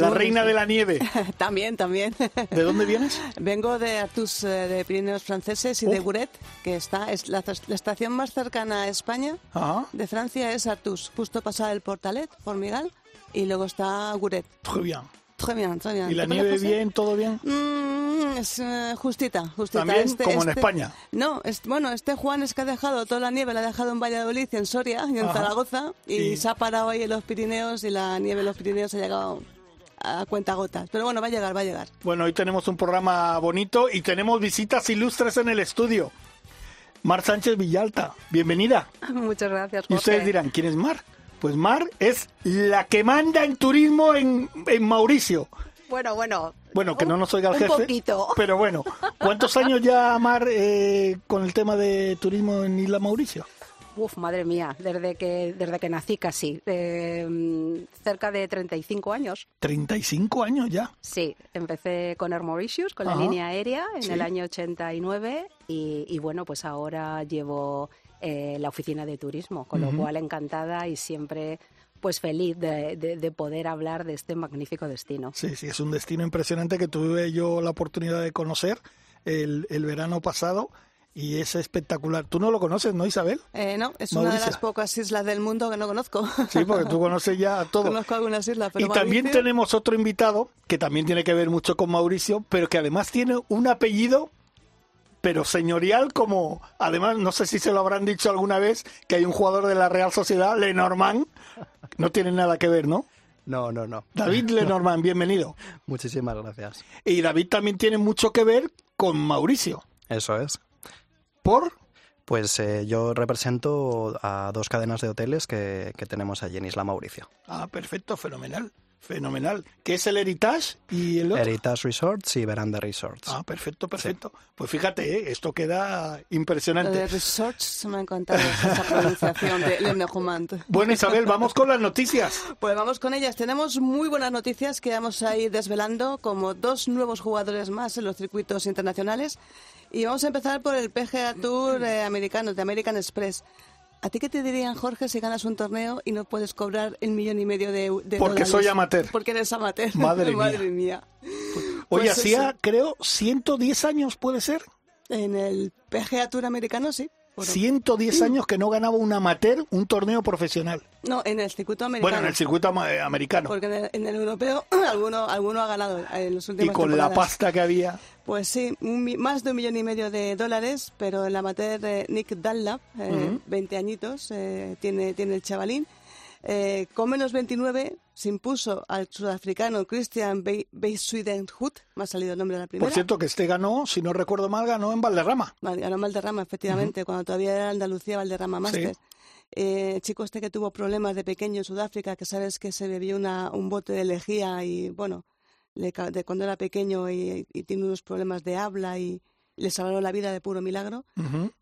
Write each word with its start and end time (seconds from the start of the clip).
la 0.00 0.10
reina 0.10 0.44
de 0.44 0.54
la 0.54 0.66
nieve. 0.66 0.98
también, 1.36 1.76
también. 1.76 2.14
¿De 2.50 2.62
dónde 2.62 2.84
vienes? 2.84 3.20
Vengo 3.40 3.78
de 3.78 3.98
Artus, 3.98 4.44
eh, 4.44 4.48
de 4.48 4.84
Pirineos 4.84 5.22
franceses 5.22 5.82
y 5.82 5.86
de 5.86 5.98
Oh. 6.00 6.02
Guret, 6.02 6.30
que 6.64 6.76
está, 6.76 7.10
es 7.12 7.28
la, 7.28 7.42
la 7.66 7.74
estación 7.74 8.12
más 8.12 8.32
cercana 8.32 8.82
a 8.82 8.88
España 8.88 9.36
Ah, 9.54 9.84
de 9.92 10.06
Francia 10.06 10.52
es 10.52 10.66
Artus, 10.66 11.10
justo 11.16 11.42
pasada 11.42 11.72
el 11.72 11.80
Portalet, 11.80 12.30
Formigal, 12.44 12.90
y 13.32 13.44
luego 13.46 13.64
está 13.64 14.12
Guret. 14.14 14.46
muy 14.72 14.82
bien. 14.84 15.00
Très 15.36 15.54
bien, 15.54 15.78
très 15.78 15.94
bien. 15.94 16.10
¿Y 16.10 16.14
la 16.14 16.24
¿Te 16.24 16.30
nieve 16.30 16.48
conoces, 16.48 16.68
bien, 16.68 16.90
todo 16.90 17.14
bien? 17.14 17.38
Mm, 17.44 18.38
es 18.38 18.58
eh, 18.58 18.94
justita, 18.96 19.46
justita. 19.50 19.84
También, 19.84 20.16
como 20.16 20.42
en 20.42 20.48
España. 20.48 20.92
No, 21.12 21.40
es- 21.44 21.62
bueno, 21.62 21.92
este 21.92 22.16
Juan 22.16 22.42
es 22.42 22.54
que 22.54 22.62
ha 22.62 22.64
dejado 22.64 23.06
toda 23.06 23.20
la 23.20 23.30
nieve, 23.30 23.54
la 23.54 23.60
ha 23.60 23.66
dejado 23.66 23.92
en 23.92 24.00
Valladolid, 24.00 24.48
en 24.52 24.66
Soria 24.66 25.06
y 25.08 25.16
en 25.18 25.26
Ajá. 25.26 25.34
Zaragoza, 25.34 25.92
y, 26.08 26.14
Y- 26.16 26.36
se 26.36 26.48
ha 26.48 26.56
parado 26.56 26.88
ahí 26.88 27.04
en 27.04 27.10
los 27.10 27.22
Pirineos 27.22 27.84
y 27.84 27.90
la 27.90 28.18
nieve 28.18 28.40
en 28.40 28.46
los 28.46 28.56
Pirineos 28.56 28.92
ha 28.94 28.98
llegado 28.98 29.40
a 30.02 30.24
cuentagotas. 30.26 30.88
Pero 30.90 31.04
bueno, 31.04 31.20
va 31.20 31.26
a 31.26 31.30
llegar, 31.30 31.54
va 31.56 31.60
a 31.60 31.64
llegar. 31.64 31.88
Bueno, 32.02 32.24
hoy 32.24 32.32
tenemos 32.32 32.68
un 32.68 32.76
programa 32.76 33.38
bonito 33.38 33.88
y 33.92 34.02
tenemos 34.02 34.40
visitas 34.40 34.88
ilustres 34.90 35.36
en 35.36 35.48
el 35.48 35.58
estudio. 35.60 36.10
Mar 37.02 37.22
Sánchez 37.22 37.56
Villalta, 37.56 38.14
bienvenida. 38.30 38.88
Muchas 39.12 39.50
gracias, 39.50 39.84
Y 39.84 39.94
Jorge. 39.94 39.94
ustedes 39.94 40.24
dirán, 40.26 40.50
¿quién 40.50 40.66
es 40.66 40.74
Mar? 40.76 41.02
Pues 41.40 41.54
Mar 41.54 41.84
es 42.00 42.28
la 42.42 42.84
que 42.86 43.04
manda 43.04 43.44
en 43.44 43.56
turismo 43.56 44.14
en, 44.14 44.50
en 44.66 44.82
Mauricio. 44.82 45.48
Bueno, 45.88 46.14
bueno. 46.16 46.54
Bueno, 46.74 46.96
que 46.96 47.06
no 47.06 47.16
nos 47.16 47.32
oiga 47.32 47.48
el 47.50 47.54
un 47.54 47.60
jefe. 47.60 47.82
poquito. 47.82 48.28
Pero 48.36 48.56
bueno, 48.58 48.84
¿cuántos 49.18 49.56
años 49.56 49.80
ya, 49.80 50.18
Mar, 50.18 50.46
eh, 50.50 51.16
con 51.26 51.44
el 51.44 51.54
tema 51.54 51.76
de 51.76 52.18
turismo 52.20 52.62
en 52.64 52.78
Isla 52.78 52.98
Mauricio? 52.98 53.46
Uf, 53.98 54.16
madre 54.16 54.44
mía, 54.44 54.76
desde 54.78 55.14
que, 55.16 55.54
desde 55.58 55.78
que 55.78 55.88
nací 55.88 56.16
casi. 56.16 56.62
Eh, 56.66 57.86
cerca 58.04 58.30
de 58.30 58.46
35 58.48 59.12
años. 59.12 59.48
35 59.58 60.42
años 60.44 60.68
ya. 60.70 60.92
Sí, 61.00 61.36
empecé 61.52 62.14
con 62.18 62.32
Air 62.32 62.42
Mauritius, 62.42 62.94
con 62.94 63.08
Ajá. 63.08 63.16
la 63.16 63.22
línea 63.22 63.48
aérea, 63.48 63.84
en 63.96 64.02
Sí. 64.02 64.12
el 64.12 64.20
año 64.22 64.44
89. 64.44 65.46
Y, 65.66 66.04
y 66.08 66.18
bueno, 66.18 66.44
pues 66.44 66.64
ahora 66.64 67.22
llevo 67.24 67.90
eh, 68.20 68.56
la 68.58 68.68
oficina 68.68 69.04
de 69.06 69.18
turismo, 69.18 69.64
con 69.66 69.80
lo 69.80 69.90
cual 69.92 70.16
encantada 70.16 70.86
y 70.88 70.96
siempre 70.96 71.58
pues 72.00 72.20
feliz 72.20 72.56
de, 72.58 72.96
de- 72.96 73.16
de 73.16 73.30
poder 73.32 73.66
hablar 73.66 74.04
de 74.04 74.14
este 74.14 74.36
magnífico 74.36 74.86
destino. 74.86 75.32
Sí, 75.34 75.56
sí, 75.56 75.66
es 75.66 75.80
un 75.80 75.90
destino 75.90 76.22
impresionante 76.22 76.78
que 76.78 76.86
tuve 76.86 77.32
yo 77.32 77.60
la 77.60 77.70
oportunidad 77.70 78.22
de 78.22 78.30
conocer 78.32 78.78
el, 79.24 79.66
el 79.68 79.84
verano 79.84 80.20
pasado 80.20 80.70
y 81.20 81.40
es 81.40 81.56
espectacular. 81.56 82.24
Tú 82.26 82.38
no 82.38 82.50
lo 82.52 82.60
conoces, 82.60 82.94
¿no, 82.94 83.04
Isabel? 83.04 83.40
Eh, 83.52 83.76
no, 83.76 83.92
es 83.98 84.12
una 84.12 84.32
de 84.34 84.38
las 84.38 84.56
pocas 84.58 84.96
islas 84.98 85.24
del 85.24 85.40
mundo 85.40 85.68
que 85.68 85.76
no 85.76 85.88
conozco. 85.88 86.28
Sí, 86.48 86.64
porque 86.64 86.84
tú 86.84 87.00
conoces 87.00 87.36
ya 87.36 87.64
todo. 87.64 87.84
Conozco 87.84 88.14
algunas 88.14 88.46
islas, 88.46 88.70
pero 88.72 88.86
y 88.86 88.88
también 88.88 89.24
Mauricio- 89.24 89.32
tenemos 89.32 89.74
otro 89.74 89.96
invitado 89.96 90.50
que 90.68 90.78
también 90.78 91.06
tiene 91.06 91.24
que 91.24 91.34
ver 91.34 91.50
mucho 91.50 91.76
con 91.76 91.90
Mauricio, 91.90 92.44
pero 92.48 92.68
que 92.68 92.78
además 92.78 93.10
tiene 93.10 93.36
un 93.48 93.66
apellido, 93.66 94.30
pero 95.20 95.44
señorial 95.44 96.12
como, 96.12 96.62
además 96.78 97.18
no 97.18 97.32
sé 97.32 97.46
si 97.46 97.58
se 97.58 97.72
lo 97.72 97.80
habrán 97.80 98.04
dicho 98.04 98.30
alguna 98.30 98.60
vez, 98.60 98.84
que 99.08 99.16
hay 99.16 99.24
un 99.24 99.32
jugador 99.32 99.66
de 99.66 99.74
la 99.74 99.88
Real 99.88 100.12
Sociedad, 100.12 100.56
Lenormand, 100.56 101.26
no 101.96 102.12
tiene 102.12 102.30
nada 102.30 102.58
que 102.58 102.68
ver, 102.68 102.86
¿no? 102.86 103.04
No, 103.44 103.72
no, 103.72 103.88
no. 103.88 104.04
David 104.14 104.50
Lenormand, 104.50 105.02
bienvenido. 105.02 105.56
Muchísimas 105.86 106.36
gracias. 106.36 106.84
Y 107.04 107.22
David 107.22 107.48
también 107.48 107.76
tiene 107.76 107.98
mucho 107.98 108.30
que 108.30 108.44
ver 108.44 108.70
con 108.96 109.16
Mauricio. 109.16 109.82
Eso 110.08 110.36
es. 110.36 110.60
¿Por? 111.48 111.72
Pues 112.26 112.58
eh, 112.60 112.84
yo 112.86 113.14
represento 113.14 114.18
a 114.22 114.50
dos 114.52 114.68
cadenas 114.68 115.00
de 115.00 115.08
hoteles 115.08 115.46
que, 115.46 115.94
que 115.96 116.04
tenemos 116.04 116.42
allí 116.42 116.58
en 116.58 116.66
Isla 116.66 116.84
Mauricio. 116.84 117.30
Ah, 117.46 117.66
perfecto, 117.68 118.18
fenomenal, 118.18 118.70
fenomenal. 119.00 119.64
¿Qué 119.82 119.94
es 119.94 120.06
el 120.08 120.18
Heritage 120.18 120.76
y 120.90 121.20
el 121.20 121.32
otro? 121.32 121.42
Heritage 121.42 121.84
Resorts 121.84 122.36
y 122.36 122.44
Veranda 122.44 122.80
Resorts. 122.80 123.28
Ah, 123.28 123.42
perfecto, 123.44 123.88
perfecto. 123.88 124.30
Pues 124.54 124.70
fíjate, 124.70 125.10
¿eh? 125.10 125.32
esto 125.32 125.54
queda 125.54 126.18
Lo 126.18 126.36
impresionante. 126.36 126.90
de 126.98 127.06
research 127.06 127.60
se 127.60 127.88
me 127.88 127.96
ha 127.96 128.00
encantado 128.02 128.40
esa 128.40 128.82
pronunciación 128.82 129.62
de 129.62 129.80
Lenormand. 129.80 130.64
Bueno, 130.68 130.92
Isabel, 130.92 131.24
vamos 131.24 131.54
con 131.54 131.68
las 131.68 131.80
noticias. 131.80 132.42
Pues 132.60 132.76
vamos 132.76 133.00
con 133.00 133.14
ellas. 133.14 133.36
Tenemos 133.36 133.78
muy 133.80 134.10
buenas 134.10 134.32
noticias 134.32 134.82
que 134.82 134.90
vamos 134.90 135.22
a 135.22 135.34
ir 135.38 135.50
desvelando, 135.50 136.18
como 136.18 136.52
dos 136.52 136.88
nuevos 136.88 137.20
jugadores 137.20 137.70
más 137.70 137.96
en 137.96 138.04
los 138.04 138.16
circuitos 138.16 138.66
internacionales. 138.66 139.38
Y 139.90 140.04
vamos 140.04 140.22
a 140.24 140.28
empezar 140.28 140.62
por 140.62 140.74
el 140.74 140.90
PGA 140.90 141.34
Tour 141.34 141.82
eh, 141.82 142.02
americano, 142.02 142.54
de 142.54 142.62
American 142.62 142.96
Express. 142.96 143.44
¿A 144.00 144.10
ti 144.10 144.20
qué 144.20 144.28
te 144.28 144.42
dirían, 144.42 144.74
Jorge, 144.76 145.08
si 145.08 145.18
ganas 145.18 145.44
un 145.44 145.56
torneo 145.56 146.00
y 146.04 146.12
no 146.12 146.24
puedes 146.24 146.54
cobrar 146.54 146.96
el 147.00 147.10
millón 147.10 147.40
y 147.40 147.46
medio 147.46 147.72
de, 147.72 147.84
de 148.04 148.18
Porque 148.18 148.18
dólares? 148.18 148.48
soy 148.48 148.66
amateur. 148.68 149.06
Porque 149.10 149.32
eres 149.32 149.52
amateur. 149.52 149.90
Madre 149.96 150.34
mía. 150.36 150.70
mía. 150.70 151.04
Oye, 151.22 152.04
Pues 152.06 152.10
hacía, 152.10 152.56
creo, 152.60 152.96
110 153.00 153.84
años, 153.84 154.16
¿puede 154.16 154.40
ser? 154.40 154.62
En 155.08 155.34
el 155.34 155.72
PGA 155.88 156.28
Tour 156.30 156.44
americano, 156.44 156.92
sí. 156.92 157.10
Bueno, 157.38 157.52
110 157.52 158.22
años 158.22 158.46
que 158.46 158.58
no 158.58 158.68
ganaba 158.68 158.96
un 158.96 159.12
amateur 159.12 159.64
un 159.70 159.86
torneo 159.86 160.22
profesional. 160.22 160.82
No, 161.04 161.22
en 161.24 161.38
el 161.38 161.48
circuito 161.50 161.84
americano. 161.84 162.10
Bueno, 162.10 162.18
en 162.18 162.26
el 162.28 162.34
circuito 162.34 162.74
eh, 162.88 163.00
americano. 163.00 163.48
Porque 163.48 163.66
en 163.66 163.72
el, 163.74 163.90
en 163.92 164.06
el 164.08 164.16
europeo 164.16 164.64
alguno, 164.90 165.24
alguno 165.28 165.60
ha 165.60 165.68
ganado 165.68 166.04
en 166.12 166.34
los 166.34 166.48
Y 166.48 166.52
últimos 166.52 166.74
con 166.74 166.96
la 166.96 167.14
pasta 167.14 167.52
que 167.52 167.60
había. 167.60 167.98
Pues 168.26 168.48
sí, 168.48 168.76
un 168.80 169.04
más 169.18 169.44
de 169.44 169.50
un 169.50 169.56
millón 169.56 169.76
y 169.76 169.82
medio 169.84 170.10
de 170.10 170.36
dólares, 170.36 170.92
pero 170.98 171.24
el 171.24 171.34
amateur 171.36 171.80
eh, 171.84 172.04
Nick 172.08 172.30
Dunlap, 172.30 172.80
eh, 172.98 173.10
Ujú. 173.10 173.40
20 173.46 173.76
añitos, 173.76 174.30
eh, 174.32 174.76
tiene, 174.80 175.14
tiene 175.14 175.36
el 175.36 175.42
chavalín. 175.42 175.86
Eh, 176.50 176.86
con 176.94 177.10
menos 177.10 177.34
29 177.34 177.98
se 178.14 178.30
impuso 178.30 178.82
al 178.88 179.06
sudafricano 179.10 179.86
Christian 179.86 180.42
Beisuidenhout, 180.72 181.80
me 181.94 182.04
ha 182.04 182.06
salido 182.06 182.32
el 182.32 182.38
nombre 182.38 182.56
de 182.56 182.62
la 182.62 182.66
primera. 182.66 182.86
Por 182.86 182.94
cierto, 182.94 183.18
que 183.18 183.26
este 183.26 183.46
ganó, 183.46 183.84
si 183.86 184.00
no 184.00 184.14
recuerdo 184.14 184.48
mal, 184.48 184.66
ganó 184.66 184.94
en 184.94 185.02
Valderrama. 185.02 185.54
Vale, 185.60 185.82
ganó 185.82 185.98
Valderrama, 185.98 186.40
efectivamente, 186.40 187.04
cuando 187.04 187.24
todavía 187.24 187.54
era 187.54 187.68
Andalucía 187.68 188.16
Valderrama 188.16 188.60
Masters. 188.60 188.98
Eh, 189.50 190.00
chico 190.00 190.24
este 190.24 190.40
que 190.40 190.48
tuvo 190.48 190.70
problemas 190.70 191.14
de 191.14 191.22
pequeño 191.22 191.58
en 191.58 191.64
Sudáfrica, 191.64 192.16
que 192.16 192.24
sabes 192.24 192.58
que 192.58 192.72
se 192.72 192.88
bebió 192.88 193.16
una, 193.16 193.50
un 193.50 193.68
bote 193.68 193.92
de 193.92 194.06
lejía 194.06 194.64
y, 194.64 194.88
bueno, 194.88 195.26
le 195.74 195.92
de 195.92 196.24
cuando 196.24 196.44
era 196.44 196.56
pequeño 196.56 197.10
y, 197.10 197.46
y 197.52 197.62
tiene 197.64 197.84
unos 197.84 198.00
problemas 198.00 198.42
de 198.42 198.56
habla 198.56 198.98
y 198.98 199.20
le 199.58 199.70
salvaron 199.70 200.02
la 200.02 200.12
vida 200.12 200.32
de 200.32 200.40
puro 200.40 200.62
milagro. 200.62 201.04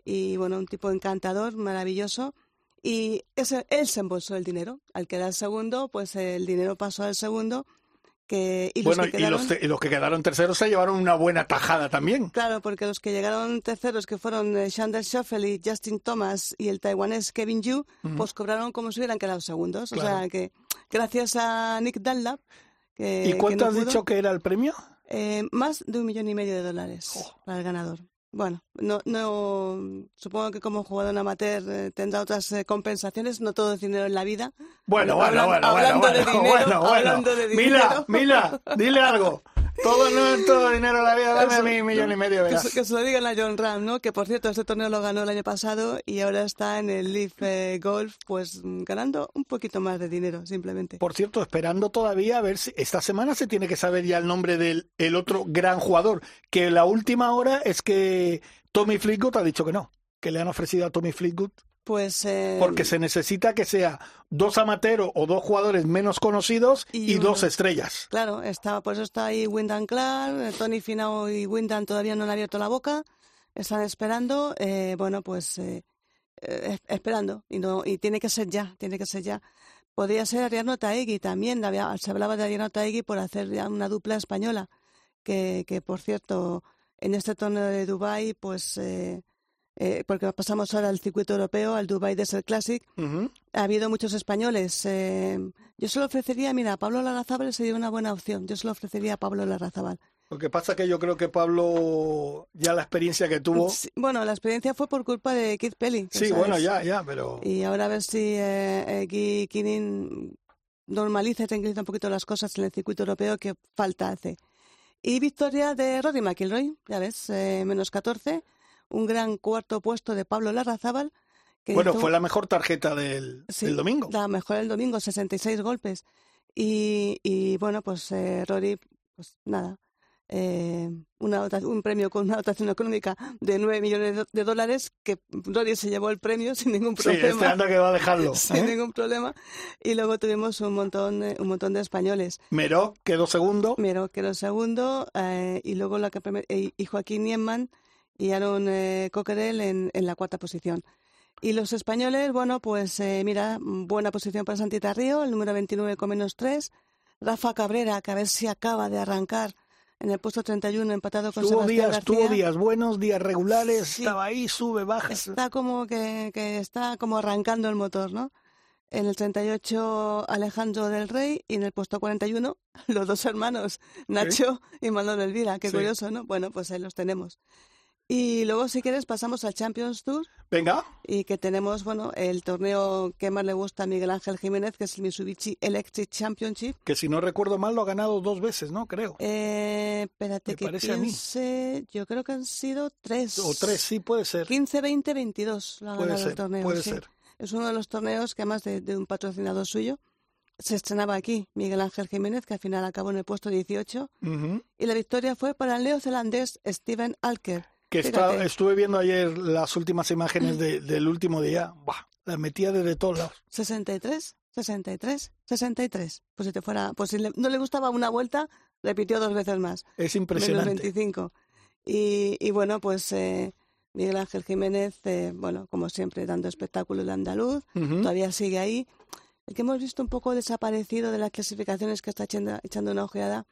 Y, 0.04 0.36
bueno, 0.36 0.58
un 0.58 0.66
tipo 0.66 0.90
encantador, 0.90 1.56
maravilloso. 1.56 2.34
Y 2.86 3.24
ese, 3.34 3.66
él 3.70 3.88
se 3.88 4.00
embolsó 4.00 4.36
el 4.36 4.44
dinero. 4.44 4.78
Al 4.94 5.08
quedar 5.08 5.32
segundo, 5.32 5.88
pues 5.88 6.14
el 6.14 6.46
dinero 6.46 6.76
pasó 6.76 7.02
al 7.02 7.14
segundo. 7.16 7.66
Que, 8.28 8.72
y 8.74 8.82
los 8.82 8.96
que 8.96 9.02
y, 9.18 9.20
los, 9.20 9.42
quedaron- 9.42 9.48
te- 9.48 9.58
y 9.64 9.68
los 9.68 9.78
que 9.80 9.88
quedaron 9.88 10.22
terceros 10.22 10.58
se 10.58 10.68
llevaron 10.68 10.96
una 10.96 11.14
buena 11.14 11.46
tajada 11.46 11.88
también. 11.88 12.28
Claro, 12.30 12.60
porque 12.60 12.86
los 12.86 12.98
que 12.98 13.12
llegaron 13.12 13.62
terceros, 13.62 14.04
que 14.04 14.18
fueron 14.18 14.56
eh, 14.56 14.68
Chandler 14.70 15.02
Shuffle 15.04 15.48
y 15.48 15.60
Justin 15.64 16.00
Thomas 16.00 16.54
y 16.58 16.68
el 16.68 16.80
taiwanés 16.80 17.32
Kevin 17.32 17.62
Yu, 17.62 17.84
pues 18.16 18.34
cobraron 18.34 18.72
como 18.72 18.90
si 18.92 18.98
hubieran 19.00 19.18
quedado 19.18 19.40
segundos. 19.40 19.92
O 19.92 19.96
sea 20.00 20.28
que 20.28 20.50
gracias 20.90 21.36
a 21.36 21.80
Nick 21.80 21.98
Dunlap. 22.00 22.40
Que, 22.94 23.26
¿Y 23.28 23.32
cuánto 23.34 23.58
que 23.58 23.64
no 23.64 23.66
has 23.70 23.74
pudo, 23.74 23.84
dicho 23.86 24.04
que 24.04 24.18
era 24.18 24.30
el 24.30 24.40
premio? 24.40 24.74
eh, 25.08 25.44
más 25.52 25.84
de 25.86 25.98
un 26.00 26.06
millón 26.06 26.28
y 26.28 26.34
medio 26.34 26.54
de 26.54 26.62
dólares 26.62 27.12
para 27.44 27.58
el 27.58 27.64
ganador. 27.64 28.00
Bueno, 28.36 28.62
no, 28.74 29.00
no, 29.06 30.04
supongo 30.14 30.50
que 30.50 30.60
como 30.60 30.84
jugador 30.84 31.16
amateur 31.16 31.62
eh, 31.70 31.90
tendrá 31.90 32.20
otras 32.20 32.52
eh, 32.52 32.66
compensaciones, 32.66 33.40
no 33.40 33.54
todo 33.54 33.72
es 33.72 33.80
dinero 33.80 34.04
en 34.04 34.12
la 34.12 34.24
vida. 34.24 34.52
Bueno, 34.84 35.16
bueno, 35.16 35.46
bueno, 35.46 35.66
hablando 35.66 36.00
bueno, 36.00 36.18
de 36.18 36.24
bueno, 36.24 36.42
dinero, 36.42 36.50
bueno, 36.50 36.80
bueno. 36.80 36.96
hablando 36.96 37.34
de 37.34 37.48
Mila, 37.48 37.56
dinero. 37.56 38.04
Mila, 38.08 38.60
dile 38.76 39.00
algo. 39.00 39.42
Todo 39.82 40.10
no 40.10 40.44
todo 40.44 40.70
dinero 40.70 40.98
en 40.98 41.04
la 41.04 41.14
vida, 41.16 41.34
dame 41.34 41.54
Eso, 41.54 41.62
mi 41.62 41.82
millón 41.82 42.12
y 42.12 42.16
medio, 42.16 42.44
Que 42.44 42.70
que 42.70 42.84
se 42.84 42.92
lo 42.92 43.02
digan 43.02 43.26
a 43.26 43.34
John 43.36 43.56
Ram, 43.56 43.84
¿no? 43.84 44.00
Que 44.00 44.12
por 44.12 44.26
cierto, 44.26 44.48
este 44.48 44.64
torneo 44.64 44.88
lo 44.88 45.00
ganó 45.00 45.22
el 45.22 45.28
año 45.28 45.42
pasado 45.42 45.98
y 46.06 46.20
ahora 46.20 46.42
está 46.42 46.78
en 46.78 46.90
el 46.90 47.12
Leaf 47.12 47.34
eh, 47.40 47.78
Golf, 47.82 48.16
pues 48.26 48.62
mm, 48.62 48.84
ganando 48.84 49.30
un 49.34 49.44
poquito 49.44 49.80
más 49.80 49.98
de 49.98 50.08
dinero, 50.08 50.46
simplemente. 50.46 50.98
Por 50.98 51.14
cierto, 51.14 51.42
esperando 51.42 51.90
todavía 51.90 52.38
a 52.38 52.42
ver 52.42 52.58
si 52.58 52.72
esta 52.76 53.00
semana 53.00 53.34
se 53.34 53.46
tiene 53.46 53.68
que 53.68 53.76
saber 53.76 54.04
ya 54.04 54.18
el 54.18 54.26
nombre 54.26 54.56
del 54.56 54.90
el 54.98 55.16
otro 55.16 55.44
gran 55.46 55.80
jugador. 55.80 56.22
Que 56.50 56.70
la 56.70 56.84
última 56.84 57.32
hora 57.32 57.58
es 57.58 57.82
que 57.82 58.42
Tommy 58.72 58.98
Fleetwood 58.98 59.36
ha 59.36 59.42
dicho 59.42 59.64
que 59.64 59.72
no, 59.72 59.90
que 60.20 60.30
le 60.30 60.40
han 60.40 60.48
ofrecido 60.48 60.86
a 60.86 60.90
Tommy 60.90 61.12
Fleetwood 61.12 61.50
Pues. 61.86 62.24
Eh, 62.24 62.56
Porque 62.58 62.84
se 62.84 62.98
necesita 62.98 63.54
que 63.54 63.64
sea 63.64 64.00
dos 64.28 64.58
amateros 64.58 65.12
o 65.14 65.24
dos 65.24 65.40
jugadores 65.44 65.86
menos 65.86 66.18
conocidos 66.18 66.84
y, 66.90 67.14
dos 67.14 67.44
estrellas. 67.44 68.08
Claro, 68.10 68.42
está, 68.42 68.80
por 68.80 68.94
eso 68.94 69.04
está 69.04 69.26
ahí 69.26 69.46
Wyndham 69.46 69.86
Clark, 69.86 70.52
Tony 70.58 70.80
Finau 70.80 71.28
y 71.28 71.46
Wyndham 71.46 71.86
todavía 71.86 72.16
no 72.16 72.24
han 72.24 72.30
abierto 72.30 72.58
la 72.58 72.66
boca, 72.66 73.04
están 73.54 73.82
esperando, 73.82 74.52
eh, 74.58 74.96
bueno, 74.98 75.22
pues 75.22 75.58
eh, 75.58 75.84
eh, 76.40 76.76
esperando 76.88 77.44
y 77.48 77.60
no 77.60 77.84
y 77.84 77.98
tiene 77.98 78.18
que 78.18 78.30
ser 78.30 78.50
ya, 78.50 78.74
tiene 78.78 78.98
que 78.98 79.06
ser 79.06 79.22
ya. 79.22 79.40
Podría 79.94 80.26
ser 80.26 80.42
Ariano 80.42 80.78
Taegui 80.78 81.20
también, 81.20 81.62
se 82.00 82.10
hablaba 82.10 82.36
de 82.36 82.42
Ariano 82.42 82.68
Taegui 82.68 83.02
por 83.02 83.18
hacer 83.18 83.48
ya 83.48 83.68
una 83.68 83.88
dupla 83.88 84.16
española, 84.16 84.68
que, 85.22 85.62
que 85.68 85.80
por 85.80 86.00
cierto, 86.00 86.64
en 86.98 87.14
este 87.14 87.36
torneo 87.36 87.66
de 87.66 87.86
Dubai 87.86 88.34
pues 88.34 88.76
eh, 88.76 89.22
eh, 89.76 90.04
porque 90.06 90.32
pasamos 90.32 90.72
ahora 90.72 90.88
al 90.88 90.98
circuito 90.98 91.34
europeo, 91.34 91.74
al 91.74 91.86
Dubai 91.86 92.14
Desert 92.14 92.46
Classic, 92.46 92.82
ha 93.52 93.62
habido 93.62 93.90
muchos 93.90 94.14
españoles. 94.14 94.86
Eh, 94.86 95.38
yo 95.76 95.88
se 95.88 95.98
lo 95.98 96.06
ofrecería, 96.06 96.54
mira, 96.54 96.72
a 96.72 96.76
Pablo 96.78 97.02
Larrazábal 97.02 97.52
sería 97.52 97.74
una 97.74 97.90
buena 97.90 98.12
opción. 98.12 98.46
Yo 98.46 98.56
se 98.56 98.66
lo 98.66 98.72
ofrecería 98.72 99.14
a 99.14 99.16
Pablo 99.18 99.44
Larrazábal. 99.44 99.98
Lo 100.30 100.38
que 100.38 100.50
pasa 100.50 100.72
es 100.72 100.76
que 100.76 100.88
yo 100.88 100.98
creo 100.98 101.16
que 101.16 101.28
Pablo, 101.28 102.48
ya 102.54 102.72
la 102.72 102.82
experiencia 102.82 103.28
que 103.28 103.38
tuvo. 103.38 103.70
bueno, 103.94 104.24
la 104.24 104.32
experiencia 104.32 104.74
fue 104.74 104.88
por 104.88 105.04
culpa 105.04 105.34
de 105.34 105.56
Keith 105.58 105.76
Pelly. 105.76 106.08
Sí, 106.10 106.32
bueno, 106.32 106.58
ya, 106.58 106.82
ya, 106.82 107.04
pero. 107.04 107.40
Y 107.44 107.62
ahora 107.62 107.84
a 107.84 107.88
ver 107.88 108.02
si 108.02 108.18
eh, 108.18 109.02
eh 109.02 109.46
Kinning 109.48 110.36
normaliza 110.86 111.44
y 111.44 111.46
tranquiliza 111.46 111.82
un 111.82 111.86
poquito 111.86 112.08
las 112.08 112.24
cosas 112.24 112.56
en 112.56 112.64
el 112.64 112.72
circuito 112.72 113.02
europeo 113.02 113.36
que 113.36 113.54
falta 113.74 114.08
hace. 114.08 114.36
Y 115.02 115.20
victoria 115.20 115.74
de 115.74 116.02
Rory 116.02 116.22
McIlroy, 116.22 116.76
ya 116.88 116.98
ves, 116.98 117.30
eh, 117.30 117.62
menos 117.64 117.90
14 117.90 118.42
un 118.88 119.06
gran 119.06 119.36
cuarto 119.36 119.80
puesto 119.80 120.14
de 120.14 120.24
Pablo 120.24 120.52
Larrazábal. 120.52 121.12
Que 121.64 121.74
bueno, 121.74 121.94
fue 121.94 122.10
la 122.10 122.20
mejor 122.20 122.46
tarjeta 122.46 122.94
del, 122.94 123.44
domingo. 123.74 124.08
La 124.12 124.28
mejor 124.28 124.58
del 124.58 124.68
domingo, 124.68 125.00
66 125.00 125.62
golpes. 125.62 126.04
Y, 126.54 127.18
y 127.22 127.56
bueno, 127.58 127.82
pues 127.82 128.10
eh, 128.12 128.44
Rory, 128.46 128.78
pues 129.14 129.36
nada, 129.44 129.76
eh, 130.28 130.90
una, 131.18 131.48
un 131.62 131.82
premio 131.82 132.08
con 132.08 132.26
una 132.26 132.36
dotación 132.36 132.68
económica 132.68 133.16
de 133.40 133.58
9 133.58 133.80
millones 133.80 134.24
de 134.32 134.44
dólares, 134.44 134.92
que 135.02 135.18
Rory 135.28 135.76
se 135.76 135.90
llevó 135.90 136.10
el 136.10 136.18
premio 136.18 136.54
sin 136.54 136.72
ningún 136.72 136.94
problema. 136.94 137.20
Sí, 137.20 137.34
este 137.34 137.46
anda 137.46 137.66
que 137.66 137.78
va 137.78 137.88
a 137.88 137.92
dejarlo. 137.92 138.34
sin 138.36 138.56
¿eh? 138.56 138.62
ningún 138.62 138.92
problema. 138.92 139.34
Y 139.82 139.94
luego 139.94 140.18
tuvimos 140.18 140.60
un 140.60 140.74
montón, 140.74 141.22
un 141.22 141.48
montón 141.48 141.72
de 141.72 141.80
españoles. 141.80 142.40
Meró 142.50 142.94
quedó 143.04 143.26
segundo. 143.26 143.74
Meró 143.78 144.08
quedó 144.08 144.34
segundo. 144.34 145.08
y 145.62 145.74
luego 145.74 145.98
la 145.98 146.10
que, 146.10 146.72
y 146.76 146.84
Joaquín 146.86 147.24
Niemman 147.24 147.70
y 148.18 148.32
Aaron 148.32 148.68
eh, 148.68 149.10
Coquerel 149.12 149.60
en, 149.60 149.90
en, 149.92 150.06
la 150.06 150.14
cuarta 150.14 150.38
posición. 150.38 150.82
Y 151.40 151.52
los 151.52 151.72
españoles, 151.72 152.32
bueno, 152.32 152.60
pues 152.60 152.98
eh, 153.00 153.22
mira, 153.24 153.58
buena 153.60 154.10
posición 154.10 154.44
para 154.44 154.56
Santita 154.56 154.94
Río, 154.94 155.22
el 155.22 155.30
número 155.30 155.52
29 155.52 155.96
con 155.96 156.10
menos 156.10 156.36
3. 156.36 156.72
Rafa 157.20 157.54
Cabrera, 157.54 158.00
que 158.02 158.10
a 158.10 158.14
ver 158.14 158.28
si 158.28 158.46
acaba 158.46 158.88
de 158.88 158.98
arrancar 158.98 159.54
en 159.98 160.10
el 160.10 160.18
puesto 160.18 160.42
31, 160.42 160.92
empatado 160.92 161.32
con 161.32 161.42
tuvo 161.42 161.66
Sebastián 161.66 161.90
días, 161.90 162.04
Tuvo 162.04 162.28
días 162.28 162.56
buenos, 162.56 163.00
días 163.00 163.20
regulares, 163.20 163.98
estaba 163.98 164.24
ahí, 164.24 164.48
sube, 164.48 164.84
baja. 164.84 165.12
Está 165.12 165.48
como 165.48 165.86
que, 165.86 166.30
que 166.34 166.58
está 166.58 166.96
como 166.98 167.18
arrancando 167.18 167.68
el 167.68 167.76
motor, 167.76 168.12
¿no? 168.12 168.30
En 168.90 169.06
el 169.06 169.16
38 169.16 170.26
Alejandro 170.28 170.88
del 170.88 171.08
Rey 171.08 171.44
y 171.48 171.54
en 171.54 171.64
el 171.64 171.72
puesto 171.72 171.98
41 171.98 172.56
los 172.88 173.06
dos 173.06 173.24
hermanos, 173.24 173.80
Nacho 174.06 174.60
y 174.80 174.90
Manuel 174.90 175.20
Elvira. 175.20 175.58
Qué 175.58 175.72
curioso, 175.72 176.10
¿no? 176.10 176.24
Bueno, 176.24 176.50
pues 176.50 176.70
ahí 176.70 176.78
los 176.78 176.94
tenemos. 176.94 177.38
Y 178.08 178.44
luego, 178.44 178.68
si 178.68 178.82
quieres, 178.82 179.04
pasamos 179.04 179.44
al 179.44 179.54
Champions 179.54 180.04
Tour. 180.04 180.24
Venga. 180.48 180.84
Y 181.02 181.24
que 181.24 181.38
tenemos, 181.38 181.82
bueno, 181.82 182.12
el 182.14 182.44
torneo 182.44 183.12
que 183.18 183.32
más 183.32 183.44
le 183.44 183.52
gusta 183.52 183.82
a 183.82 183.86
Miguel 183.86 184.10
Ángel 184.10 184.38
Jiménez, 184.38 184.76
que 184.76 184.84
es 184.84 184.96
el 184.96 185.02
Mitsubishi 185.02 185.58
Electric 185.60 186.08
Championship. 186.08 186.76
Que 186.84 186.94
si 186.94 187.08
no 187.08 187.20
recuerdo 187.20 187.58
mal, 187.58 187.74
lo 187.74 187.82
ha 187.82 187.86
ganado 187.86 188.20
dos 188.20 188.40
veces, 188.40 188.70
¿no? 188.70 188.86
Creo. 188.86 189.16
Eh, 189.18 190.02
espérate 190.04 190.54
que 190.54 190.68
piense. 190.68 191.84
Yo 191.92 192.06
creo 192.06 192.22
que 192.22 192.32
han 192.32 192.44
sido 192.44 192.90
tres. 193.00 193.40
O 193.40 193.52
tres, 193.54 193.80
sí, 193.80 193.98
puede 193.98 194.24
ser. 194.24 194.46
15, 194.46 194.80
20, 194.80 195.12
22 195.14 195.78
lo 195.80 195.90
ha 195.90 195.96
puede 195.96 196.08
ganado 196.08 196.22
ser, 196.22 196.30
el 196.30 196.36
torneo. 196.36 196.62
Puede 196.62 196.82
ser. 196.82 197.08
Es 197.38 197.52
uno 197.52 197.66
de 197.66 197.72
los 197.72 197.88
torneos 197.88 198.36
que, 198.36 198.42
además 198.42 198.62
de, 198.62 198.80
de 198.80 198.96
un 198.96 199.06
patrocinador 199.06 199.66
suyo, 199.66 199.98
se 200.58 200.76
estrenaba 200.76 201.14
aquí 201.14 201.48
Miguel 201.54 201.80
Ángel 201.80 202.08
Jiménez, 202.08 202.46
que 202.46 202.54
al 202.54 202.60
final 202.60 202.84
acabó 202.84 203.10
en 203.10 203.18
el 203.18 203.24
puesto 203.24 203.50
18. 203.50 204.10
Y 204.78 204.86
la 204.86 204.94
victoria 204.94 205.34
fue 205.34 205.54
para 205.54 205.76
el 205.76 205.84
neozelandés 205.84 206.60
Steven 206.64 207.16
Alker 207.20 207.66
que 207.88 208.00
estuve 208.00 208.74
viendo 208.74 208.98
ayer 208.98 209.36
las 209.38 209.76
últimas 209.76 210.10
imágenes 210.10 210.58
del 210.58 211.08
último 211.08 211.40
día. 211.40 211.72
Buah, 211.84 212.06
las 212.24 212.38
metía 212.38 212.72
desde 212.72 212.96
todos 212.96 213.18
lados. 213.18 213.42
63, 213.48 214.36
63, 214.50 215.32
63. 215.44 216.22
Pues 216.34 216.46
si 216.46 216.52
te 216.52 216.62
fuera, 216.62 216.92
pues 216.94 217.10
si 217.10 217.18
no 217.18 217.48
le 217.48 217.58
gustaba 217.58 217.90
una 217.90 218.08
vuelta, 218.08 218.48
repitió 218.82 219.20
dos 219.20 219.34
veces 219.34 219.58
más. 219.58 219.84
Es 219.96 220.16
impresionante. 220.16 220.70
Menos 220.70 220.82
25. 220.82 221.32
Y, 221.84 222.36
y 222.40 222.50
bueno, 222.50 222.80
pues 222.80 223.12
eh, 223.12 223.54
Miguel 223.92 224.16
Ángel 224.16 224.44
Jiménez, 224.44 224.98
eh, 225.04 225.32
bueno, 225.34 225.66
como 225.68 225.88
siempre, 225.88 226.26
dando 226.26 226.48
espectáculo 226.48 227.04
de 227.04 227.12
andaluz, 227.12 227.64
todavía 227.72 228.30
sigue 228.32 228.58
ahí. 228.58 228.86
El 229.46 229.54
que 229.54 229.62
hemos 229.62 229.78
visto 229.78 230.02
un 230.02 230.08
poco 230.08 230.34
desaparecido 230.34 231.12
de 231.12 231.18
las 231.18 231.30
clasificaciones 231.30 232.02
que 232.02 232.10
está 232.10 232.24
echando, 232.24 232.58
echando 232.62 232.90
una 232.90 233.04
ojeada 233.04 233.46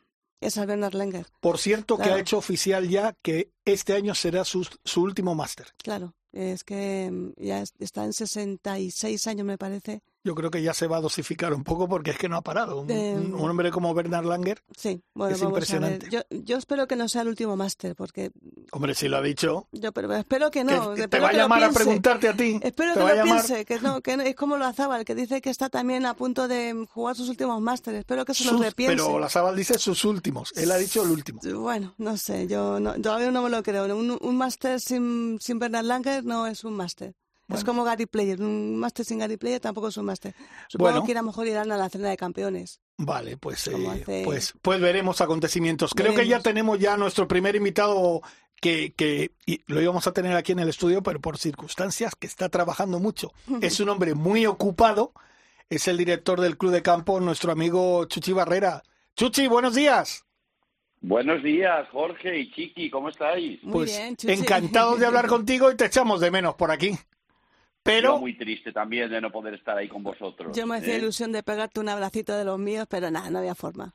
es 0.46 0.67
Bernard 0.67 0.94
Langer. 0.94 1.26
Por 1.41 1.58
cierto, 1.58 1.99
que 1.99 2.11
ha 2.11 2.19
hecho 2.19 2.38
oficial 2.38 2.88
ya 2.88 3.14
que 3.23 3.50
este 3.64 3.94
año 3.94 4.14
será 4.14 4.44
su, 4.44 4.69
su 4.85 5.02
último 5.02 5.35
máster. 5.35 5.67
Claro, 5.82 6.14
es 6.32 6.64
que 6.64 7.11
mm, 7.11 7.32
ya 7.43 7.62
está 7.79 8.05
en 8.05 8.12
66 8.12 9.26
años, 9.26 9.46
me 9.46 9.58
parece, 9.58 10.02
yo 10.25 10.35
creo 10.35 10.50
que 10.50 10.62
ya 10.62 10.73
se 10.73 10.87
va 10.87 10.97
a 10.97 11.00
dosificar 11.00 11.53
un 11.53 11.62
poco 11.62 11.87
porque 11.87 12.11
es 12.11 12.19
que 12.19 12.29
no 12.29 12.37
ha 12.37 12.43
parado. 12.43 12.81
Un, 12.81 13.35
hombre 13.35 13.71
como 13.71 13.93
Bernard 13.94 14.25
Langer 14.25 14.62
sí, 14.76 15.03
bueno, 15.15 15.37
es 15.37 15.43
impresionante. 15.43 16.09
Yo, 16.11 16.23
yo, 16.31 16.56
espero 16.56 16.88
que 16.88 16.97
no 16.97 17.09
sea 17.09 17.23
el 17.23 17.29
último 17.29 17.56
máster 17.56 17.94
porque... 17.94 18.32
Hombre, 18.73 18.94
si 18.94 19.09
lo 19.09 19.19
ha 19.19 19.23
dicho... 19.23 19.69
Yo 19.73 19.93
pero 19.93 20.12
espero 20.15 20.50
que 20.50 20.65
no. 20.65 20.94
te 20.94 21.21
va 21.21 21.29
a 21.29 21.32
llamar 21.32 21.65
a 21.65 21.71
preguntarte 21.71 22.29
a 22.29 22.37
ti. 22.37 22.59
Espero 22.62 22.94
que 22.94 23.00
lo 23.00 23.23
piense, 23.23 23.65
que, 23.65 23.79
no, 23.81 24.00
que 24.00 24.15
es 24.15 24.35
como 24.35 24.56
lo 24.56 24.65
el 24.67 25.05
que 25.05 25.15
dice 25.15 25.41
que 25.41 25.50
está 25.50 25.69
también 25.69 26.06
a 26.06 26.15
punto 26.15 26.49
de 26.49 26.87
jugar 26.91 27.15
sus 27.15 27.29
últimos 27.29 27.61
másteres. 27.61 28.00
Espero 28.00 28.25
que 28.25 28.35
se 28.35 28.50
lo 28.50 28.59
repiense. 28.59 28.97
Pero 28.97 29.19
la 29.19 29.29
Zabal 29.29 29.55
dice 29.55 29.79
sus 29.79 30.05
últimos. 30.05 30.53
Él 30.56 30.71
ha 30.73 30.76
dicho 30.76 31.03
el 31.03 31.11
último. 31.11 31.41
Bueno, 31.61 31.94
no 31.99 32.17
sé, 32.17 32.47
yo 32.47 32.81
no, 32.81 32.94
todavía 33.00 33.31
no 33.31 33.43
me 33.43 33.50
lo 33.50 33.62
creo. 33.62 33.85
Un, 33.97 34.19
un 34.21 34.37
máster 34.37 34.81
sin, 34.81 35.38
sin 35.41 35.59
Bernard 35.59 35.85
Langer 35.85 36.25
no 36.25 36.47
es 36.47 36.64
un 36.64 36.75
máster. 36.75 37.14
Es 37.48 37.64
como 37.64 37.84
Gary 37.84 38.06
Player. 38.06 38.40
Un 38.40 38.76
máster 38.76 39.04
sin 39.04 39.18
Gary 39.18 39.36
Player 39.36 39.60
tampoco 39.60 39.88
es 39.88 39.96
un 39.96 40.06
máster. 40.06 40.34
Supongo 40.68 41.04
que 41.04 41.12
a 41.12 41.16
lo 41.16 41.24
mejor 41.24 41.46
irán 41.46 41.70
a 41.72 41.76
la 41.76 41.88
cena 41.88 42.08
de 42.08 42.16
campeones. 42.16 42.80
Vale, 42.96 43.36
pues, 43.36 43.66
eh, 43.66 44.22
pues, 44.24 44.54
pues 44.62 44.80
veremos 44.80 45.20
acontecimientos. 45.20 45.94
Creo 45.94 46.14
que 46.14 46.26
ya 46.26 46.40
tenemos 46.40 46.78
ya 46.78 46.96
nuestro 46.96 47.28
primer 47.28 47.56
invitado 47.56 48.22
que, 48.60 48.94
que 48.94 49.32
lo 49.66 49.82
íbamos 49.82 50.06
a 50.06 50.12
tener 50.12 50.34
aquí 50.36 50.52
en 50.52 50.60
el 50.60 50.68
estudio, 50.68 51.02
pero 51.02 51.20
por 51.20 51.38
circunstancias 51.38 52.14
que 52.14 52.26
está 52.26 52.48
trabajando 52.48 52.98
mucho. 52.98 53.32
es 53.60 53.80
un 53.80 53.88
hombre 53.90 54.14
muy 54.14 54.46
ocupado. 54.46 55.12
Es 55.70 55.88
el 55.88 55.96
director 55.96 56.40
del 56.40 56.56
Club 56.56 56.72
de 56.72 56.82
Campo, 56.82 57.20
nuestro 57.20 57.52
amigo 57.52 58.04
Chuchi 58.06 58.32
Barrera. 58.32 58.82
Chuchi, 59.16 59.48
buenos 59.48 59.74
días. 59.74 60.24
Buenos 61.00 61.42
días, 61.42 61.86
Jorge 61.90 62.38
y 62.38 62.50
Chiqui, 62.50 62.88
¿cómo 62.88 63.10
estáis? 63.10 63.62
Muy 63.62 63.72
pues 63.72 63.90
bien, 63.90 64.16
Chuchi. 64.16 64.32
encantados 64.32 64.98
de 64.98 65.06
hablar 65.06 65.26
contigo 65.28 65.70
y 65.70 65.76
te 65.76 65.84
echamos 65.84 66.20
de 66.20 66.30
menos 66.30 66.54
por 66.54 66.70
aquí. 66.70 66.98
Pero... 67.85 68.19
muy 68.19 68.37
triste 68.37 68.73
también 68.73 69.11
de 69.11 69.21
no 69.21 69.31
poder 69.31 69.55
estar 69.55 69.76
ahí 69.76 69.88
con 69.88 70.03
vosotros. 70.03 70.57
Yo 70.57 70.67
me 70.67 70.79
hacía 70.79 70.95
¿eh? 70.95 70.99
ilusión 70.99 71.31
de 71.33 71.43
pegarte 71.43 71.81
un 71.81 71.88
abracito 71.91 72.37
de 72.37 72.45
los 72.45 72.59
míos, 72.59 72.87
pero 72.88 73.11
nada, 73.11 73.31
no 73.31 73.38
había 73.38 73.55
forma. 73.55 73.95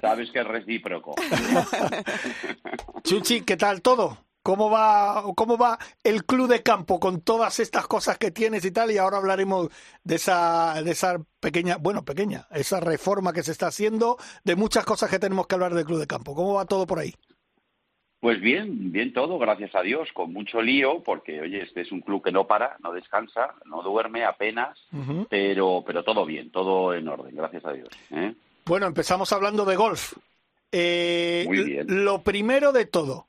Sabes 0.00 0.30
que 0.30 0.40
es 0.40 0.46
recíproco. 0.46 1.14
Chuchi, 3.04 3.42
¿qué 3.42 3.56
tal 3.56 3.80
todo? 3.80 4.18
¿Cómo 4.42 4.70
va, 4.70 5.24
¿Cómo 5.36 5.56
va 5.56 5.78
el 6.02 6.24
club 6.24 6.48
de 6.48 6.62
campo 6.62 7.00
con 7.00 7.20
todas 7.20 7.60
estas 7.60 7.86
cosas 7.86 8.18
que 8.18 8.30
tienes 8.30 8.64
y 8.64 8.70
tal? 8.70 8.90
Y 8.90 8.98
ahora 8.98 9.18
hablaremos 9.18 9.68
de 10.04 10.16
esa, 10.16 10.82
de 10.82 10.90
esa 10.90 11.20
pequeña, 11.40 11.76
bueno, 11.78 12.04
pequeña, 12.04 12.46
esa 12.52 12.80
reforma 12.80 13.32
que 13.32 13.42
se 13.42 13.52
está 13.52 13.68
haciendo, 13.68 14.18
de 14.44 14.56
muchas 14.56 14.84
cosas 14.84 15.10
que 15.10 15.18
tenemos 15.18 15.46
que 15.46 15.54
hablar 15.56 15.74
del 15.74 15.84
club 15.84 15.98
de 15.98 16.06
campo. 16.06 16.34
¿Cómo 16.34 16.54
va 16.54 16.64
todo 16.64 16.86
por 16.86 16.98
ahí? 16.98 17.14
Pues 18.20 18.40
bien, 18.40 18.92
bien 18.92 19.12
todo, 19.12 19.38
gracias 19.38 19.74
a 19.74 19.82
Dios, 19.82 20.10
con 20.12 20.32
mucho 20.32 20.62
lío, 20.62 21.02
porque 21.02 21.40
oye, 21.40 21.62
este 21.62 21.82
es 21.82 21.92
un 21.92 22.00
club 22.00 22.24
que 22.24 22.32
no 22.32 22.46
para, 22.46 22.76
no 22.82 22.92
descansa, 22.92 23.54
no 23.66 23.82
duerme 23.82 24.24
apenas, 24.24 24.78
pero, 25.28 25.84
pero 25.86 26.02
todo 26.02 26.24
bien, 26.24 26.50
todo 26.50 26.94
en 26.94 27.06
orden, 27.08 27.36
gracias 27.36 27.64
a 27.66 27.72
Dios. 27.72 27.88
¿eh? 28.10 28.34
Bueno, 28.64 28.86
empezamos 28.86 29.32
hablando 29.32 29.66
de 29.66 29.76
golf. 29.76 30.14
Eh, 30.72 31.44
Muy 31.46 31.64
bien. 31.64 32.04
Lo 32.04 32.22
primero 32.22 32.72
de 32.72 32.86
todo, 32.86 33.28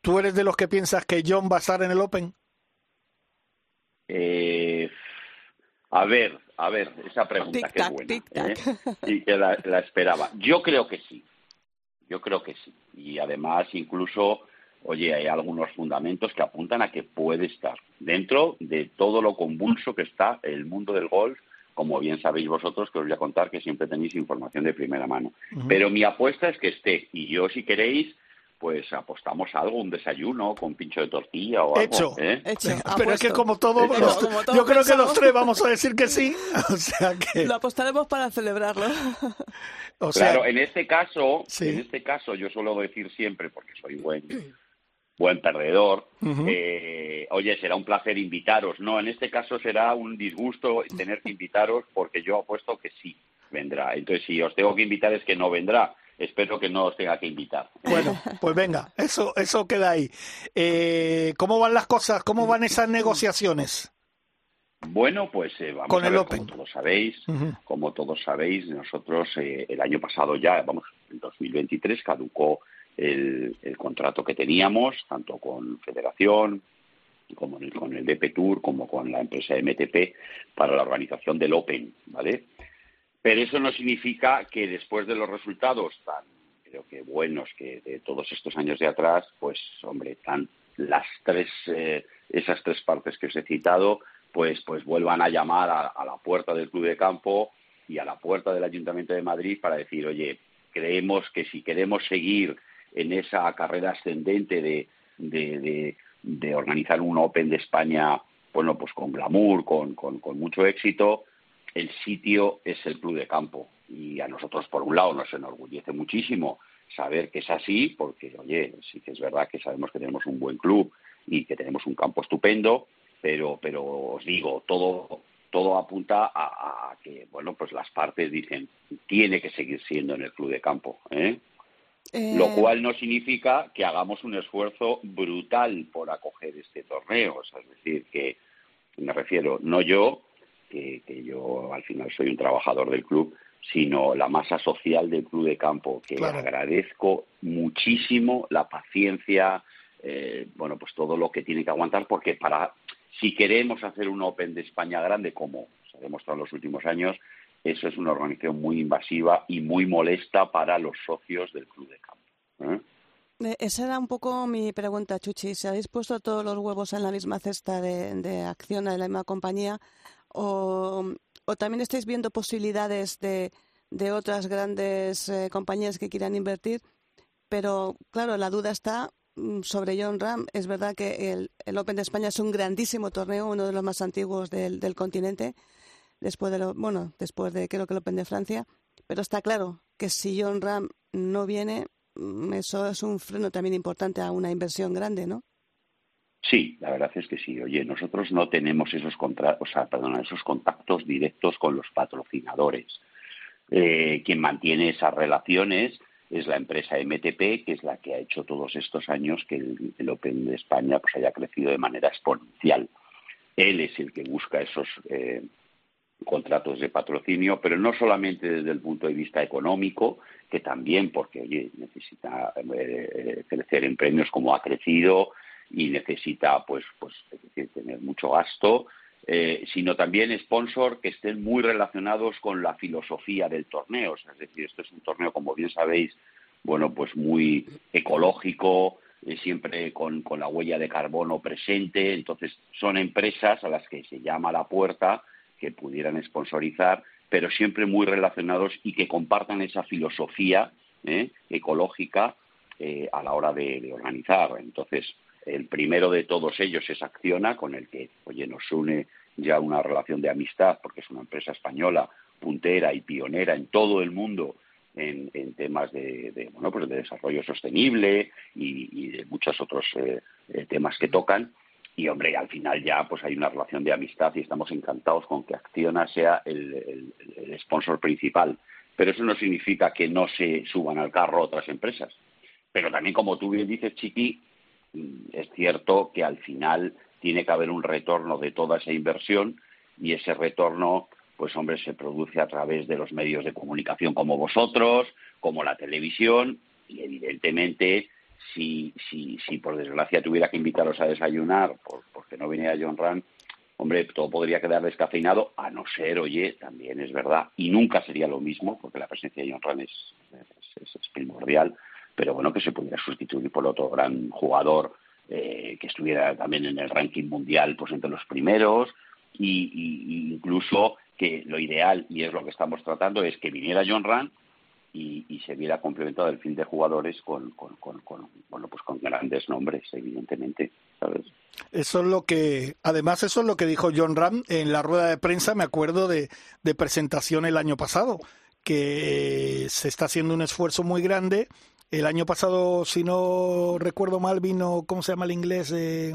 ¿tú 0.00 0.18
eres 0.18 0.34
de 0.34 0.44
los 0.44 0.56
que 0.56 0.68
piensas 0.68 1.06
que 1.06 1.22
John 1.24 1.48
va 1.50 1.56
a 1.56 1.60
estar 1.60 1.82
en 1.82 1.92
el 1.92 2.00
Open? 2.00 2.34
Eh, 4.08 4.90
a 5.90 6.04
ver, 6.04 6.38
a 6.56 6.68
ver, 6.68 6.92
esa 7.06 7.28
pregunta 7.28 7.68
que 7.68 7.80
es 7.80 7.90
buena 7.90 8.14
¿eh? 8.14 8.54
y 9.06 9.22
que 9.22 9.36
la 9.36 9.78
esperaba. 9.78 10.30
Yo 10.34 10.62
creo 10.62 10.88
que 10.88 10.98
sí. 11.08 11.24
Yo 12.08 12.20
creo 12.20 12.42
que 12.42 12.54
sí. 12.64 12.72
Y 12.96 13.18
además, 13.18 13.68
incluso 13.72 14.42
oye, 14.84 15.14
hay 15.14 15.26
algunos 15.26 15.70
fundamentos 15.72 16.32
que 16.34 16.42
apuntan 16.42 16.82
a 16.82 16.90
que 16.90 17.02
puede 17.02 17.46
estar 17.46 17.78
dentro 18.00 18.56
de 18.60 18.90
todo 18.96 19.22
lo 19.22 19.36
convulso 19.36 19.94
que 19.94 20.02
está 20.02 20.40
el 20.42 20.64
mundo 20.64 20.92
del 20.92 21.08
golf, 21.08 21.38
como 21.74 21.98
bien 22.00 22.20
sabéis 22.20 22.48
vosotros, 22.48 22.90
que 22.90 22.98
os 22.98 23.04
voy 23.04 23.12
a 23.12 23.18
contar 23.18 23.50
que 23.50 23.60
siempre 23.60 23.86
tenéis 23.86 24.14
información 24.14 24.64
de 24.64 24.74
primera 24.74 25.06
mano. 25.06 25.32
Pero 25.68 25.88
mi 25.88 26.04
apuesta 26.04 26.48
es 26.48 26.58
que 26.58 26.68
esté, 26.68 27.08
y 27.12 27.28
yo 27.28 27.48
si 27.48 27.62
queréis, 27.62 28.14
pues 28.62 28.92
apostamos 28.92 29.52
algo, 29.54 29.78
un 29.78 29.90
desayuno 29.90 30.54
con 30.54 30.76
pincho 30.76 31.00
de 31.00 31.08
tortilla 31.08 31.64
o 31.64 31.76
algo. 31.76 31.80
Hecho. 31.80 32.14
¿eh? 32.16 32.40
Pero 32.96 33.12
es 33.12 33.20
que 33.20 33.30
como 33.30 33.58
todo, 33.58 33.88
yo 34.54 34.64
creo 34.64 34.84
que 34.84 34.94
los 34.94 35.12
tres 35.14 35.32
vamos 35.32 35.60
a 35.64 35.68
decir 35.68 35.96
que 35.96 36.06
sí. 36.06 36.32
O 36.72 36.76
sea 36.76 37.14
que... 37.18 37.44
Lo 37.44 37.56
apostaremos 37.56 38.06
para 38.06 38.30
celebrarlo. 38.30 38.86
o 39.98 40.12
sea... 40.12 40.30
Claro, 40.30 40.46
en 40.46 40.58
este 40.58 40.86
caso, 40.86 41.44
en 41.60 41.80
este 41.80 42.04
caso 42.04 42.36
yo 42.36 42.48
suelo 42.50 42.76
decir 42.76 43.10
siempre, 43.16 43.50
porque 43.50 43.72
soy 43.80 43.96
buen 43.96 44.22
buen 45.18 45.40
perdedor, 45.40 46.08
eh, 46.46 47.26
oye, 47.30 47.58
será 47.58 47.74
un 47.74 47.84
placer 47.84 48.16
invitaros. 48.16 48.78
No, 48.78 49.00
en 49.00 49.08
este 49.08 49.28
caso 49.28 49.58
será 49.58 49.92
un 49.94 50.16
disgusto 50.16 50.84
tener 50.96 51.20
que 51.20 51.30
invitaros 51.30 51.84
porque 51.92 52.22
yo 52.22 52.38
apuesto 52.38 52.78
que 52.78 52.90
sí 53.02 53.16
vendrá. 53.50 53.94
Entonces, 53.94 54.24
si 54.24 54.40
os 54.40 54.54
tengo 54.54 54.74
que 54.74 54.82
invitar 54.82 55.12
es 55.12 55.24
que 55.24 55.36
no 55.36 55.50
vendrá. 55.50 55.94
Espero 56.18 56.58
que 56.60 56.68
no 56.68 56.86
os 56.86 56.96
tenga 56.96 57.18
que 57.18 57.26
invitar. 57.26 57.70
Bueno, 57.82 58.20
pues 58.40 58.54
venga, 58.54 58.92
eso, 58.96 59.32
eso 59.36 59.66
queda 59.66 59.90
ahí. 59.90 60.10
Eh, 60.54 61.34
¿Cómo 61.36 61.58
van 61.58 61.74
las 61.74 61.86
cosas? 61.86 62.22
¿Cómo 62.22 62.46
van 62.46 62.64
esas 62.64 62.88
negociaciones? 62.88 63.92
Bueno, 64.88 65.30
pues 65.30 65.52
eh, 65.60 65.72
vamos 65.72 65.88
Con 65.88 66.04
a 66.04 66.08
el 66.08 66.12
ver, 66.14 66.22
Open. 66.22 66.38
como 66.38 66.56
todos 66.56 66.70
sabéis, 66.70 67.16
como 67.64 67.92
todos 67.92 68.22
sabéis, 68.22 68.66
nosotros 68.66 69.28
el 69.36 69.80
año 69.80 70.00
pasado 70.00 70.34
ya, 70.36 70.62
vamos, 70.62 70.84
en 71.10 71.20
2023 71.20 72.02
caducó 72.02 72.60
el, 72.96 73.56
el, 73.62 73.76
contrato 73.76 74.24
que 74.24 74.34
teníamos, 74.34 74.96
tanto 75.08 75.38
con 75.38 75.78
Federación, 75.80 76.62
como 77.34 77.58
con 77.78 77.96
el 77.96 78.04
DP 78.04 78.34
Tour, 78.34 78.60
como 78.60 78.86
con 78.86 79.10
la 79.10 79.20
empresa 79.20 79.54
MTP, 79.54 80.14
para 80.54 80.76
la 80.76 80.82
organización 80.82 81.38
del 81.38 81.52
Open, 81.54 81.94
¿vale? 82.06 82.44
Pero 83.22 83.40
eso 83.40 83.60
no 83.60 83.72
significa 83.72 84.44
que 84.50 84.66
después 84.66 85.06
de 85.06 85.14
los 85.14 85.30
resultados 85.30 85.94
tan, 86.04 86.24
creo 86.64 86.86
que 86.88 87.02
buenos 87.02 87.48
que 87.56 87.80
de 87.84 88.00
todos 88.00 88.30
estos 88.32 88.56
años 88.56 88.78
de 88.78 88.88
atrás, 88.88 89.26
pues, 89.38 89.60
hombre, 89.82 90.16
tan 90.16 90.48
las 90.76 91.06
tres, 91.22 91.48
eh, 91.66 92.04
esas 92.28 92.62
tres 92.62 92.82
partes 92.82 93.16
que 93.18 93.26
os 93.26 93.36
he 93.36 93.42
citado, 93.42 94.00
pues, 94.32 94.62
pues 94.64 94.84
vuelvan 94.84 95.22
a 95.22 95.28
llamar 95.28 95.70
a, 95.70 96.04
la 96.04 96.16
puerta 96.16 96.54
del 96.54 96.70
Club 96.70 96.86
de 96.86 96.96
Campo 96.96 97.52
y 97.86 97.98
a 97.98 98.04
la 98.04 98.18
puerta 98.18 98.52
del 98.52 98.64
Ayuntamiento 98.64 99.12
de 99.12 99.22
Madrid 99.22 99.58
para 99.60 99.76
decir, 99.76 100.06
oye, 100.06 100.38
creemos 100.72 101.28
que 101.30 101.44
si 101.44 101.62
queremos 101.62 102.04
seguir 102.06 102.56
en 102.94 103.12
esa 103.12 103.52
carrera 103.54 103.90
ascendente 103.90 104.62
de, 104.62 104.88
de, 105.18 105.58
de, 105.60 105.96
de, 106.22 106.54
organizar 106.54 107.00
un 107.00 107.18
Open 107.18 107.50
de 107.50 107.56
España, 107.56 108.20
bueno, 108.52 108.76
pues 108.78 108.92
con 108.92 109.12
glamour, 109.12 109.64
con, 109.64 109.94
con, 109.94 110.38
mucho 110.38 110.66
éxito, 110.66 111.24
el 111.74 111.90
sitio 112.04 112.60
es 112.64 112.84
el 112.86 113.00
club 113.00 113.16
de 113.16 113.26
campo. 113.26 113.68
Y 113.88 114.20
a 114.20 114.28
nosotros, 114.28 114.66
por 114.68 114.82
un 114.82 114.96
lado, 114.96 115.12
nos 115.12 115.32
enorgullece 115.32 115.92
muchísimo 115.92 116.58
saber 116.94 117.30
que 117.30 117.40
es 117.40 117.50
así, 117.50 117.90
porque, 117.90 118.34
oye, 118.38 118.74
sí 118.90 119.00
que 119.00 119.12
es 119.12 119.20
verdad 119.20 119.48
que 119.48 119.58
sabemos 119.58 119.90
que 119.90 119.98
tenemos 119.98 120.24
un 120.26 120.38
buen 120.38 120.58
club 120.58 120.92
y 121.26 121.44
que 121.44 121.56
tenemos 121.56 121.86
un 121.86 121.94
campo 121.94 122.22
estupendo, 122.22 122.88
pero, 123.20 123.58
pero 123.60 123.84
os 123.84 124.24
digo, 124.24 124.64
todo, 124.66 125.22
todo 125.50 125.78
apunta 125.78 126.32
a, 126.34 126.90
a 126.90 126.98
que, 127.02 127.26
bueno, 127.30 127.54
pues 127.54 127.72
las 127.72 127.90
partes 127.90 128.30
dicen, 128.30 128.68
tiene 129.06 129.40
que 129.40 129.50
seguir 129.50 129.80
siendo 129.82 130.14
en 130.14 130.22
el 130.22 130.32
club 130.32 130.50
de 130.50 130.60
campo, 130.60 131.00
¿eh? 131.10 131.38
Eh... 132.12 132.34
Lo 132.36 132.48
cual 132.54 132.82
no 132.82 132.92
significa 132.94 133.70
que 133.74 133.84
hagamos 133.84 134.22
un 134.24 134.34
esfuerzo 134.34 135.00
brutal 135.02 135.86
por 135.92 136.10
acoger 136.10 136.56
este 136.58 136.82
torneo. 136.82 137.36
O 137.36 137.44
sea, 137.44 137.60
es 137.60 137.68
decir, 137.68 138.04
que 138.10 138.36
me 138.98 139.12
refiero, 139.12 139.58
no 139.62 139.80
yo, 139.80 140.22
que, 140.72 141.02
que, 141.06 141.22
yo 141.22 141.72
al 141.72 141.82
final 141.82 142.10
soy 142.16 142.30
un 142.30 142.36
trabajador 142.36 142.90
del 142.90 143.04
club, 143.04 143.34
sino 143.72 144.14
la 144.14 144.28
masa 144.28 144.58
social 144.58 145.10
del 145.10 145.24
club 145.24 145.44
de 145.44 145.56
campo, 145.56 146.02
que 146.06 146.16
claro. 146.16 146.38
agradezco 146.38 147.26
muchísimo 147.42 148.46
la 148.50 148.68
paciencia, 148.68 149.62
eh, 150.02 150.48
bueno, 150.56 150.78
pues 150.78 150.94
todo 150.94 151.16
lo 151.16 151.30
que 151.30 151.42
tiene 151.42 151.64
que 151.64 151.70
aguantar, 151.70 152.06
porque 152.06 152.34
para 152.34 152.72
si 153.20 153.34
queremos 153.34 153.84
hacer 153.84 154.08
un 154.08 154.22
Open 154.22 154.54
de 154.54 154.62
España 154.62 155.00
grande, 155.00 155.32
como 155.32 155.68
se 155.90 155.98
ha 155.98 156.00
demostrado 156.00 156.38
en 156.38 156.44
los 156.44 156.52
últimos 156.52 156.84
años, 156.86 157.16
eso 157.62 157.86
es 157.86 157.96
una 157.96 158.12
organización 158.12 158.60
muy 158.60 158.80
invasiva 158.80 159.44
y 159.46 159.60
muy 159.60 159.86
molesta 159.86 160.50
para 160.50 160.78
los 160.78 160.96
socios 161.06 161.52
del 161.52 161.68
club 161.68 161.88
de 161.88 161.98
campo. 161.98 162.74
¿eh? 162.74 162.80
Esa 163.58 163.86
era 163.86 163.98
un 163.98 164.06
poco 164.06 164.46
mi 164.46 164.72
pregunta, 164.72 165.18
Chuchi. 165.18 165.54
¿Se 165.54 165.68
habéis 165.68 165.88
puesto 165.88 166.20
todos 166.20 166.44
los 166.44 166.56
huevos 166.58 166.92
en 166.92 167.02
la 167.02 167.10
misma 167.10 167.38
cesta 167.38 167.80
de, 167.80 168.14
de 168.22 168.42
acción 168.42 168.84
de 168.84 168.98
la 168.98 169.08
misma 169.08 169.24
compañía? 169.24 169.80
¿O, 170.34 171.14
también 171.58 171.80
estáis 171.80 172.06
viendo 172.06 172.30
posibilidades 172.30 173.18
de, 173.18 173.52
de 173.90 174.12
otras 174.12 174.46
grandes 174.46 175.28
eh, 175.28 175.48
compañías 175.50 175.98
que 175.98 176.08
quieran 176.08 176.34
invertir? 176.34 176.82
Pero, 177.48 177.96
claro, 178.10 178.36
la 178.38 178.48
duda 178.48 178.70
está 178.70 179.10
mm, 179.36 179.60
sobre 179.62 180.02
John 180.02 180.18
Ram. 180.18 180.46
Es 180.52 180.66
verdad 180.66 180.94
que 180.94 181.32
el, 181.32 181.50
el 181.66 181.78
Open 181.78 181.96
de 181.96 182.02
España 182.02 182.28
es 182.28 182.38
un 182.38 182.50
grandísimo 182.50 183.10
torneo, 183.10 183.50
uno 183.50 183.66
de 183.66 183.72
los 183.72 183.82
más 183.82 184.00
antiguos 184.00 184.48
del, 184.50 184.94
continente 184.94 185.54
después 186.20 186.52
de 186.52 186.58
lo, 186.58 186.72
bueno, 186.72 187.12
después 187.18 187.52
de 187.52 187.68
creo 187.68 187.86
que 187.86 187.94
el 187.94 187.98
Open 187.98 188.16
de 188.16 188.24
Francia, 188.24 188.66
pero 189.06 189.20
está 189.20 189.42
claro 189.42 189.82
que 189.96 190.08
si 190.08 190.40
John 190.40 190.60
Ram 190.60 190.88
no 191.12 191.46
viene, 191.46 191.88
eso 192.54 192.86
es 192.86 193.02
un 193.02 193.18
freno 193.18 193.50
también 193.50 193.74
importante 193.74 194.20
a 194.20 194.30
una 194.30 194.50
inversión 194.50 194.94
grande, 194.94 195.26
¿no? 195.26 195.42
Sí, 196.42 196.76
la 196.80 196.90
verdad 196.90 197.10
es 197.14 197.28
que 197.28 197.38
sí. 197.38 197.60
Oye, 197.60 197.84
nosotros 197.84 198.32
no 198.32 198.48
tenemos 198.48 198.92
esos 198.92 199.16
contra 199.16 199.56
o 199.60 199.66
sea, 199.66 199.86
perdona, 199.86 200.20
esos 200.20 200.42
contactos 200.42 201.06
directos 201.06 201.56
con 201.58 201.76
los 201.76 201.86
patrocinadores. 201.94 203.00
Eh, 203.70 204.22
quien 204.24 204.40
mantiene 204.40 204.90
esas 204.90 205.14
relaciones 205.14 205.98
es 206.30 206.46
la 206.46 206.56
empresa 206.56 206.96
MTP, 206.98 207.64
que 207.64 207.72
es 207.72 207.82
la 207.84 207.98
que 207.98 208.14
ha 208.14 208.18
hecho 208.18 208.44
todos 208.44 208.74
estos 208.74 209.08
años 209.08 209.44
que 209.48 209.56
el, 209.56 209.94
el 209.98 210.08
Open 210.08 210.46
de 210.46 210.56
España 210.56 210.98
pues 210.98 211.14
haya 211.16 211.30
crecido 211.30 211.70
de 211.70 211.78
manera 211.78 212.08
exponencial. 212.08 212.88
Él 213.56 213.80
es 213.80 213.98
el 213.98 214.12
que 214.12 214.24
busca 214.24 214.60
esos 214.60 214.88
eh, 215.08 215.42
contratos 216.24 216.80
de 216.80 216.88
patrocinio, 216.88 217.60
pero 217.60 217.76
no 217.76 217.92
solamente 217.94 218.48
desde 218.48 218.70
el 218.70 218.80
punto 218.80 219.06
de 219.06 219.14
vista 219.14 219.42
económico, 219.42 220.18
que 220.50 220.60
también 220.60 221.10
porque 221.10 221.42
oye, 221.42 221.70
necesita 221.76 222.52
eh, 222.56 223.44
crecer 223.46 223.84
en 223.84 223.96
premios 223.96 224.30
como 224.30 224.54
ha 224.54 224.62
crecido 224.62 225.32
y 225.72 225.88
necesita 225.88 226.64
pues 226.64 226.84
pues 226.98 227.14
tener 227.74 228.00
mucho 228.00 228.30
gasto, 228.30 228.86
eh, 229.26 229.64
sino 229.72 229.96
también 229.96 230.36
sponsor 230.40 231.00
que 231.00 231.08
estén 231.08 231.42
muy 231.42 231.62
relacionados 231.62 232.38
con 232.40 232.62
la 232.62 232.74
filosofía 232.74 233.48
del 233.48 233.66
torneo, 233.66 234.14
es 234.14 234.38
decir, 234.38 234.66
esto 234.66 234.82
es 234.82 234.92
un 234.92 235.00
torneo 235.00 235.32
como 235.32 235.54
bien 235.54 235.70
sabéis, 235.70 236.16
bueno, 236.62 236.92
pues 236.94 237.14
muy 237.16 237.66
ecológico, 237.92 238.98
eh, 239.24 239.36
siempre 239.36 239.92
con, 239.92 240.22
con 240.22 240.40
la 240.40 240.48
huella 240.48 240.78
de 240.78 240.88
carbono 240.88 241.40
presente, 241.40 242.12
entonces 242.12 242.56
son 242.72 242.96
empresas 242.96 243.62
a 243.64 243.68
las 243.68 243.88
que 243.88 244.04
se 244.04 244.20
llama 244.20 244.52
la 244.52 244.64
puerta 244.64 245.22
que 245.58 245.70
pudieran 245.70 246.22
sponsorizar, 246.24 247.04
pero 247.28 247.48
siempre 247.50 247.86
muy 247.86 248.04
relacionados 248.04 248.72
y 248.82 248.92
que 248.92 249.06
compartan 249.06 249.62
esa 249.62 249.84
filosofía 249.84 250.72
¿eh? 251.04 251.30
ecológica 251.48 252.34
eh, 252.80 253.08
a 253.12 253.22
la 253.22 253.32
hora 253.32 253.52
de, 253.52 253.92
organizar. 253.92 254.50
Entonces, 254.58 255.06
el 255.46 255.66
primero 255.66 256.10
de 256.10 256.24
todos 256.24 256.58
ellos 256.60 256.88
es 256.88 257.02
Acciona, 257.02 257.56
con 257.56 257.74
el 257.74 257.88
que, 257.88 258.10
oye, 258.24 258.46
nos 258.46 258.70
une 258.70 259.06
ya 259.36 259.60
una 259.60 259.82
relación 259.82 260.20
de 260.20 260.30
amistad, 260.30 260.78
porque 260.82 261.00
es 261.00 261.10
una 261.10 261.20
empresa 261.20 261.52
española 261.52 262.08
puntera 262.38 262.92
y 262.92 263.00
pionera 263.00 263.54
en 263.54 263.66
todo 263.66 264.02
el 264.02 264.10
mundo 264.10 264.56
en, 264.94 265.30
temas 265.54 265.90
de, 265.92 266.32
de, 266.32 266.48
bueno, 266.52 266.70
pues 266.70 266.88
de 266.88 266.96
desarrollo 266.96 267.42
sostenible 267.42 268.30
y, 268.54 269.08
de 269.08 269.24
muchos 269.26 269.58
otros 269.60 269.86
eh, 269.96 270.20
temas 270.68 270.98
que 270.98 271.08
tocan 271.08 271.52
y 271.94 272.08
hombre, 272.08 272.36
al 272.36 272.48
final 272.48 272.82
ya 272.82 273.06
pues 273.08 273.22
hay 273.22 273.36
una 273.36 273.50
relación 273.50 273.84
de 273.84 273.92
amistad 273.92 274.32
y 274.34 274.40
estamos 274.40 274.70
encantados 274.70 275.26
con 275.26 275.44
que 275.44 275.54
Acciona 275.54 276.06
sea 276.08 276.42
el, 276.44 276.74
el, 276.74 277.14
el, 277.36 277.60
sponsor 277.60 278.00
principal. 278.00 278.58
Pero 278.96 279.10
eso 279.10 279.24
no 279.24 279.34
significa 279.34 279.92
que 279.92 280.08
no 280.08 280.26
se 280.28 280.64
suban 280.66 280.98
al 280.98 281.10
carro 281.10 281.42
otras 281.42 281.68
empresas. 281.68 282.14
Pero 282.72 282.90
también, 282.90 283.14
como 283.14 283.38
tú 283.38 283.50
bien 283.50 283.66
dices, 283.66 283.94
Chiqui, 283.94 284.40
es 285.32 285.48
cierto 285.54 286.10
que 286.14 286.24
al 286.24 286.38
final 286.38 286.94
tiene 287.20 287.44
que 287.44 287.52
haber 287.52 287.70
un 287.70 287.82
retorno 287.82 288.38
de 288.38 288.52
toda 288.52 288.78
esa 288.78 288.92
inversión 288.92 289.60
y 290.00 290.12
ese 290.12 290.34
retorno, 290.34 291.08
pues 291.36 291.54
hombre, 291.56 291.78
se 291.78 291.94
produce 291.94 292.40
a 292.40 292.48
través 292.48 292.86
de 292.88 292.96
los 292.96 293.12
medios 293.12 293.44
de 293.44 293.52
comunicación 293.52 294.14
como 294.14 294.36
vosotros, 294.36 295.08
como 295.40 295.62
la 295.62 295.76
televisión 295.76 296.58
y 296.88 297.00
evidentemente 297.00 298.08
si, 298.54 298.92
si, 299.08 299.38
si 299.46 299.58
por 299.58 299.76
desgracia 299.76 300.22
tuviera 300.22 300.48
que 300.48 300.56
invitarlos 300.56 301.00
a 301.00 301.06
desayunar 301.06 301.76
por, 301.84 302.02
porque 302.12 302.36
no 302.36 302.48
viniera 302.48 302.76
John 302.78 302.96
Rand, 302.96 303.22
hombre, 303.76 304.04
todo 304.04 304.30
podría 304.30 304.60
quedar 304.60 304.82
descafeinado, 304.82 305.52
a 305.56 305.70
no 305.70 305.84
ser, 305.96 306.18
oye, 306.18 306.56
también 306.60 307.00
es 307.00 307.12
verdad, 307.12 307.48
y 307.56 307.70
nunca 307.70 308.02
sería 308.02 308.28
lo 308.28 308.40
mismo, 308.40 308.78
porque 308.80 308.98
la 308.98 309.08
presencia 309.08 309.42
de 309.42 309.52
John 309.52 309.62
Rand 309.62 309.80
es, 309.82 310.14
es, 310.80 310.96
es 310.96 311.08
primordial, 311.08 311.74
pero 312.14 312.34
bueno, 312.34 312.52
que 312.52 312.60
se 312.60 312.72
pudiera 312.72 313.02
sustituir 313.02 313.50
por 313.50 313.66
otro 313.66 313.88
gran 313.90 314.30
jugador 314.30 314.94
eh, 315.28 315.78
que 315.80 315.86
estuviera 315.86 316.36
también 316.36 316.66
en 316.66 316.78
el 316.78 316.90
ranking 316.90 317.24
mundial, 317.24 317.76
pues 317.76 317.92
entre 317.92 318.10
los 318.10 318.24
primeros, 318.26 318.90
y, 319.32 320.32
incluso 320.34 320.96
que 321.16 321.42
lo 321.46 321.58
ideal, 321.58 322.06
y 322.08 322.24
es 322.24 322.32
lo 322.32 322.44
que 322.44 322.50
estamos 322.50 322.82
tratando, 322.84 323.22
es 323.22 323.38
que 323.38 323.50
viniera 323.50 323.84
John 323.86 324.04
Rand 324.04 324.30
y, 324.92 325.40
se 325.46 325.54
viera 325.56 325.80
complementado 325.80 326.28
el 326.28 326.38
fin 326.38 326.54
de 326.54 326.64
jugadores 326.64 327.20
con, 327.22 327.50
con, 327.50 327.78
bueno, 328.48 328.68
pues 328.68 328.82
con 328.84 329.00
grandes 329.00 329.48
nombres, 329.48 329.82
evidentemente, 329.92 330.70
¿sabes? 331.00 331.26
Eso 331.72 332.00
es 332.00 332.06
lo 332.06 332.22
que, 332.24 332.76
además, 332.82 333.22
eso 333.24 333.40
es 333.40 333.46
lo 333.46 333.56
que 333.56 333.66
dijo 333.66 333.90
John 333.94 334.14
Ram 334.14 334.44
en 334.48 334.70
la 334.70 334.82
rueda 334.82 335.08
de 335.08 335.18
prensa, 335.18 335.54
me 335.54 335.64
acuerdo 335.64 336.06
de, 336.06 336.28
de 336.62 336.74
presentación 336.74 337.44
el 337.44 337.56
año 337.56 337.76
pasado, 337.76 338.20
que 338.62 339.66
se 339.68 339.88
está 339.88 340.04
haciendo 340.04 340.34
un 340.34 340.42
esfuerzo 340.42 340.84
muy 340.84 341.02
grande 341.02 341.48
el 341.92 342.06
año 342.06 342.24
pasado, 342.24 342.86
si 342.86 343.04
no 343.04 343.76
recuerdo 343.78 344.18
mal, 344.18 344.40
vino, 344.40 344.84
¿cómo 344.86 345.02
se 345.02 345.12
llama 345.12 345.26
el 345.26 345.32
inglés? 345.32 345.72
Eh, 345.76 346.14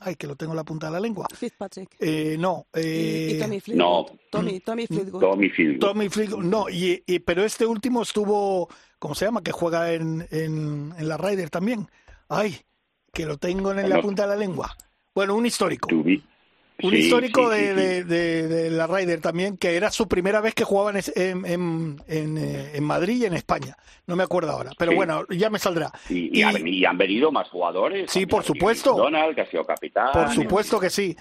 ay, 0.00 0.14
que 0.14 0.28
lo 0.28 0.36
tengo 0.36 0.52
en 0.52 0.56
la 0.56 0.64
punta 0.64 0.86
de 0.86 0.92
la 0.92 1.00
lengua. 1.00 1.26
Fitzpatrick. 1.34 1.96
Eh, 1.98 2.36
no. 2.38 2.68
Eh, 2.72 3.32
y, 3.34 3.38
Tommy 3.40 3.60
Fleetwood. 3.60 3.84
No. 3.84 4.06
Tommy, 4.30 4.60
Tommy 4.60 4.86
Fleetwood. 4.86 5.20
Tommy 5.20 5.50
Fleetwood. 5.50 5.80
Tommy 5.80 6.08
Fleetwood. 6.08 6.44
No, 6.44 6.68
y, 6.70 7.02
y, 7.04 7.18
pero 7.18 7.44
este 7.44 7.66
último 7.66 8.02
estuvo, 8.02 8.68
¿cómo 9.00 9.16
se 9.16 9.24
llama? 9.24 9.42
Que 9.42 9.50
juega 9.50 9.92
en, 9.92 10.28
en, 10.30 10.94
en 10.96 11.08
la 11.08 11.16
Ryder 11.16 11.50
también. 11.50 11.88
Ay, 12.28 12.60
que 13.12 13.26
lo 13.26 13.36
tengo 13.36 13.72
en 13.72 13.90
la 13.90 14.00
punta 14.00 14.22
de 14.22 14.28
la 14.28 14.36
lengua. 14.36 14.76
Bueno, 15.12 15.34
un 15.34 15.44
histórico. 15.44 15.88
Un 16.82 16.94
histórico 16.94 17.48
de, 17.48 18.04
de, 18.04 18.70
la 18.70 18.86
Ryder 18.86 19.20
también, 19.20 19.56
que 19.56 19.76
era 19.76 19.90
su 19.90 20.08
primera 20.08 20.40
vez 20.40 20.54
que 20.54 20.64
jugaban 20.64 20.96
en, 21.14 21.46
en, 21.46 22.02
eh, 22.06 22.70
en, 22.74 22.84
Madrid 22.84 23.22
y 23.22 23.24
en 23.24 23.34
España. 23.34 23.76
No 24.06 24.14
me 24.14 24.22
acuerdo 24.22 24.52
ahora, 24.52 24.72
pero 24.78 24.94
bueno, 24.94 25.24
ya 25.30 25.48
me 25.48 25.58
saldrá. 25.58 25.90
Y, 26.10 26.42
han, 26.42 26.98
venido 26.98 27.32
más 27.32 27.48
jugadores. 27.48 28.10
Sí, 28.10 28.26
por 28.26 28.44
supuesto. 28.44 28.94
Donald, 28.94 29.34
que 29.34 29.40
ha 29.40 29.50
sido 29.50 29.64
capitán. 29.64 30.10
Por 30.12 30.30
supuesto 30.30 30.78
que 30.78 30.90
sí. 30.90 31.16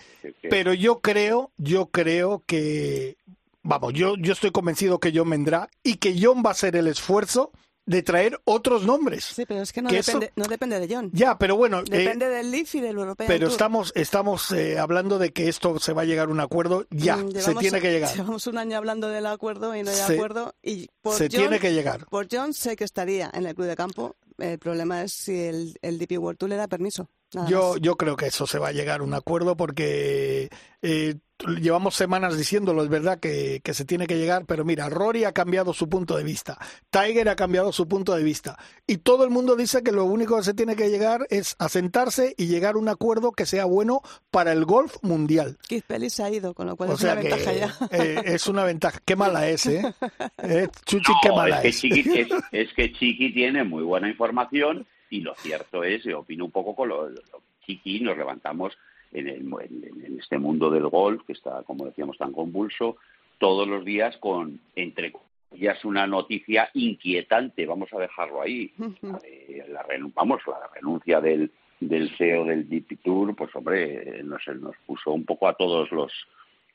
Pero 0.49 0.73
yo 0.73 0.99
creo, 0.99 1.51
yo 1.57 1.87
creo 1.87 2.43
que, 2.45 3.15
vamos, 3.63 3.93
yo, 3.93 4.15
yo 4.17 4.33
estoy 4.33 4.51
convencido 4.51 4.99
que 4.99 5.13
John 5.15 5.29
vendrá 5.29 5.69
y 5.83 5.95
que 5.95 6.15
John 6.21 6.43
va 6.45 6.49
a 6.49 6.51
hacer 6.51 6.75
el 6.75 6.87
esfuerzo 6.87 7.51
de 7.85 8.03
traer 8.03 8.39
otros 8.45 8.83
nombres. 8.85 9.25
Sí, 9.25 9.45
pero 9.45 9.61
es 9.61 9.71
que 9.71 9.81
no, 9.81 9.89
depende, 9.89 10.31
no 10.35 10.45
depende 10.45 10.79
de 10.79 10.93
John. 10.93 11.09
Ya, 11.13 11.37
pero 11.37 11.55
bueno. 11.55 11.79
Eh, 11.79 11.83
depende 11.89 12.29
del 12.29 12.51
Leaf 12.51 12.75
y 12.75 12.81
del 12.81 12.97
europeo. 12.97 13.27
Pero 13.27 13.47
estamos, 13.47 13.91
estamos 13.95 14.51
eh, 14.51 14.79
hablando 14.79 15.19
de 15.19 15.31
que 15.31 15.47
esto 15.47 15.79
se 15.79 15.93
va 15.93 16.03
a 16.03 16.05
llegar 16.05 16.29
a 16.29 16.31
un 16.31 16.39
acuerdo 16.39 16.85
ya. 16.89 17.17
Mm, 17.17 17.31
se 17.31 17.55
tiene 17.55 17.81
que 17.81 17.91
llegar. 17.91 18.15
Llevamos 18.15 18.47
un 18.47 18.57
año 18.57 18.77
hablando 18.77 19.09
del 19.09 19.25
acuerdo 19.25 19.75
y 19.75 19.83
no 19.83 19.91
hay 19.91 19.99
acuerdo. 19.99 20.55
Y 20.63 20.89
se 21.11 21.29
tiene 21.29 21.59
que 21.59 21.73
llegar. 21.73 22.05
Por 22.07 22.27
John 22.31 22.53
sé 22.53 22.75
que 22.75 22.83
estaría 22.83 23.29
en 23.33 23.45
el 23.45 23.55
club 23.55 23.67
de 23.67 23.75
campo. 23.75 24.15
El 24.37 24.59
problema 24.59 25.03
es 25.03 25.13
si 25.13 25.39
el, 25.39 25.77
el 25.81 25.97
DP 25.97 26.19
World 26.19 26.37
Tour 26.37 26.49
le 26.49 26.55
da 26.57 26.67
permiso. 26.67 27.09
Yo, 27.47 27.77
yo 27.77 27.95
creo 27.97 28.15
que 28.15 28.27
eso 28.27 28.47
se 28.47 28.59
va 28.59 28.69
a 28.69 28.71
llegar 28.71 29.01
a 29.01 29.03
un 29.03 29.13
acuerdo 29.13 29.57
porque 29.57 30.49
eh, 30.81 31.15
llevamos 31.59 31.95
semanas 31.95 32.37
diciéndolo, 32.37 32.83
es 32.83 32.89
verdad 32.89 33.19
que, 33.19 33.61
que, 33.63 33.73
se 33.73 33.85
tiene 33.85 34.07
que 34.07 34.17
llegar, 34.17 34.45
pero 34.45 34.65
mira, 34.65 34.89
Rory 34.89 35.25
ha 35.25 35.33
cambiado 35.33 35.73
su 35.73 35.89
punto 35.89 36.17
de 36.17 36.23
vista, 36.23 36.57
Tiger 36.89 37.29
ha 37.29 37.35
cambiado 37.35 37.71
su 37.71 37.87
punto 37.87 38.15
de 38.15 38.23
vista 38.23 38.57
y 38.87 38.97
todo 38.97 39.23
el 39.23 39.29
mundo 39.29 39.55
dice 39.55 39.83
que 39.83 39.91
lo 39.91 40.05
único 40.05 40.37
que 40.37 40.43
se 40.43 40.53
tiene 40.53 40.75
que 40.75 40.89
llegar 40.89 41.25
es 41.29 41.55
asentarse 41.59 42.33
y 42.37 42.47
llegar 42.47 42.75
a 42.75 42.77
un 42.77 42.89
acuerdo 42.89 43.31
que 43.31 43.45
sea 43.45 43.65
bueno 43.65 44.01
para 44.31 44.51
el 44.51 44.65
golf 44.65 44.95
mundial. 45.01 45.57
Keith 45.67 45.85
Pelly 45.85 46.09
se 46.09 46.23
ha 46.23 46.29
ido, 46.29 46.53
con 46.53 46.67
lo 46.67 46.75
cual 46.75 46.91
es 46.91 47.01
una 47.01 47.15
ventaja 47.15 47.53
ya. 47.53 47.75
Eh, 47.91 48.21
es 48.25 48.47
una 48.47 48.63
ventaja. 48.63 48.99
Qué 49.05 49.15
mala 49.15 49.47
es, 49.47 49.65
¿eh? 49.67 49.81
eh 50.43 50.67
Chuchi, 50.85 51.11
qué 51.21 51.29
mala 51.29 51.61
es. 51.61 51.81
Que 51.81 51.89
Chiqui, 51.89 52.27
es 52.51 52.73
que 52.73 52.93
Chiqui 52.93 53.33
tiene 53.33 53.63
muy 53.63 53.83
buena 53.83 54.09
información 54.09 54.85
y 55.09 55.21
lo 55.21 55.35
cierto 55.35 55.83
es, 55.83 56.03
yo 56.03 56.19
opino 56.19 56.45
un 56.45 56.51
poco 56.51 56.75
con 56.75 56.89
lo, 56.89 57.09
chiqui, 57.65 57.99
nos 57.99 58.17
levantamos 58.17 58.77
en, 59.13 59.27
en, 59.27 60.19
este 60.19 60.37
mundo 60.37 60.69
del 60.69 60.87
golf, 60.87 61.23
que 61.25 61.33
está, 61.33 61.63
como 61.63 61.85
decíamos, 61.85 62.17
tan 62.17 62.31
convulso, 62.31 62.97
todos 63.37 63.67
los 63.67 63.83
días 63.85 64.17
con, 64.17 64.59
entre 64.75 65.11
comillas, 65.11 65.83
una 65.85 66.07
noticia 66.07 66.69
inquietante, 66.73 67.65
vamos 67.65 67.91
a 67.93 67.99
dejarlo 67.99 68.41
ahí. 68.41 68.71
la, 69.01 69.85
vamos, 70.13 70.41
la 70.47 70.69
renuncia 70.73 71.21
del, 71.21 71.51
del 71.79 72.09
CEO 72.17 72.45
del 72.45 72.67
DP 72.69 73.01
Tour, 73.03 73.35
pues 73.35 73.55
hombre, 73.55 74.21
nos, 74.23 74.45
nos 74.47 74.75
puso 74.85 75.11
un 75.11 75.25
poco 75.25 75.47
a 75.47 75.53
todos 75.53 75.91
los 75.91 76.11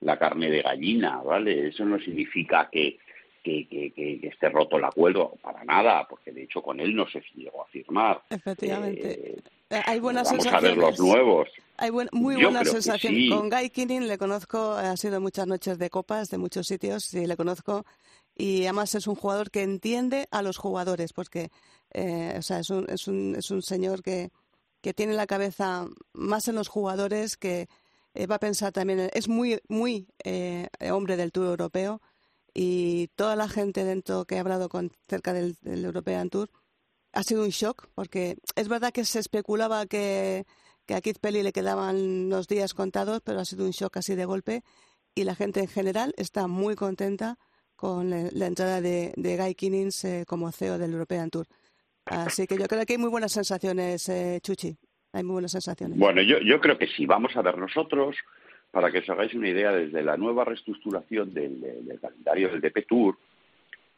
la 0.00 0.18
carne 0.18 0.50
de 0.50 0.62
gallina, 0.62 1.18
¿vale? 1.22 1.68
Eso 1.68 1.84
no 1.84 1.98
significa 1.98 2.68
que 2.70 2.98
que, 3.42 3.66
que, 3.68 4.20
esté 4.22 4.48
roto 4.48 4.76
el 4.76 4.84
acuerdo, 4.84 5.34
para 5.42 5.64
nada, 5.64 6.06
porque 6.08 6.32
de 6.32 6.42
hecho 6.42 6.62
con 6.62 6.80
él 6.80 6.94
no 6.94 7.08
se 7.08 7.22
llegó 7.34 7.62
a 7.62 7.66
firmar. 7.66 8.22
Efectivamente. 8.28 9.38
Eh, 9.70 9.82
hay 9.86 10.00
buenas 10.00 10.28
vamos 10.28 10.44
sensaciones. 10.44 10.78
a 10.78 10.80
ver 10.80 10.90
los 10.90 11.00
nuevos. 11.00 11.48
Hay 11.76 11.90
muy 11.90 12.42
buenas 12.42 12.70
sensaciones. 12.70 13.30
Con 13.30 13.48
Guy 13.48 13.70
Kinning 13.70 14.06
le 14.06 14.18
conozco, 14.18 14.72
ha 14.72 14.96
sido 14.96 15.20
muchas 15.20 15.46
noches 15.46 15.78
de 15.78 15.88
copas 15.90 16.28
de 16.28 16.38
muchos 16.38 16.66
sitios 16.66 17.12
y 17.14 17.26
le 17.26 17.36
conozco. 17.36 17.84
Y 18.36 18.64
además 18.64 18.94
es 18.94 19.06
un 19.06 19.14
jugador 19.14 19.50
que 19.50 19.62
entiende 19.62 20.26
a 20.30 20.42
los 20.42 20.56
jugadores, 20.56 21.12
porque 21.12 21.50
eh, 21.92 22.34
o 22.38 22.42
sea, 22.42 22.60
es, 22.60 22.70
un, 22.70 22.86
es, 22.88 23.08
un, 23.08 23.34
es 23.36 23.50
un 23.50 23.62
señor 23.62 24.02
que, 24.02 24.30
que 24.80 24.94
tiene 24.94 25.14
la 25.14 25.26
cabeza 25.26 25.86
más 26.12 26.48
en 26.48 26.54
los 26.54 26.68
jugadores, 26.68 27.36
que 27.36 27.68
eh, 28.14 28.26
va 28.26 28.36
a 28.36 28.40
pensar 28.40 28.72
también, 28.72 29.10
es 29.12 29.28
muy, 29.28 29.60
muy 29.68 30.06
hombre 30.90 31.16
del 31.16 31.32
Tour 31.32 31.46
Europeo 31.46 32.00
y 32.54 33.08
toda 33.16 33.36
la 33.36 33.48
gente 33.48 33.84
dentro 33.84 34.24
que 34.24 34.36
he 34.36 34.38
hablado 34.38 34.68
con 34.68 34.92
cerca 35.08 35.32
del, 35.32 35.56
European 35.64 36.30
Tour 36.30 36.50
ha 37.12 37.22
sido 37.22 37.44
un 37.44 37.50
shock 37.50 37.88
porque 37.94 38.36
es 38.56 38.68
verdad 38.68 38.92
que 38.92 39.04
se 39.04 39.18
especulaba 39.18 39.86
que, 39.86 40.44
que 40.86 40.94
a 40.94 41.00
Keith 41.00 41.18
Pelly 41.18 41.42
le 41.42 41.52
quedaban 41.52 41.96
unos 41.96 42.46
días 42.46 42.74
contados, 42.74 43.20
pero 43.24 43.40
ha 43.40 43.44
sido 43.44 43.64
un 43.64 43.72
shock 43.72 43.96
así 43.96 44.14
de 44.14 44.24
golpe 44.24 44.62
y 45.14 45.24
la 45.24 45.34
gente 45.34 45.60
en 45.60 45.68
general 45.68 46.14
está 46.16 46.46
muy 46.46 46.76
contenta 46.76 47.38
con 47.76 48.10
la, 48.10 48.46
entrada 48.46 48.80
de, 48.80 49.12
Guy 49.16 49.54
Kinnings 49.54 50.04
eh, 50.04 50.24
como 50.26 50.52
CEO 50.52 50.76
del 50.76 50.92
European 50.92 51.30
Tour. 51.30 51.46
Así 52.04 52.46
que 52.46 52.58
yo 52.58 52.66
creo 52.66 52.84
que 52.84 52.92
hay 52.92 52.98
muy 52.98 53.08
buenas 53.08 53.32
sensaciones, 53.32 54.08
eh, 54.08 54.40
Chuchi. 54.42 54.76
Hay 55.12 55.24
muy 55.24 55.32
buenas 55.32 55.52
sensaciones. 55.52 55.98
Bueno, 55.98 56.22
yo, 56.22 56.38
yo 56.40 56.60
creo 56.60 56.78
que 56.78 56.86
sí. 56.86 57.06
Vamos 57.06 57.34
a 57.36 57.42
ver 57.42 57.58
nosotros 57.58 58.16
para 58.70 58.90
que 58.90 58.98
os 58.98 59.10
hagáis 59.10 59.34
una 59.34 59.48
idea, 59.48 59.72
desde 59.72 60.02
la 60.02 60.16
nueva 60.16 60.44
reestructuración 60.44 61.34
del, 61.34 61.98
calendario 62.00 62.50
del 62.50 62.60
DP 62.60 62.86
Tour, 62.86 63.16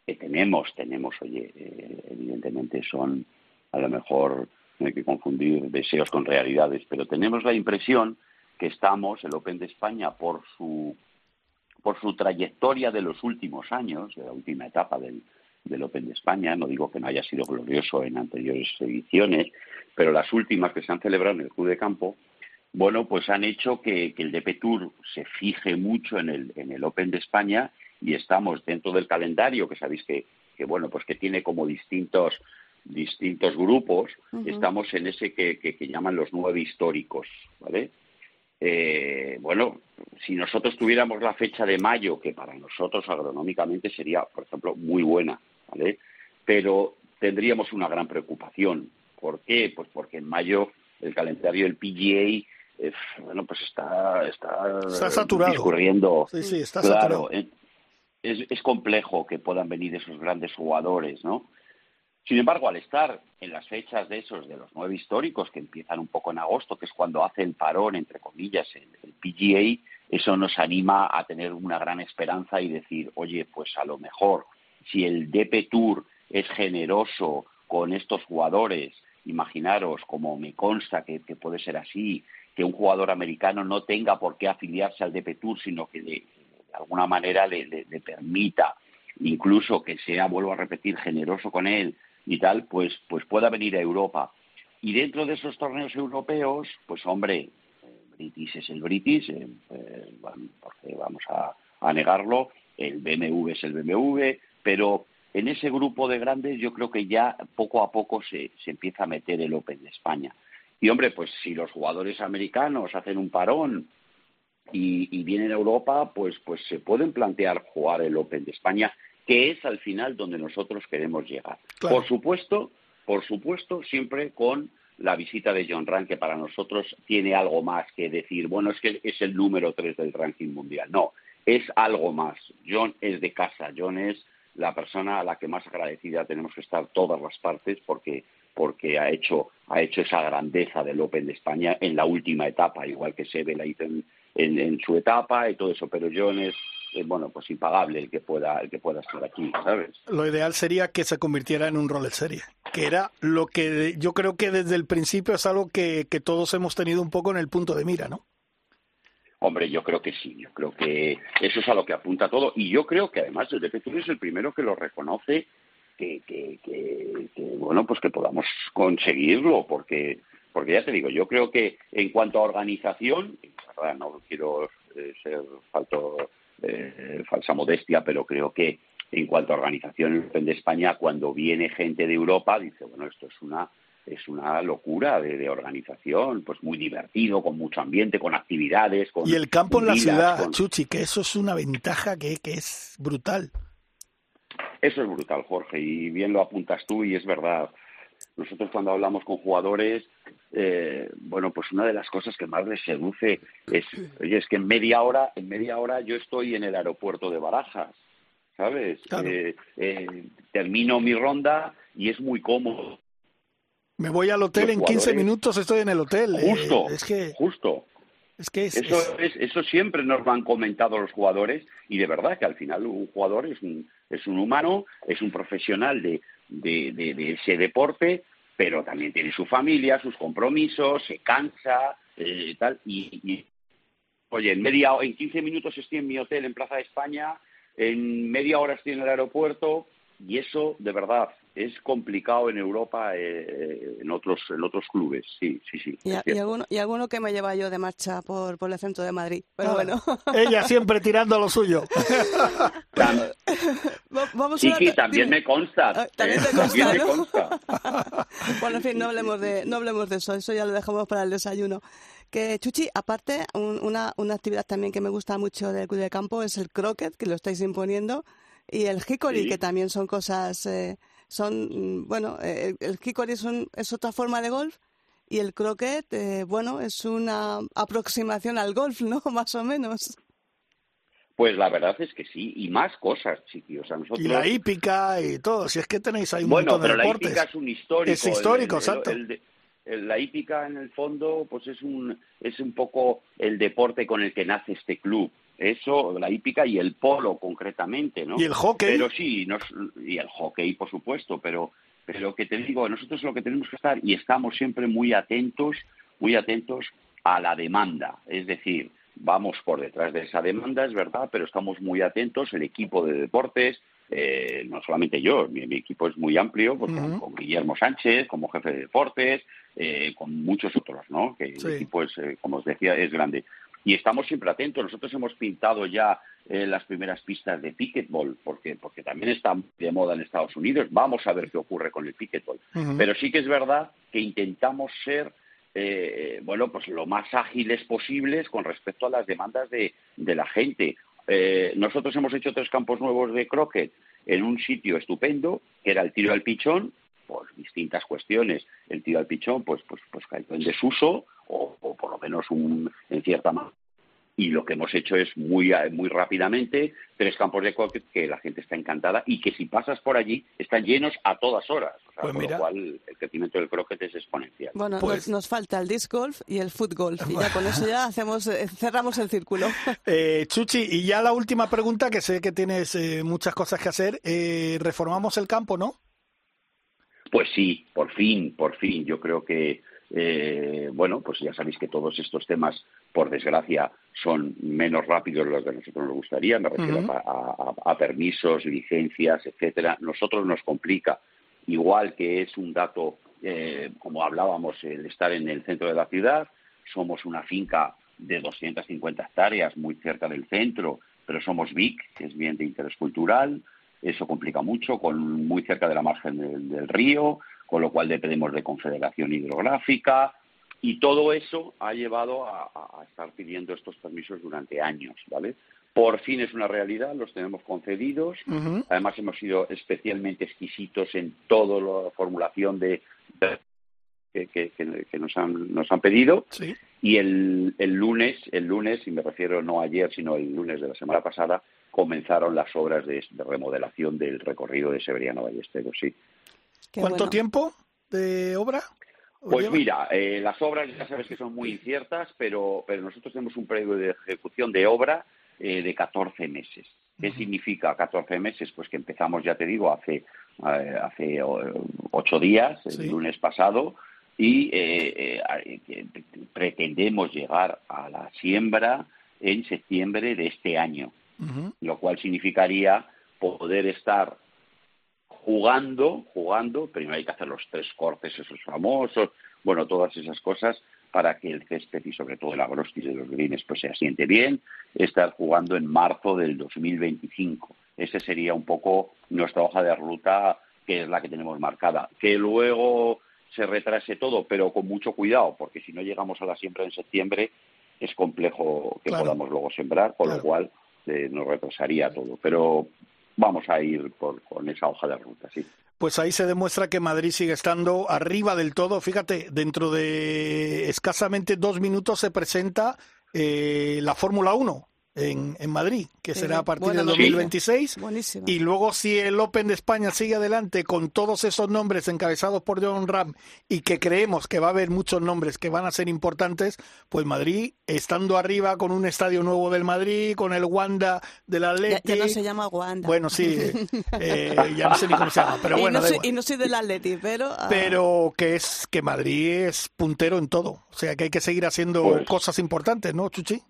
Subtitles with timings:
[0.07, 3.25] que tenemos, tenemos, oye, eh, evidentemente son,
[3.71, 8.17] a lo mejor no hay que confundir deseos con realidades, pero tenemos la impresión
[8.59, 10.97] que estamos, el Open de España, por su,
[11.83, 15.23] por su trayectoria de los últimos años, de la última etapa del,
[15.65, 19.53] del Open de España, no digo que no haya sido glorioso en anteriores ediciones,
[19.95, 22.17] pero las últimas que se han celebrado en el Club de Campo,
[22.73, 26.85] bueno, pues han hecho que, el DP Tour se fije mucho en el, en el
[26.85, 31.15] Open de España y estamos dentro del calendario, que sabéis que, que bueno, pues que
[31.15, 32.35] tiene como distintos
[32.85, 34.11] distintos grupos,
[34.45, 37.29] estamos en ese que, que, llaman los nueve históricos,
[37.61, 37.91] ¿vale?
[38.61, 39.81] Eh, bueno,
[40.27, 45.03] si nosotros tuviéramos la fecha de mayo, que para nosotros agronómicamente sería, por ejemplo, muy
[45.03, 45.99] buena, ¿vale?
[46.45, 48.91] Pero tendríamos una gran preocupación.
[49.21, 49.73] ¿Por qué?
[49.75, 52.49] Pues porque en mayo el calendario del PGA
[53.19, 55.53] bueno, pues está, está, saturado.
[55.53, 56.27] discurriendo.
[56.31, 57.47] Sí, sí, está claro, Es,
[58.23, 61.49] es complejo que puedan venir esos grandes jugadores, ¿no?
[62.25, 65.99] Sin embargo, al estar en las fechas de esos, de los nueve históricos, que empiezan
[65.99, 69.83] un poco en agosto, que es cuando hace el parón, entre comillas, el, el, PGA,
[70.09, 74.47] eso nos anima a tener una gran esperanza y decir, oye, pues a lo mejor,
[74.91, 81.59] si el DP Tour es generoso con estos jugadores, imaginaros, como me consta que puede
[81.59, 85.87] ser así, que un jugador americano no tenga por qué afiliarse al DP Tour, sino
[85.87, 86.25] que de,
[86.73, 88.75] alguna manera le, permita
[89.21, 91.95] incluso que sea, vuelvo a repetir, generoso con él
[92.27, 94.33] y tal, pues, pues pueda venir a Europa.
[94.81, 97.51] Y dentro de esos torneos europeos, pues hombre,
[98.17, 105.07] British es el British, eh, eh, vamos a, negarlo, el BMW es el BMW, pero
[105.35, 109.05] en ese grupo de grandes yo creo que ya poco a poco se, se empieza
[109.05, 110.35] a meter el Open de España.
[110.83, 113.87] Y hombre, pues si los jugadores americanos hacen un parón
[114.73, 118.93] y, vienen a Europa, pues, pues se pueden plantear jugar el Open de España,
[119.25, 121.59] que es al final donde nosotros queremos llegar.
[121.81, 122.73] Por supuesto,
[123.05, 127.87] por supuesto, siempre con la visita de John Rank, que para nosotros tiene algo más
[127.93, 130.91] que decir, bueno, es que es el número tres del ranking mundial.
[130.91, 131.13] No,
[131.47, 132.37] es algo más.
[132.69, 136.61] John es de casa, John es la persona a la que más agradecida tenemos que
[136.61, 141.33] estar todas las partes porque porque ha hecho ha hecho esa grandeza del Open de
[141.33, 145.55] España en la última etapa, igual que Sebe la hizo en, en, su etapa y
[145.55, 146.55] todo eso, pero John es
[146.95, 149.91] eh, bueno, pues impagable el que pueda el que pueda estar aquí, ¿sabes?
[150.09, 153.95] Lo ideal sería que se convirtiera en un rol de serie, que era lo que
[153.99, 157.31] yo creo que desde el principio es algo que, que todos hemos tenido un poco
[157.31, 158.27] en el punto de mira, ¿no?
[159.39, 162.53] Hombre, yo creo que sí, yo creo que eso es a lo que apunta todo
[162.55, 165.49] y yo creo que además el DPC es el primero que lo reconoce
[166.27, 170.21] que, que, que, bueno, pues que podamos conseguirlo, porque
[170.53, 173.39] porque ya te digo, yo creo que en cuanto a organización,
[173.99, 176.17] no quiero eh, ser falto,
[176.61, 182.07] eh, falsa modestia, pero creo que en cuanto a organización en España, cuando viene gente
[182.07, 183.71] de Europa, dice, bueno, esto es una
[184.05, 189.13] es una locura de, organización, pues muy divertido, con mucho ambiente, con actividades.
[189.13, 192.55] Con y el campo en la ciudad, Chuchi, que eso es una ventaja que, que
[192.55, 193.53] es brutal.
[194.83, 197.71] Eso es brutal, Jorge, y bien lo apuntas tú y es verdad.
[198.37, 200.03] Nosotros cuando hablamos con jugadores,
[200.51, 203.41] eh, bueno, pues una de las cosas que más les seduce
[203.71, 203.85] es,
[204.21, 207.39] oye, es que en media hora, en media hora yo estoy en el aeropuerto de
[207.39, 207.95] Barajas,
[208.57, 208.99] ¿sabes?
[209.25, 212.99] Eh, eh, termino mi ronda y es muy cómodo.
[213.99, 216.37] Me voy al hotel en 15 minutos, estoy en el hotel.
[216.41, 217.33] Justo, es que...
[217.37, 217.87] justo.
[218.39, 222.45] Es que eso, eso siempre nos lo han comentado los jugadores y de verdad que
[222.45, 227.57] al final un jugador es un, es un humano, es un profesional de, de, ese
[227.57, 228.25] deporte,
[228.57, 233.45] pero también tiene su familia, sus compromisos, se cansa, eh, tal, y,
[234.29, 237.35] oye, en media en 15 minutos estoy en mi hotel en Plaza de España,
[237.77, 239.89] en media hora estoy en el aeropuerto,
[240.21, 245.61] y eso, de verdad, es complicado en Europa, eh, en otros en otros clubes, sí,
[245.71, 245.99] sí, sí.
[246.03, 249.13] Y, alguno, y alguno que me lleva yo de marcha por, por el centro de
[249.13, 250.03] Madrid, pero ah, bueno.
[250.35, 251.85] Ella siempre tirando lo suyo.
[254.57, 255.91] sí, sí, también me consta.
[255.91, 257.61] Ah, también, me consta.
[258.61, 261.23] bueno, en fin, no hablemos, de, no hablemos de eso, eso ya lo dejamos para
[261.23, 261.83] el desayuno.
[262.31, 266.43] Que Chuchi, aparte, una, una actividad también que me gusta mucho del club de campo
[266.43, 268.25] es el croquet, que lo estáis imponiendo,
[268.71, 270.65] y el hickory, que también son cosas...
[270.65, 270.97] Eh,
[271.33, 274.77] son, mm, bueno, eh, el Kikori es, es otra forma de golf
[275.31, 279.23] y el croquet, eh, bueno, es una aproximación al golf, ¿no?
[279.33, 280.15] Más o menos.
[281.35, 283.89] Pues la verdad es que sí, y más cosas, chiquillos.
[283.89, 284.21] nosotros...
[284.21, 287.03] Y la hípica y todo, si es que tenéis ahí un bueno, montón de pero
[287.03, 288.13] la hípica es un histórico.
[288.13, 289.13] Es histórico, exacto.
[289.87, 294.35] la hípica, en el fondo, pues es un, es un poco el deporte con el
[294.35, 295.33] que nace este club.
[295.63, 298.39] Eso, la hípica y el polo concretamente, ¿no?
[298.39, 298.89] Y el hockey.
[298.91, 299.47] Pero sí,
[300.05, 301.71] y el hockey, por supuesto, pero,
[302.05, 305.77] pero que te digo, nosotros lo que tenemos que estar y estamos siempre muy atentos,
[306.19, 306.87] muy atentos
[307.25, 308.17] a la demanda.
[308.27, 312.63] Es decir, vamos por detrás de esa demanda, es verdad, pero estamos muy atentos, el
[312.63, 317.75] equipo de deportes, eh, no solamente yo, mi, equipo es muy amplio, pues con, Guillermo
[317.77, 319.43] Sánchez como jefe de deportes,
[319.75, 321.35] eh, con muchos otros, ¿no?
[321.39, 323.45] Que el equipo es, eh, como os decía, es grande
[323.85, 324.85] y estamos siempre atentos.
[324.85, 329.93] Nosotros hemos pintado ya eh, las primeras pistas de picketball, porque, porque también está de
[329.93, 330.89] moda en Estados Unidos.
[330.91, 332.59] Vamos a ver qué ocurre con el picketball.
[332.97, 335.33] Pero sí que es verdad que intentamos ser
[335.75, 340.47] eh, bueno, pues lo más ágiles posibles con respecto a las demandas de, de la
[340.47, 340.97] gente.
[341.27, 343.93] Eh, nosotros hemos hecho tres campos nuevos de croquet
[344.27, 346.93] en un sitio estupendo, que era el tiro al pichón,
[347.27, 348.67] por distintas cuestiones.
[348.89, 352.91] El tiro al pichón, pues, pues, pues cayó en desuso, o, por lo menos un,
[353.11, 353.75] en cierta manera.
[354.35, 358.39] Y lo que hemos hecho es muy, muy rápidamente tres campos de croquet que la
[358.39, 361.93] gente está encantada y que si pasas por allí están llenos a todas horas.
[362.19, 364.73] Pues con lo cual el crecimiento del croquet es exponencial.
[364.75, 367.21] Bueno, pues nos, falta el disc golf y el foot golf.
[367.29, 369.67] Y ya con eso ya hacemos, eh, cerramos el círculo.
[370.07, 373.89] Eh, Chuchi, y ya la última pregunta, que sé que tienes eh, muchas cosas que
[373.89, 374.21] hacer.
[374.83, 376.01] reformamos el campo, ¿no?
[377.33, 379.07] Pues sí, por fin, por fin.
[379.07, 379.81] Yo creo que
[380.15, 383.91] eh, bueno, pues ya sabéis que todos estos temas, por desgracia,
[384.23, 389.47] son menos rápidos de lo que a nosotros nos gustaría, me refiero a, permisos, licencias,
[389.47, 389.97] etcétera.
[390.01, 391.19] Nosotros nos complica
[391.67, 396.07] igual que es un dato, eh, como hablábamos, el estar en el centro de la
[396.07, 396.47] ciudad.
[396.93, 402.37] Somos una finca de 250 hectáreas muy cerca del centro, pero somos BIC, que es
[402.37, 403.63] bien de interés cultural.
[404.03, 408.53] Eso complica mucho, con muy cerca de la margen del, río, con lo cual dependemos
[408.53, 410.35] de confederación hidrográfica,
[410.81, 415.55] y todo eso ha llevado a, a, estar pidiendo estos permisos durante años, ¿vale?
[415.93, 418.39] Por fin es una realidad, los tenemos concedidos.
[418.89, 423.03] Además, hemos sido especialmente exquisitos en toda la formulación de,
[424.33, 424.73] que,
[425.19, 426.47] nos, han, nos han pedido.
[427.03, 430.89] Y el, el lunes, el lunes, y me refiero no ayer, sino el lunes de
[430.89, 431.63] la semana pasada,
[431.93, 436.13] comenzaron las obras de, remodelación del recorrido de Severiano Ballesteros, sí.
[436.93, 437.73] ¿Cuánto tiempo
[438.11, 438.83] de obra?
[439.41, 443.57] Pues mira, eh, las obras ya sabes que son muy inciertas, pero, pero nosotros tenemos
[443.57, 445.25] un periodo de ejecución de obra
[445.59, 446.87] eh, de 14 meses.
[447.21, 448.73] ¿Qué significa 14 meses?
[448.73, 450.25] Pues que empezamos, ya te digo, hace,
[450.67, 451.41] eh, hace
[452.11, 453.95] ocho días, el lunes pasado,
[454.39, 455.41] y eh,
[456.53, 459.07] pretendemos llegar a la siembra
[459.41, 461.13] en septiembre de este año,
[461.81, 463.07] lo cual significaría
[463.39, 464.37] poder estar
[465.29, 469.31] jugando, jugando, primero hay que hacer los tres cortes esos famosos,
[469.65, 473.29] bueno, todas esas cosas, para que el césped y sobre todo el agrostis de los
[473.29, 474.61] greens pues se asiente bien,
[474.95, 477.77] estar jugando en marzo del 2025.
[477.97, 482.09] Ese sería un poco nuestra hoja de ruta que es la que tenemos marcada.
[482.19, 483.21] Que luego
[483.55, 486.93] se retrase todo, pero con mucho cuidado, porque si no llegamos a la siembra en
[486.93, 487.51] septiembre
[488.01, 490.71] es complejo que podamos luego sembrar, con lo cual
[491.07, 492.39] eh, nos retrasaría todo.
[492.41, 492.89] Pero
[493.37, 495.65] vamos a ir por, con esa hoja de ruta, sí
[496.03, 499.01] pues ahí se demuestra que Madrid sigue estando arriba del todo.
[499.01, 502.99] Fíjate, dentro de escasamente dos minutos se presenta
[503.33, 507.97] eh, la Fórmula 1 en, en Madrid, que será a partir del 2026.
[508.47, 512.83] Y luego si el Open de España sigue adelante con todos esos nombres encabezados por
[512.83, 513.35] John Ram
[513.69, 516.77] y que creemos que va a haber muchos nombres que van a ser importantes,
[517.09, 522.01] pues Madrid estando arriba con un estadio nuevo del Madrid, con el Wanda del Atleti.
[522.05, 523.07] Ya, no se llama Wanda.
[523.07, 523.59] Bueno, sí,
[524.19, 525.99] eh, ya no sé ni cómo se llama, pero bueno.
[525.99, 527.51] Y no, soy, y no soy del Atleti, pero...
[527.53, 527.67] Ah.
[527.69, 531.67] Pero que es que Madrid es puntero en todo, o sea que hay que seguir
[531.67, 533.63] haciendo pues cosas importantes, ¿no, Chuchi?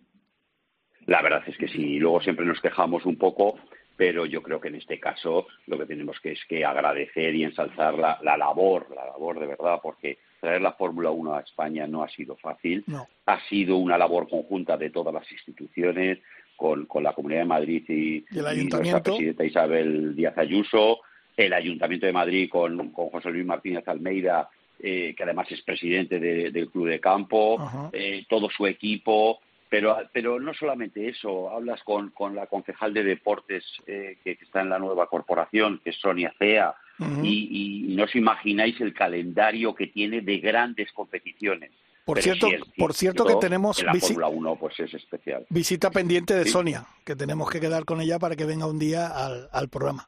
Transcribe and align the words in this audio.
La 1.07 1.23
verdad 1.23 1.43
es 1.47 1.57
que 1.57 1.69
sí, 1.69 1.99
luego 1.99 2.21
siempre 2.21 2.47
nos 2.47 2.61
quejamos 2.61 3.05
un 3.07 3.17
poco, 3.17 3.59
pero 3.97 4.27
yo 4.27 4.43
creo 4.43 4.61
que 4.61 4.69
en 4.69 4.77
este 4.77 4.99
caso 4.99 5.47
lo 5.67 5.79
que 5.79 5.87
tenemos 5.87 6.19
que 6.21 6.33
es 6.33 6.41
que 6.49 6.65
agradecer 6.65 7.35
y 7.35 7.45
ensalzar 7.45 7.99
la, 7.99 8.37
labor, 8.37 8.89
la 8.95 9.07
labor 9.07 9.41
de 9.41 9.47
verdad, 9.47 9.81
porque 9.83 10.19
traer 10.41 10.63
la 10.63 10.73
Fórmula 10.73 11.11
1 11.11 11.35
a 11.35 11.41
España 11.41 11.87
no 11.87 12.03
ha 12.03 12.09
sido 12.09 12.37
fácil, 12.37 12.85
ha 13.27 13.41
sido 13.49 13.77
una 13.77 13.99
labor 13.99 14.29
conjunta 14.29 14.77
de 14.77 14.91
todas 14.91 15.15
las 15.15 15.31
instituciones, 15.31 16.19
con, 16.57 17.03
la 17.03 17.13
Comunidad 17.13 17.41
de 17.41 17.47
Madrid 17.47 17.83
y, 17.89 18.25
nuestra 18.31 19.03
presidenta 19.03 19.45
Isabel 19.45 20.15
Díaz 20.15 20.39
Ayuso, 20.39 21.01
el 21.37 21.53
Ayuntamiento 21.53 22.07
de 22.07 22.13
Madrid 22.13 22.49
con, 22.49 22.93
José 22.93 23.31
Luis 23.31 23.45
Martínez 23.45 23.87
Almeida, 23.89 24.49
eh, 24.79 25.15
que 25.17 25.23
además 25.23 25.51
es 25.51 25.63
presidente 25.63 26.21
del 26.21 26.71
Club 26.71 26.89
de 26.89 27.01
Campo, 27.01 27.91
eh, 27.93 28.25
todo 28.29 28.49
su 28.51 28.67
equipo, 28.67 29.41
pero, 29.73 29.97
pero 30.13 30.39
no 30.39 30.53
solamente 30.53 31.09
eso, 31.09 31.49
hablas 31.49 31.83
con, 31.83 32.11
con 32.11 32.35
la 32.35 32.47
concejal 32.47 32.93
de 32.93 33.05
deportes 33.05 33.65
eh, 33.87 34.19
que, 34.23 34.33
está 34.33 34.61
en 34.61 34.69
la 34.69 34.79
nueva 34.79 35.07
corporación, 35.07 35.81
que 35.83 35.89
es 35.91 35.97
Sonia 35.97 36.35
Cea, 36.39 36.75
y, 37.23 37.87
no 37.97 38.05
os 38.05 38.15
imagináis 38.15 38.79
el 38.83 38.93
calendario 38.93 39.75
que 39.75 39.87
tiene 39.87 40.21
de 40.21 40.39
grandes 40.41 40.93
competiciones. 40.93 41.71
Por 42.05 42.21
cierto, 42.21 42.49
por 42.77 42.93
cierto 42.93 43.25
que 43.25 43.37
tenemos 43.37 43.83
la 43.83 43.95
Fórmula 43.95 44.29
1 44.29 44.57
pues 44.57 44.79
es 44.79 44.93
especial. 44.93 45.47
Visita 45.49 45.91
pendiente 45.91 46.35
de 46.35 46.45
Sonia, 46.45 46.85
que 47.03 47.17
tenemos 47.17 47.51
que 47.51 47.59
quedar 47.59 47.87
con 47.87 48.03
ella 48.03 48.19
para 48.19 48.37
que 48.37 48.45
venga 48.45 48.67
un 48.67 48.79
día 48.79 49.07
al, 49.07 49.49
al 49.53 49.71
programa. 49.71 50.07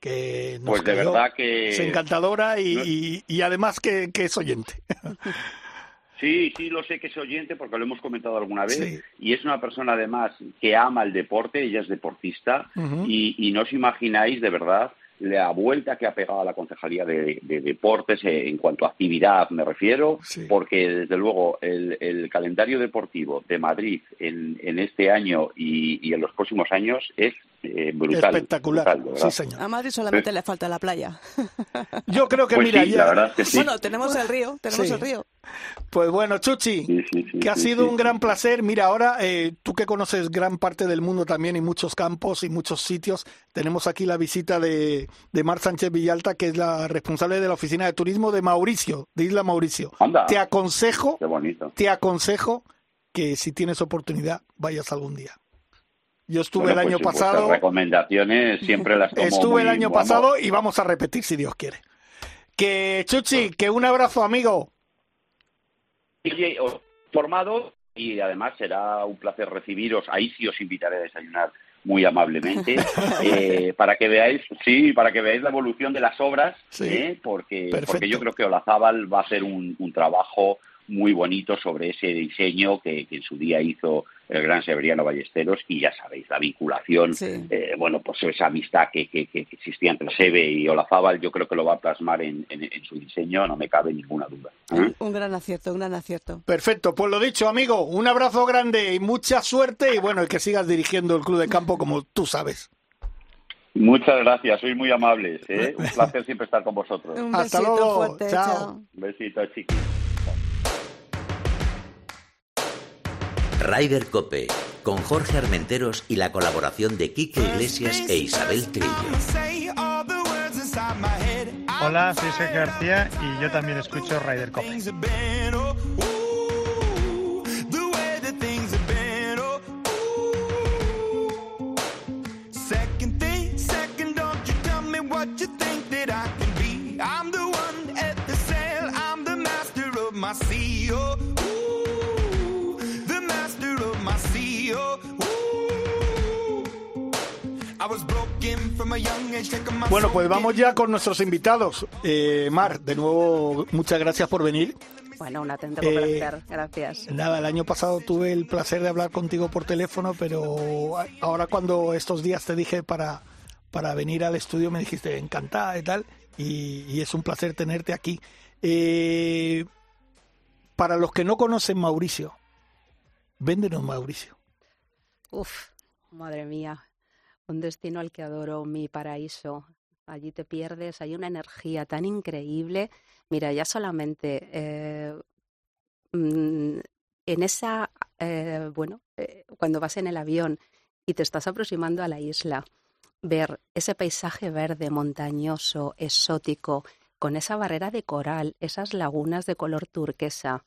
Que 0.00 0.58
nos 0.60 0.70
pues 0.70 0.84
de 0.84 0.92
verdad 0.92 1.32
que 1.36 1.68
es 1.68 1.78
encantadora 1.78 2.58
y, 2.58 3.22
y, 3.28 3.42
además 3.42 3.78
que, 3.78 4.10
que 4.12 4.24
es 4.24 4.36
oyente. 4.36 4.82
Sí, 6.20 6.52
sí, 6.56 6.70
lo 6.70 6.82
sé 6.84 7.00
que 7.00 7.08
es 7.08 7.16
oyente 7.16 7.56
porque 7.56 7.76
lo 7.76 7.84
hemos 7.84 8.00
comentado 8.00 8.36
alguna 8.36 8.66
vez. 8.66 9.02
Y 9.18 9.32
es 9.32 9.44
una 9.44 9.60
persona 9.60 9.94
además 9.94 10.32
que 10.60 10.76
ama 10.76 11.02
el 11.02 11.12
deporte, 11.12 11.62
ella 11.62 11.80
es 11.80 11.88
deportista. 11.88 12.70
Y, 13.06 13.34
y, 13.38 13.52
no 13.52 13.62
os 13.62 13.72
imagináis 13.72 14.40
de 14.40 14.50
verdad 14.50 14.92
la 15.20 15.50
vuelta 15.50 15.96
que 15.96 16.06
ha 16.06 16.14
pegado 16.14 16.40
a 16.40 16.44
la 16.44 16.54
Concejalía 16.54 17.04
de, 17.04 17.40
Deportes 17.42 18.20
en 18.24 18.56
cuanto 18.58 18.84
a 18.84 18.88
actividad 18.88 19.48
me 19.50 19.64
refiero, 19.64 20.18
porque 20.48 20.88
desde 20.88 21.16
luego 21.16 21.58
el, 21.60 22.28
calendario 22.30 22.78
deportivo 22.78 23.44
de 23.46 23.58
Madrid 23.58 24.02
en, 24.18 24.58
en 24.62 24.78
este 24.78 25.10
año 25.10 25.50
y, 25.54 26.12
en 26.12 26.20
los 26.20 26.32
próximos 26.32 26.70
años 26.70 27.12
es 27.16 27.34
eh, 27.64 27.92
brutal. 27.94 28.34
Espectacular, 28.34 29.02
sí 29.16 29.30
señor. 29.30 29.60
A 29.60 29.68
Madrid 29.68 29.90
solamente 29.90 30.32
le 30.32 30.42
falta 30.42 30.68
la 30.68 30.78
playa. 30.78 31.20
Yo 32.06 32.28
creo 32.28 32.46
que 32.46 32.56
pues 32.56 32.66
mira, 32.66 32.84
la 32.84 33.04
verdad 33.06 33.34
que 33.34 33.44
bueno, 33.54 33.78
tenemos 33.78 34.14
el 34.16 34.28
río, 34.28 34.58
tenemos 34.60 34.90
el 34.90 35.00
río. 35.00 35.26
Pues 35.90 36.10
bueno, 36.10 36.38
Chuchi, 36.38 36.86
que 37.40 37.50
ha 37.50 37.56
sido 37.56 37.88
un 37.88 37.96
gran 37.96 38.18
placer. 38.18 38.62
Mira, 38.62 38.86
ahora 38.86 39.16
eh, 39.20 39.54
tú 39.62 39.74
que 39.74 39.86
conoces 39.86 40.30
gran 40.30 40.58
parte 40.58 40.86
del 40.86 41.00
mundo 41.00 41.26
también 41.26 41.56
y 41.56 41.60
muchos 41.60 41.94
campos 41.94 42.42
y 42.42 42.48
muchos 42.48 42.80
sitios, 42.82 43.24
tenemos 43.52 43.86
aquí 43.86 44.06
la 44.06 44.16
visita 44.16 44.58
de, 44.58 45.08
de 45.32 45.44
Mar 45.44 45.58
Sánchez 45.58 45.90
Villalta, 45.90 46.34
que 46.34 46.48
es 46.48 46.56
la 46.56 46.88
responsable 46.88 47.40
de 47.40 47.48
la 47.48 47.54
oficina 47.54 47.86
de 47.86 47.92
turismo 47.92 48.32
de 48.32 48.42
Mauricio, 48.42 49.08
de 49.14 49.24
Isla 49.24 49.42
Mauricio. 49.42 49.92
Te 50.28 50.38
aconsejo, 50.38 51.18
te 51.74 51.88
aconsejo 51.88 52.64
que 53.12 53.36
si 53.36 53.52
tienes 53.52 53.80
oportunidad 53.80 54.42
vayas 54.56 54.92
algún 54.92 55.14
día. 55.14 55.36
Yo 56.26 56.40
estuve 56.40 56.72
el 56.72 56.78
año 56.78 56.98
pues, 56.98 57.18
pasado. 57.18 57.50
recomendaciones 57.50 58.60
siempre 58.60 58.96
las 58.96 59.12
tomo 59.12 59.26
Estuve 59.26 59.62
el 59.62 59.68
año 59.68 59.90
pasado 59.90 60.38
y 60.38 60.50
vamos 60.50 60.78
a 60.78 60.84
repetir 60.84 61.22
si 61.22 61.36
Dios 61.36 61.54
quiere. 61.54 61.78
Que 62.56 63.04
Chuchi, 63.06 63.50
que 63.50 63.68
un 63.68 63.84
abrazo, 63.84 64.24
amigo. 64.24 64.70
Formado 67.12 67.74
y 67.94 68.20
además 68.20 68.54
será 68.56 69.04
un 69.04 69.16
placer 69.16 69.50
recibiros. 69.50 70.06
Ahí 70.08 70.30
sí 70.30 70.48
os 70.48 70.58
invitaré 70.60 70.96
a 70.96 71.00
desayunar 71.00 71.52
muy 71.84 72.04
amablemente 72.06 72.76
eh, 73.22 73.74
para 73.76 73.96
que 73.96 74.08
veáis 74.08 74.40
sí 74.64 74.94
para 74.94 75.12
que 75.12 75.20
veáis 75.20 75.42
la 75.42 75.50
evolución 75.50 75.92
de 75.92 76.00
las 76.00 76.18
obras 76.18 76.56
¿eh? 76.80 77.20
porque 77.22 77.70
porque 77.86 78.08
yo 78.08 78.18
creo 78.18 78.32
que 78.32 78.44
Olazábal 78.44 79.12
va 79.12 79.18
a 79.18 79.22
hacer 79.22 79.44
un, 79.44 79.76
un 79.78 79.92
trabajo 79.92 80.60
muy 80.88 81.12
bonito 81.12 81.56
sobre 81.56 81.90
ese 81.90 82.08
diseño 82.08 82.80
que, 82.80 83.06
en 83.10 83.22
su 83.22 83.36
día 83.36 83.60
hizo 83.60 84.04
el 84.28 84.42
gran 84.42 84.62
Severiano 84.62 85.04
Ballesteros 85.04 85.60
y 85.68 85.80
ya 85.80 85.92
sabéis, 85.94 86.28
la 86.28 86.38
vinculación, 86.38 87.12
eh, 87.20 87.74
bueno, 87.76 88.00
pues 88.00 88.22
esa 88.22 88.46
amistad 88.46 88.88
que, 88.92 89.08
que, 89.08 89.28
existía 89.32 89.92
entre 89.92 90.14
Sebe 90.14 90.50
y 90.50 90.68
Olazábal, 90.68 91.20
yo 91.20 91.30
creo 91.30 91.46
que 91.46 91.56
lo 91.56 91.64
va 91.64 91.74
a 91.74 91.80
plasmar 91.80 92.22
en, 92.22 92.46
su 92.88 92.98
diseño, 92.98 93.46
no 93.46 93.56
me 93.56 93.68
cabe 93.68 93.92
ninguna 93.92 94.26
duda. 94.26 94.50
¿eh? 94.72 94.92
Un 94.98 95.12
gran 95.12 95.34
acierto, 95.34 95.72
un 95.72 95.78
gran 95.78 95.94
acierto. 95.94 96.40
Perfecto, 96.44 96.94
pues 96.94 97.10
lo 97.10 97.20
dicho, 97.20 97.48
amigo, 97.48 97.84
un 97.84 98.06
abrazo 98.06 98.44
grande 98.46 98.94
y 98.94 99.00
mucha 99.00 99.42
suerte 99.42 99.94
y 99.94 99.98
bueno, 99.98 100.22
y 100.22 100.26
que 100.26 100.40
sigas 100.40 100.66
dirigiendo 100.66 101.16
el 101.16 101.22
club 101.22 101.38
de 101.38 101.48
campo 101.48 101.78
como 101.78 102.02
tú 102.02 102.26
sabes. 102.26 102.70
Muchas 103.74 104.20
gracias, 104.20 104.60
sois 104.60 104.76
muy 104.76 104.90
amables. 104.90 105.40
¿eh? 105.48 105.74
Un 105.78 105.86
placer 105.88 106.24
siempre 106.24 106.44
estar 106.44 106.62
con 106.62 106.74
vosotros. 106.74 107.18
Un 107.18 107.34
Hasta 107.34 107.60
luego. 107.60 107.96
fuerte, 107.96 108.30
Chao. 108.30 108.44
chao. 108.44 108.82
Un 108.94 109.00
besito, 109.00 109.44
chiquis. 109.46 110.03
Ryder 113.60 114.06
Cope, 114.06 114.48
con 114.82 114.98
Jorge 114.98 115.38
Armenteros 115.38 116.04
y 116.08 116.16
la 116.16 116.32
colaboración 116.32 116.98
de 116.98 117.12
Quique 117.12 117.40
Iglesias 117.40 118.02
e 118.08 118.16
Isabel 118.16 118.66
Trillo. 118.68 118.90
Hola, 121.82 122.14
soy 122.14 122.30
Sergio 122.32 122.60
García 122.60 123.10
y 123.20 123.42
yo 123.42 123.50
también 123.50 123.78
escucho 123.78 124.18
Ryder 124.20 124.50
Cope. 124.52 124.80
Second 132.50 133.24
Bueno, 149.90 150.12
pues 150.12 150.28
vamos 150.28 150.56
ya 150.56 150.74
con 150.74 150.90
nuestros 150.90 151.20
invitados. 151.20 151.86
Eh, 152.02 152.48
Mar, 152.50 152.80
de 152.80 152.94
nuevo, 152.94 153.66
muchas 153.72 153.98
gracias 153.98 154.28
por 154.28 154.42
venir. 154.42 154.76
Bueno, 155.18 155.42
un 155.42 155.50
auténtico 155.50 155.86
Eh, 155.86 156.18
placer. 156.18 156.42
Gracias. 156.48 157.10
Nada, 157.12 157.38
el 157.38 157.46
año 157.46 157.64
pasado 157.64 158.00
tuve 158.00 158.32
el 158.32 158.46
placer 158.46 158.82
de 158.82 158.88
hablar 158.88 159.10
contigo 159.10 159.48
por 159.48 159.64
teléfono, 159.64 160.12
pero 160.18 160.96
ahora 161.20 161.46
cuando 161.46 161.94
estos 161.94 162.22
días 162.22 162.44
te 162.44 162.56
dije 162.56 162.82
para, 162.82 163.22
para 163.70 163.94
venir 163.94 164.24
al 164.24 164.34
estudio 164.34 164.70
me 164.70 164.80
dijiste 164.80 165.18
encantada 165.18 165.78
y 165.78 165.82
tal, 165.82 166.04
y, 166.36 166.82
y 166.88 167.00
es 167.00 167.14
un 167.14 167.22
placer 167.22 167.54
tenerte 167.54 167.92
aquí. 167.92 168.20
Eh, 168.62 169.64
para 170.74 170.96
los 170.96 171.12
que 171.12 171.22
no 171.24 171.36
conocen 171.36 171.78
Mauricio, 171.78 172.34
véndenos 173.38 173.82
Mauricio. 173.82 174.36
Uf, 175.30 175.68
madre 176.10 176.44
mía. 176.44 176.84
Un 177.46 177.60
destino 177.60 178.00
al 178.00 178.10
que 178.10 178.22
adoro, 178.22 178.64
mi 178.64 178.88
paraíso. 178.88 179.66
Allí 180.06 180.32
te 180.32 180.44
pierdes, 180.44 181.00
hay 181.00 181.14
una 181.14 181.26
energía 181.26 181.84
tan 181.84 182.04
increíble. 182.04 182.90
Mira, 183.28 183.52
ya 183.52 183.64
solamente 183.64 184.48
eh, 184.52 185.14
mm, 186.12 186.78
en 187.26 187.42
esa, 187.42 187.90
eh, 188.18 188.70
bueno, 188.74 189.00
eh, 189.16 189.44
cuando 189.58 189.80
vas 189.80 189.96
en 189.96 190.06
el 190.06 190.16
avión 190.16 190.58
y 191.06 191.14
te 191.14 191.22
estás 191.22 191.46
aproximando 191.46 192.02
a 192.02 192.08
la 192.08 192.20
isla, 192.20 192.64
ver 193.22 193.60
ese 193.74 193.94
paisaje 193.94 194.50
verde, 194.50 194.90
montañoso, 194.90 195.94
exótico, 195.98 196.84
con 197.18 197.36
esa 197.36 197.56
barrera 197.56 197.90
de 197.90 198.02
coral, 198.02 198.56
esas 198.60 198.92
lagunas 198.94 199.46
de 199.46 199.56
color 199.56 199.86
turquesa. 199.86 200.64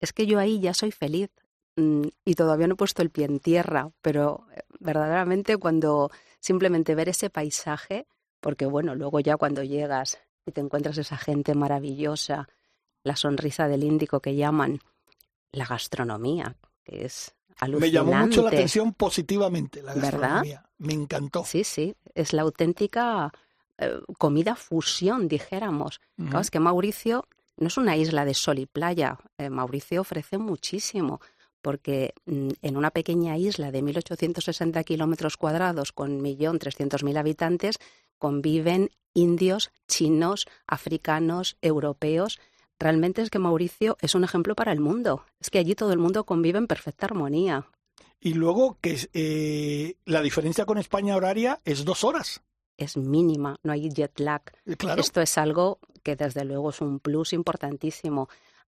Es 0.00 0.12
que 0.12 0.26
yo 0.26 0.38
ahí 0.38 0.60
ya 0.60 0.74
soy 0.74 0.92
feliz 0.92 1.30
y 2.24 2.34
todavía 2.34 2.66
no 2.66 2.74
he 2.74 2.76
puesto 2.76 3.02
el 3.02 3.10
pie 3.10 3.26
en 3.26 3.40
tierra, 3.40 3.90
pero 4.02 4.46
eh, 4.54 4.62
verdaderamente 4.80 5.56
cuando 5.56 6.10
simplemente 6.40 6.94
ver 6.94 7.08
ese 7.08 7.30
paisaje, 7.30 8.06
porque 8.40 8.66
bueno, 8.66 8.94
luego 8.94 9.20
ya 9.20 9.36
cuando 9.36 9.62
llegas 9.62 10.18
y 10.46 10.52
te 10.52 10.60
encuentras 10.60 10.98
esa 10.98 11.16
gente 11.16 11.54
maravillosa, 11.54 12.48
la 13.02 13.16
sonrisa 13.16 13.68
del 13.68 13.84
índico 13.84 14.20
que 14.20 14.34
llaman, 14.34 14.80
la 15.52 15.66
gastronomía, 15.66 16.56
que 16.84 17.04
es 17.04 17.34
alucinante. 17.58 17.86
Me 17.86 17.90
llamó 17.92 18.26
mucho 18.26 18.42
la 18.42 18.48
atención 18.48 18.92
positivamente 18.92 19.82
la 19.82 19.94
¿Verdad? 19.94 20.10
gastronomía. 20.10 20.64
Me 20.78 20.92
encantó. 20.92 21.44
Sí, 21.44 21.64
sí, 21.64 21.94
es 22.14 22.32
la 22.32 22.42
auténtica 22.42 23.32
eh, 23.78 24.00
comida 24.18 24.56
fusión, 24.56 25.28
dijéramos. 25.28 26.00
Claro, 26.16 26.40
es 26.40 26.50
que 26.50 26.60
Mauricio 26.60 27.26
no 27.56 27.66
es 27.68 27.76
una 27.76 27.96
isla 27.96 28.24
de 28.24 28.34
sol 28.34 28.58
y 28.58 28.66
playa. 28.66 29.18
Eh, 29.36 29.50
Mauricio 29.50 30.00
ofrece 30.00 30.38
muchísimo, 30.38 31.20
porque 31.62 32.14
mm, 32.26 32.48
en 32.62 32.76
una 32.76 32.90
pequeña 32.90 33.36
isla 33.36 33.70
de 33.70 33.82
1.860 33.82 34.84
kilómetros 34.84 35.36
cuadrados 35.36 35.92
con 35.92 36.20
1.300.000 36.20 37.18
habitantes 37.18 37.78
conviven 38.18 38.90
indios, 39.14 39.70
chinos, 39.86 40.46
africanos, 40.66 41.56
europeos. 41.62 42.38
Realmente 42.78 43.22
es 43.22 43.30
que 43.30 43.38
Mauricio 43.38 43.96
es 44.00 44.14
un 44.14 44.24
ejemplo 44.24 44.54
para 44.54 44.72
el 44.72 44.80
mundo. 44.80 45.24
Es 45.40 45.50
que 45.50 45.58
allí 45.58 45.74
todo 45.74 45.92
el 45.92 45.98
mundo 45.98 46.24
convive 46.24 46.58
en 46.58 46.66
perfecta 46.66 47.06
armonía. 47.06 47.66
Y 48.20 48.34
luego 48.34 48.78
que 48.80 49.08
eh, 49.12 49.96
la 50.04 50.22
diferencia 50.22 50.66
con 50.66 50.78
España 50.78 51.16
horaria 51.16 51.60
es 51.64 51.84
dos 51.84 52.04
horas. 52.04 52.42
Es 52.76 52.96
mínima, 52.96 53.58
no 53.62 53.72
hay 53.72 53.88
jet 53.90 54.18
lag. 54.20 54.42
Eh, 54.66 54.76
Claro. 54.76 55.00
Esto 55.00 55.20
es 55.20 55.36
algo 55.38 55.78
que 56.02 56.16
desde 56.16 56.44
luego 56.44 56.70
es 56.70 56.80
un 56.80 57.00
plus 57.00 57.32
importantísimo. 57.32 58.28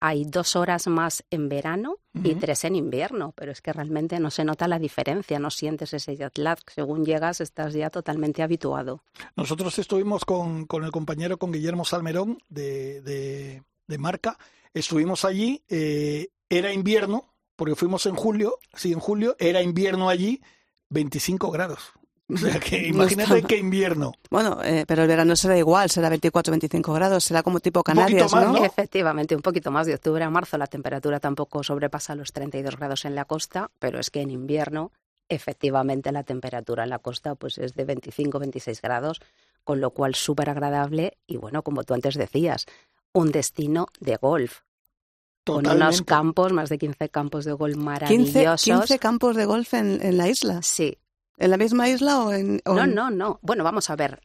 Hay 0.07 0.23
dos 0.23 0.55
horas 0.55 0.85
más 0.85 1.23
en 1.31 1.49
verano 1.49 1.97
y 2.13 2.35
tres 2.35 2.63
en 2.63 2.75
invierno, 2.75 3.33
pero 3.35 3.51
es 3.51 3.59
que 3.59 3.73
realmente 3.73 4.19
no 4.19 4.29
se 4.29 4.43
nota 4.43 4.67
la 4.67 4.77
diferencia, 4.77 5.39
no 5.39 5.49
sientes 5.49 5.95
ese 5.95 6.15
jet 6.15 6.37
lag. 6.37 6.59
Según 6.67 7.03
llegas 7.03 7.41
estás 7.41 7.73
ya 7.73 7.89
totalmente 7.89 8.43
habituado. 8.43 9.01
Nosotros 9.35 9.79
estuvimos 9.79 10.23
con, 10.23 10.67
con 10.67 10.83
el 10.83 10.91
compañero, 10.91 11.39
con 11.39 11.51
Guillermo 11.51 11.85
Salmerón 11.85 12.37
de, 12.49 13.01
de, 13.01 13.63
de 13.87 13.97
Marca. 13.97 14.37
Estuvimos 14.75 15.25
allí, 15.25 15.63
eh, 15.69 16.27
era 16.49 16.71
invierno, 16.71 17.33
porque 17.55 17.73
fuimos 17.73 18.05
en 18.05 18.13
julio, 18.13 18.59
sí, 18.75 18.93
en 18.93 18.99
julio, 18.99 19.35
era 19.39 19.63
invierno 19.63 20.07
allí, 20.07 20.39
25 20.89 21.49
grados. 21.49 21.93
O 22.33 22.37
sea 22.37 22.59
que 22.59 22.81
No 22.91 23.03
imagínate 23.03 23.35
está- 23.37 23.47
qué 23.47 23.57
invierno. 23.57 24.13
Bueno, 24.31 24.59
eh, 24.63 24.83
pero 24.87 25.03
el 25.03 25.07
verano 25.07 25.35
será 25.35 25.57
igual, 25.57 25.89
será 25.91 26.09
24, 26.09 26.51
25 26.51 26.93
grados, 26.93 27.23
será 27.23 27.43
como 27.43 27.59
tipo 27.59 27.83
Canarias, 27.83 28.31
más, 28.33 28.45
¿no? 28.47 28.53
¿no? 28.53 28.65
Efectivamente, 28.65 29.35
un 29.35 29.41
poquito 29.43 29.69
más 29.69 29.85
de 29.85 29.93
octubre 29.93 30.23
a 30.23 30.29
marzo 30.31 30.57
la 30.57 30.65
temperatura 30.67 31.19
tampoco 31.19 31.61
sobrepasa 31.63 32.15
los 32.15 32.33
32 32.33 32.77
grados 32.77 33.05
en 33.05 33.13
la 33.13 33.25
costa, 33.25 33.69
pero 33.77 33.99
es 33.99 34.09
que 34.09 34.21
en 34.21 34.31
invierno 34.31 34.91
efectivamente 35.29 36.11
la 36.11 36.23
temperatura 36.23 36.83
en 36.83 36.89
la 36.89 36.99
costa 36.99 37.35
pues 37.35 37.57
es 37.57 37.73
de 37.75 37.85
25-26 37.85 38.81
grados, 38.81 39.21
con 39.63 39.79
lo 39.81 39.91
cual 39.91 40.15
súper 40.15 40.49
agradable 40.49 41.17
y 41.27 41.37
bueno, 41.37 41.61
como 41.63 41.83
tú 41.83 41.93
antes 41.93 42.15
decías, 42.15 42.65
un 43.13 43.31
destino 43.31 43.87
de 43.99 44.17
golf. 44.17 44.61
Con 45.45 45.67
unos 45.67 46.01
campos, 46.01 46.53
más 46.53 46.69
de 46.69 46.79
15 46.79 47.09
campos 47.09 47.45
de 47.45 47.51
golf 47.53 47.75
15, 47.75 47.83
maravillosos. 47.83 48.61
15 48.63 48.97
campos 48.99 49.35
de 49.35 49.45
golf 49.45 49.75
en, 49.75 49.99
en 50.03 50.17
la 50.17 50.27
isla. 50.27 50.61
Sí, 50.63 50.97
¿En 51.37 51.51
la 51.51 51.57
misma 51.57 51.89
isla 51.89 52.19
o 52.23 52.31
en...? 52.33 52.61
o 52.65 52.73
no, 52.73 52.83
en- 52.83 52.95
no, 52.95 53.09
no. 53.11 53.39
Bueno, 53.41 53.63
vamos 53.63 53.89
a 53.89 53.95
ver. 53.95 54.21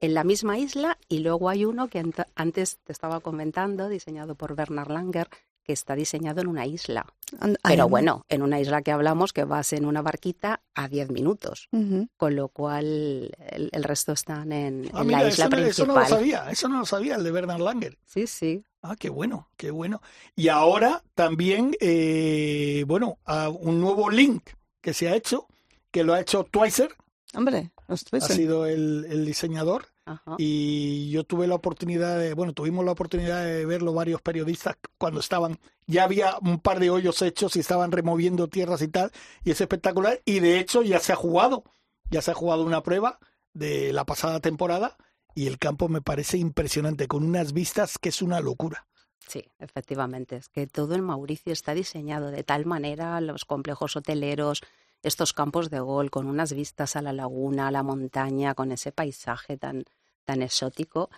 En 0.00 0.14
la 0.14 0.24
misma 0.24 0.58
isla 0.58 0.98
y 1.08 1.20
luego 1.20 1.48
hay 1.48 1.64
uno 1.64 1.88
que 1.88 2.02
ant- 2.02 2.26
antes 2.34 2.78
te 2.84 2.92
estaba 2.92 3.20
comentando, 3.20 3.88
diseñado 3.88 4.34
por 4.34 4.54
Bernard 4.54 4.90
Langer, 4.90 5.28
que 5.64 5.72
está 5.72 5.94
diseñado 5.96 6.40
en 6.42 6.46
una 6.48 6.66
isla. 6.66 7.06
And- 7.40 7.56
Pero 7.62 7.84
no. 7.84 7.88
bueno, 7.88 8.22
en 8.28 8.42
una 8.42 8.60
isla 8.60 8.82
que 8.82 8.92
hablamos 8.92 9.32
que 9.32 9.44
vas 9.44 9.72
en 9.72 9.84
una 9.86 10.00
barquita 10.02 10.60
a 10.74 10.88
10 10.88 11.10
minutos, 11.10 11.68
con 12.16 12.36
lo 12.36 12.48
cual 12.50 13.34
el, 13.50 13.70
el 13.72 13.84
resto 13.84 14.12
están 14.12 14.52
en, 14.52 14.88
Ah, 14.92 15.00
en 15.00 15.06
mira, 15.08 15.22
la 15.22 15.28
isla 15.28 15.46
eso, 15.46 15.56
no, 15.56 15.62
eso 15.62 15.84
principal. 15.84 15.88
no 15.88 16.00
lo 16.00 16.06
sabía, 16.08 16.50
eso 16.50 16.68
no 16.68 16.78
lo 16.80 16.86
sabía, 16.86 17.14
el 17.16 17.24
de 17.24 17.30
Bernard 17.32 17.60
Langer. 17.60 17.98
Sí, 18.04 18.26
sí. 18.26 18.64
Ah, 18.82 18.94
qué 18.96 19.08
bueno, 19.08 19.48
qué 19.56 19.70
bueno. 19.72 20.00
Y 20.36 20.48
ahora 20.48 21.02
también, 21.14 21.74
eh, 21.80 22.84
bueno, 22.86 23.18
a 23.24 23.48
un 23.48 23.80
nuevo 23.80 24.08
link 24.10 24.50
que 24.80 24.94
se 24.94 25.08
ha 25.08 25.16
hecho, 25.16 25.48
que 25.96 26.04
lo 26.04 26.12
ha 26.12 26.20
hecho 26.20 26.44
Twicer, 26.44 26.94
Hombre, 27.32 27.72
los 27.88 28.02
ha 28.02 28.10
Twister. 28.10 28.36
sido 28.36 28.66
el, 28.66 29.06
el 29.08 29.24
diseñador. 29.24 29.86
Ajá. 30.04 30.34
Y 30.36 31.08
yo 31.10 31.24
tuve 31.24 31.46
la 31.46 31.54
oportunidad 31.54 32.18
de, 32.18 32.34
bueno, 32.34 32.52
tuvimos 32.52 32.84
la 32.84 32.92
oportunidad 32.92 33.42
de 33.46 33.64
verlo 33.64 33.94
varios 33.94 34.20
periodistas 34.20 34.76
cuando 34.98 35.20
estaban, 35.20 35.58
ya 35.86 36.04
había 36.04 36.36
un 36.42 36.60
par 36.60 36.80
de 36.80 36.90
hoyos 36.90 37.22
hechos 37.22 37.56
y 37.56 37.60
estaban 37.60 37.92
removiendo 37.92 38.46
tierras 38.48 38.82
y 38.82 38.88
tal, 38.88 39.10
y 39.42 39.52
es 39.52 39.60
espectacular. 39.62 40.20
Y 40.26 40.40
de 40.40 40.58
hecho 40.58 40.82
ya 40.82 41.00
se 41.00 41.14
ha 41.14 41.16
jugado, 41.16 41.64
ya 42.10 42.20
se 42.20 42.32
ha 42.32 42.34
jugado 42.34 42.62
una 42.62 42.82
prueba 42.82 43.18
de 43.54 43.94
la 43.94 44.04
pasada 44.04 44.40
temporada 44.40 44.98
y 45.34 45.46
el 45.46 45.58
campo 45.58 45.88
me 45.88 46.02
parece 46.02 46.36
impresionante, 46.36 47.08
con 47.08 47.24
unas 47.24 47.54
vistas 47.54 47.96
que 47.98 48.10
es 48.10 48.20
una 48.20 48.40
locura. 48.40 48.86
Sí, 49.26 49.50
efectivamente. 49.58 50.36
Es 50.36 50.50
que 50.50 50.66
todo 50.66 50.94
en 50.94 51.00
Mauricio 51.00 51.54
está 51.54 51.72
diseñado 51.72 52.30
de 52.30 52.44
tal 52.44 52.66
manera, 52.66 53.18
los 53.22 53.46
complejos 53.46 53.96
hoteleros, 53.96 54.60
estos 55.02 55.32
campos 55.32 55.70
de 55.70 55.80
gol, 55.80 56.10
con 56.10 56.26
unas 56.26 56.52
vistas 56.52 56.96
a 56.96 57.02
la 57.02 57.12
laguna, 57.12 57.68
a 57.68 57.70
la 57.70 57.82
montaña, 57.82 58.54
con 58.54 58.72
ese 58.72 58.92
paisaje 58.92 59.56
tan, 59.56 59.84
tan 60.24 60.42
exótico, 60.42 61.10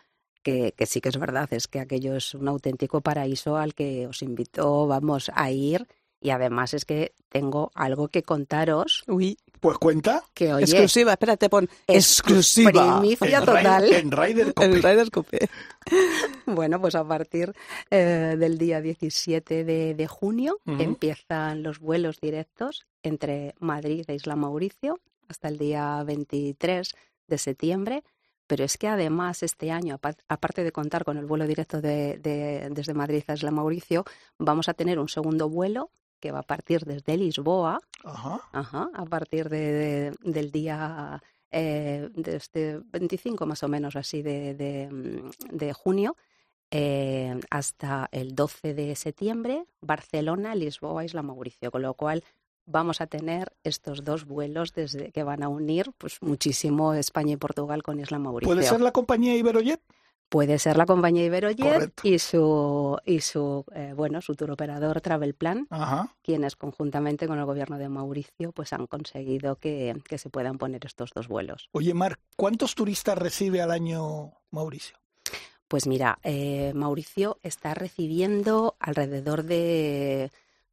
que, 0.43 0.72
que 0.76 0.87
sí 0.87 1.01
que 1.01 1.09
es 1.09 1.18
verdad, 1.18 1.53
es 1.53 1.68
que 1.68 1.81
aquello 1.81 2.16
es 2.16 2.35
un 2.35 2.49
auténtico 2.49 3.01
paraíso 3.01 3.57
al 3.57 3.74
que 3.74 4.07
os 4.07 4.22
invito, 4.22 4.87
vamos, 4.87 5.31
a 5.35 5.51
ir. 5.51 5.87
Y 6.20 6.31
además 6.31 6.74
es 6.74 6.85
que 6.85 7.14
tengo 7.29 7.70
algo 7.74 8.09
que 8.09 8.24
contaros 8.24 9.05
Uy, 9.07 9.39
Pues 9.61 9.79
cuenta. 9.79 10.23
que, 10.35 10.53
oye, 10.55 10.65
exclusiva, 10.65 11.13
espérate, 11.13 11.49
pon 11.49 11.69
exclusiva. 11.87 13.01
primicia 13.01 13.39
en 13.39 13.45
total. 13.45 13.93
En 13.93 14.11
Ryder 14.13 14.55
Cope. 14.55 14.65
El 14.67 14.83
Ryder 14.83 15.11
Cope. 15.11 15.49
Bueno, 16.47 16.81
pues 16.81 16.95
a 16.95 17.07
partir 17.07 17.53
eh, 17.91 18.37
del 18.39 18.59
día 18.59 18.81
17 18.81 19.65
de, 19.65 19.95
de 19.95 20.07
junio 20.07 20.59
empiezan 20.67 21.63
los 21.63 21.79
vuelos 21.79 22.21
directos 22.21 22.87
entre 23.03 23.55
Madrid 23.59 24.05
e 24.09 24.15
Isla 24.15 24.37
Mauricio 24.37 24.99
hasta 25.29 25.49
el 25.49 25.59
día 25.59 26.03
23 26.05 26.91
de 27.27 27.39
septiembre, 27.39 28.03
pero 28.47 28.65
es 28.65 28.77
que 28.79 28.89
además 28.89 29.43
este 29.43 29.71
año, 29.71 29.95
apa- 29.97 30.17
aparte 30.29 30.65
de 30.65 30.73
contar 30.73 31.05
con 31.05 31.17
el 31.19 31.27
vuelo 31.27 31.47
directo 31.47 31.81
de, 31.81 32.19
de- 32.19 32.69
desde 32.71 32.95
Madrid 32.95 33.23
a 33.29 33.35
Isla 33.35 33.51
Mauricio, 33.51 34.05
vamos 34.39 34.69
a 34.69 34.75
tener 34.75 34.99
un 34.99 35.09
segundo 35.09 35.49
vuelo 35.49 35.91
que 36.19 36.33
va 36.33 36.41
a 36.41 36.43
partir 36.43 36.85
desde 36.85 37.16
Lisboa, 37.16 37.81
Ajá. 38.05 38.41
ajá, 38.53 38.91
a 38.95 39.05
partir 39.07 39.49
de- 39.49 39.73
de- 39.73 40.14
del 40.23 40.51
día 40.51 41.23
eh, 41.51 42.09
de 42.14 42.37
este 42.37 42.79
25 42.93 43.47
más 43.47 43.62
o 43.62 43.69
menos 43.69 43.97
así 43.97 44.21
de, 44.23 44.55
de, 44.55 45.23
de 45.51 45.73
junio 45.73 46.14
eh, 46.71 47.41
hasta 47.51 48.09
el 48.12 48.35
12 48.35 48.75
de 48.75 48.95
septiembre, 48.97 49.64
Barcelona, 49.81 50.55
Lisboa, 50.55 51.05
Isla 51.05 51.23
Mauricio, 51.23 51.71
con 51.71 51.81
lo 51.83 51.95
cual 51.95 52.23
vamos 52.66 53.01
a 53.01 53.07
tener 53.07 53.57
estos 53.64 54.05
dos 54.05 54.27
vuelos 54.27 54.75
desde 54.75 55.11
que 55.11 55.23
van 55.23 55.43
a 55.43 55.49
unir 55.49 55.91
pues 55.97 56.21
muchísimo 56.21 56.93
España 56.93 57.33
y 57.33 57.37
Portugal 57.39 57.83
con 57.83 57.99
Isla 57.99 58.19
Mauricio. 58.19 58.55
¿Puede 58.55 58.66
ser 58.66 58.83
la 58.83 58.93
compañía 58.93 59.35
Iberojet? 59.35 59.81
Puede 60.29 60.59
ser 60.59 60.76
la 60.76 60.85
compañía 60.85 61.24
Iberojet 61.24 61.59
Correcto. 61.72 62.03
y 62.07 62.18
su 62.18 62.99
y 63.07 63.20
su 63.20 63.64
eh, 63.74 63.95
bueno 63.97 64.20
su 64.20 64.35
tour 64.35 64.51
operador 64.51 65.01
Travelplan, 65.01 65.66
Ajá. 65.70 66.14
quienes 66.22 66.55
conjuntamente 66.55 67.26
con 67.26 67.39
el 67.39 67.47
gobierno 67.47 67.79
de 67.79 67.89
Mauricio 67.89 68.53
pues 68.53 68.72
han 68.74 68.87
conseguido 68.87 69.57
que, 69.57 69.97
que 70.07 70.18
se 70.18 70.29
puedan 70.29 70.59
poner 70.59 70.85
estos 70.85 71.12
dos 71.14 71.29
vuelos. 71.29 71.70
Oye, 71.72 71.95
Mar, 71.95 72.18
¿cuántos 72.37 72.74
turistas 72.74 73.16
recibe 73.16 73.62
al 73.62 73.70
año 73.70 74.33
Mauricio? 74.51 74.99
Pues 75.66 75.87
mira, 75.87 76.18
eh, 76.22 76.72
Mauricio 76.74 77.39
está 77.43 77.74
recibiendo 77.74 78.76
alrededor 78.81 79.45
de 79.45 80.31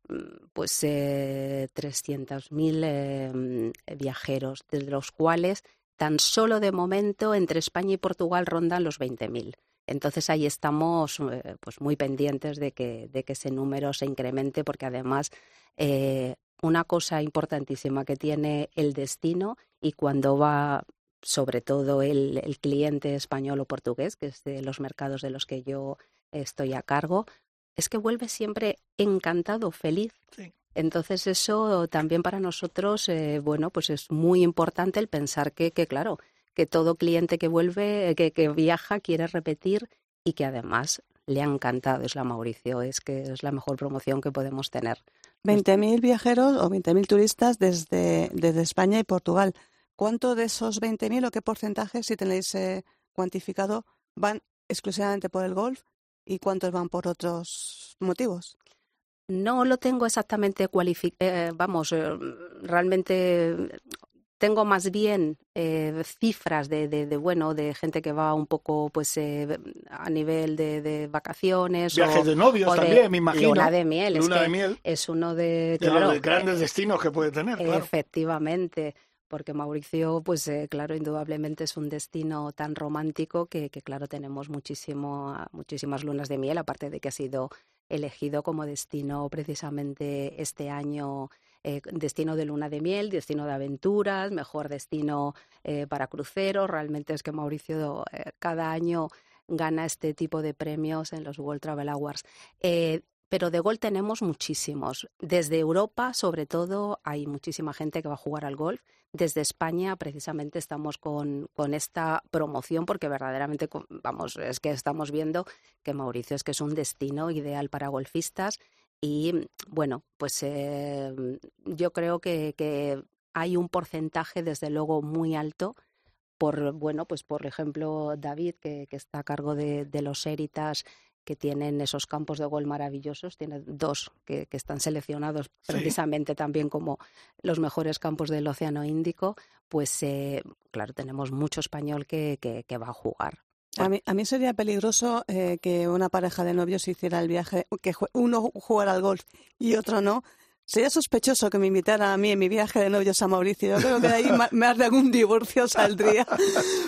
mm, 0.08 0.48
pues 0.54 0.80
eh, 0.84 1.68
300.000 1.76 2.82
eh, 2.86 3.72
viajeros, 3.98 4.64
de 4.72 4.82
los 4.84 5.12
cuales 5.12 5.64
tan 5.98 6.20
solo 6.20 6.60
de 6.60 6.72
momento 6.72 7.34
entre 7.34 7.60
España 7.60 7.94
y 7.94 7.98
Portugal 7.98 8.46
rondan 8.46 8.84
los 8.84 9.00
20.000. 9.00 9.56
Entonces 9.88 10.30
ahí 10.30 10.46
estamos 10.46 11.20
eh, 11.20 11.56
pues 11.60 11.80
muy 11.80 11.96
pendientes 11.96 12.58
de 12.58 12.72
que, 12.72 13.08
de 13.12 13.24
que 13.24 13.34
ese 13.34 13.52
número 13.52 13.94
se 13.94 14.06
incremente 14.06 14.64
porque 14.64 14.88
además 14.88 15.32
eh, 15.78 16.36
una 16.62 16.84
cosa 16.84 17.22
importantísima 17.22 18.06
que 18.06 18.16
tiene 18.16 18.70
el 18.76 18.94
destino 18.94 19.58
y 19.82 19.92
cuando 19.92 20.38
va 20.38 20.86
sobre 21.22 21.62
todo 21.62 22.02
el, 22.02 22.40
el 22.44 22.60
cliente 22.60 23.16
español 23.16 23.60
o 23.60 23.66
portugués, 23.66 24.16
que 24.16 24.28
es 24.28 24.44
de 24.44 24.62
los 24.62 24.80
mercados 24.80 25.22
de 25.22 25.30
los 25.30 25.46
que 25.46 25.64
yo 25.64 25.98
estoy 26.32 26.74
a 26.74 26.82
cargo, 26.82 27.26
es 27.76 27.90
que 27.90 27.98
vuelve 27.98 28.28
siempre 28.28 28.78
encantado, 28.98 29.72
feliz. 29.72 30.14
Sí. 30.32 30.54
Entonces 30.76 31.26
eso 31.26 31.88
también 31.88 32.22
para 32.22 32.40
nosotros, 32.40 33.10
eh, 33.10 33.40
bueno, 33.40 33.72
pues 33.72 33.90
es 33.90 34.12
muy 34.12 34.44
importante 34.44 35.00
el 35.00 35.08
pensar 35.08 35.54
que, 35.54 35.72
que 35.72 35.88
claro, 35.88 36.20
que 36.54 36.66
todo 36.66 36.96
cliente 36.96 37.38
que 37.38 37.48
vuelve, 37.48 38.14
que, 38.16 38.32
que 38.32 38.50
viaja, 38.50 39.00
quiere 39.00 39.28
repetir 39.28 39.90
y 40.24 40.34
que 40.34 40.46
además 40.46 41.02
le 41.28 41.42
ha 41.42 41.46
encantado 41.46 42.04
Isla 42.04 42.24
Mauricio. 42.24 42.82
Es 42.82 43.00
que 43.02 43.24
es 43.24 43.42
la 43.42 43.52
mejor 43.52 43.78
promoción 43.78 44.22
que 44.22 44.32
podemos 44.32 44.70
tener. 44.70 45.04
20.000 45.44 46.02
viajeros 46.02 46.58
o 46.58 46.70
20.000 46.70 47.08
turistas 47.08 47.58
desde, 47.58 48.30
desde 48.34 48.62
España 48.62 49.00
y 49.00 49.04
Portugal. 49.04 49.54
¿Cuánto 49.96 50.36
de 50.36 50.46
esos 50.46 50.82
20.000 50.82 51.28
o 51.28 51.32
qué 51.32 51.42
porcentaje, 51.42 52.04
si 52.04 52.18
tenéis 52.18 52.54
eh, 52.56 52.84
cuantificado, 53.14 53.86
van 54.16 54.42
exclusivamente 54.68 55.30
por 55.30 55.46
el 55.46 55.54
golf 55.54 55.84
y 56.26 56.40
cuántos 56.40 56.72
van 56.72 56.90
por 56.90 57.08
otros 57.08 57.96
motivos? 58.00 58.58
No 59.28 59.66
lo 59.66 59.78
tengo 59.78 60.06
exactamente 60.06 60.68
cualificado, 60.68 61.56
vamos, 61.56 61.92
eh, 61.92 62.18
realmente 62.62 63.70
tengo 64.38 64.66
más 64.66 64.92
bien 64.92 65.38
eh, 65.54 66.04
cifras 66.20 66.70
de, 66.70 66.88
de, 66.88 67.06
de, 67.06 67.18
bueno, 67.18 67.54
de 67.54 67.74
gente 67.74 68.02
que 68.02 68.12
va 68.12 68.34
un 68.34 68.48
poco, 68.48 68.90
pues, 68.90 69.16
eh, 69.18 69.60
a 69.90 70.10
nivel 70.10 70.56
de, 70.56 70.82
de 70.82 71.08
vacaciones. 71.08 71.96
Viajes 71.96 72.22
o, 72.22 72.26
de 72.26 72.36
novios 72.36 72.72
o 72.72 72.76
también, 72.76 73.10
me 73.10 73.18
imagino. 73.18 73.50
Luna 73.50 73.72
de 73.72 73.86
miel. 73.86 74.16
Luna 74.16 74.36
es 74.36 74.42
de 74.42 74.46
que 74.46 74.52
miel. 74.52 74.80
Es 74.84 75.10
uno 75.10 75.36
de, 75.36 75.78
claro, 75.80 76.12
los 76.12 76.22
grandes 76.22 76.60
destinos 76.60 77.02
que 77.02 77.12
puede 77.12 77.32
tener, 77.32 77.58
claro. 77.58 77.84
Efectivamente 77.84 78.96
porque 79.28 79.54
Mauricio, 79.54 80.22
pues 80.24 80.48
eh, 80.48 80.68
claro, 80.70 80.96
indudablemente 80.96 81.64
es 81.64 81.78
un 81.78 81.90
destino 81.90 82.52
tan 82.52 82.76
romántico 82.76 83.48
que, 83.48 83.70
que, 83.70 83.82
claro, 83.82 84.08
tenemos 84.08 84.50
muchísimo, 84.50 85.36
muchísimas 85.52 86.04
lunas 86.04 86.30
de 86.30 86.38
miel, 86.38 86.58
aparte 86.60 86.90
de 86.90 87.00
que 87.00 87.08
ha 87.08 87.12
sido 87.12 87.50
elegido 87.90 88.44
como 88.44 88.66
destino 88.66 89.30
precisamente 89.30 90.42
este 90.42 90.70
año, 90.70 91.30
eh, 91.64 91.82
destino 91.92 92.36
de 92.36 92.46
luna 92.46 92.70
de 92.70 92.82
miel, 92.82 93.10
destino 93.10 93.46
de 93.46 93.54
aventuras, 93.54 94.32
mejor 94.32 94.70
destino 94.70 95.36
eh, 95.64 95.88
para 95.88 96.08
cruceros. 96.08 96.70
Realmente 96.70 97.14
es 97.14 97.24
que 97.24 97.32
Mauricio 97.32 98.06
eh, 98.12 98.32
cada 98.40 98.72
año 98.72 99.10
gana 99.48 99.86
este 99.86 100.14
tipo 100.14 100.42
de 100.42 100.54
premios 100.54 101.14
en 101.14 101.24
los 101.24 101.38
World 101.40 101.62
Travel 101.62 101.90
Awards. 101.90 102.24
Pero 103.36 103.52
de 103.52 103.60
golf 103.60 103.80
tenemos 103.80 104.22
muchísimos. 104.22 105.10
Desde 105.20 105.60
Europa, 105.60 106.14
sobre 106.14 106.46
todo, 106.46 107.02
hay 107.04 107.28
muchísima 107.28 107.74
gente 107.74 108.02
que 108.02 108.08
va 108.08 108.14
a 108.14 108.18
jugar 108.26 108.46
al 108.46 108.56
golf. 108.56 108.82
Desde 109.12 109.42
España, 109.42 109.98
precisamente, 109.98 110.58
estamos 110.58 110.98
con, 110.98 111.50
con 111.54 111.74
esta 111.74 112.24
promoción 112.32 112.86
porque 112.86 113.10
verdaderamente, 113.10 113.68
vamos, 113.90 114.38
es 114.38 114.62
que 114.62 114.70
estamos 114.72 115.12
viendo 115.12 115.46
que 115.84 115.94
Mauricio 115.94 116.38
es 116.38 116.46
que 116.46 116.52
es 116.52 116.62
un 116.62 116.76
destino 116.76 117.30
ideal 117.30 117.68
para 117.68 117.90
golfistas 117.90 118.58
y, 119.02 119.50
bueno, 119.68 120.04
pues 120.16 120.42
eh, 120.42 121.14
yo 121.66 121.92
creo 121.92 122.20
que, 122.20 123.04
hay 123.34 123.58
un 123.58 123.68
porcentaje, 123.68 124.44
desde 124.44 124.70
luego, 124.70 125.02
muy 125.02 125.36
alto 125.36 125.76
por, 126.38 126.72
bueno, 126.72 127.06
pues 127.06 127.24
por 127.24 127.46
ejemplo, 127.46 128.16
David, 128.18 128.56
que, 128.62 128.88
que 128.90 128.96
está 128.96 129.20
a 129.20 129.24
cargo 129.24 129.56
de, 129.56 129.84
de 129.84 130.02
los 130.02 130.26
Eritas 130.26 130.86
que 131.26 131.36
tienen 131.36 131.82
esos 131.82 132.06
campos 132.06 132.38
de 132.38 132.46
gol 132.46 132.66
maravillosos. 132.66 133.36
Tiene 133.36 133.60
dos 133.60 134.12
que, 134.24 134.46
que 134.46 134.56
están 134.56 134.80
seleccionados 134.80 135.50
precisamente 135.68 136.34
sí. 136.34 136.38
también 136.38 136.70
como 136.70 137.00
los 137.42 137.60
mejores 137.60 138.00
campos 138.00 138.30
del 138.30 138.48
Océano 138.48 138.86
Índico. 138.86 139.36
Pues 139.68 140.02
eh, 140.04 140.44
claro, 140.72 140.94
tenemos 140.94 141.32
mucho 141.32 141.60
español 141.60 142.06
que, 142.06 142.38
que, 142.40 142.64
que 142.64 142.78
va 142.78 142.90
a 142.90 142.94
jugar. 142.94 143.40
A 143.78 143.90
mí, 143.90 144.02
a 144.06 144.14
mí, 144.14 144.26
sería 144.26 144.54
peligroso 144.54 145.26
eh, 145.28 145.58
que 145.62 145.90
una 145.90 146.08
pareja 146.08 146.46
de 146.46 146.54
novios 146.54 146.88
hiciera 146.88 147.20
el 147.20 147.28
viaje, 147.28 147.68
que 147.82 147.94
uno 148.14 148.42
jugara 148.54 148.94
al 148.94 149.02
golf 149.02 149.24
y 149.60 149.76
otro 149.76 150.00
no. 150.00 150.24
Sería 150.66 150.90
sospechoso 150.90 151.50
que 151.52 151.60
me 151.60 151.68
invitara 151.68 152.12
a 152.12 152.18
mí 152.18 152.32
en 152.32 152.40
mi 152.40 152.50
viaje 152.50 152.80
de 152.80 152.90
novios 152.90 153.22
a 153.22 153.28
Mauricio. 153.28 153.78
Yo 153.78 153.78
creo 153.78 154.02
que 154.02 154.08
de 154.08 154.14
ahí 154.14 154.30
más 154.52 154.78
de 154.78 154.86
algún 154.86 155.12
divorcio 155.12 155.68
saldría. 155.68 156.26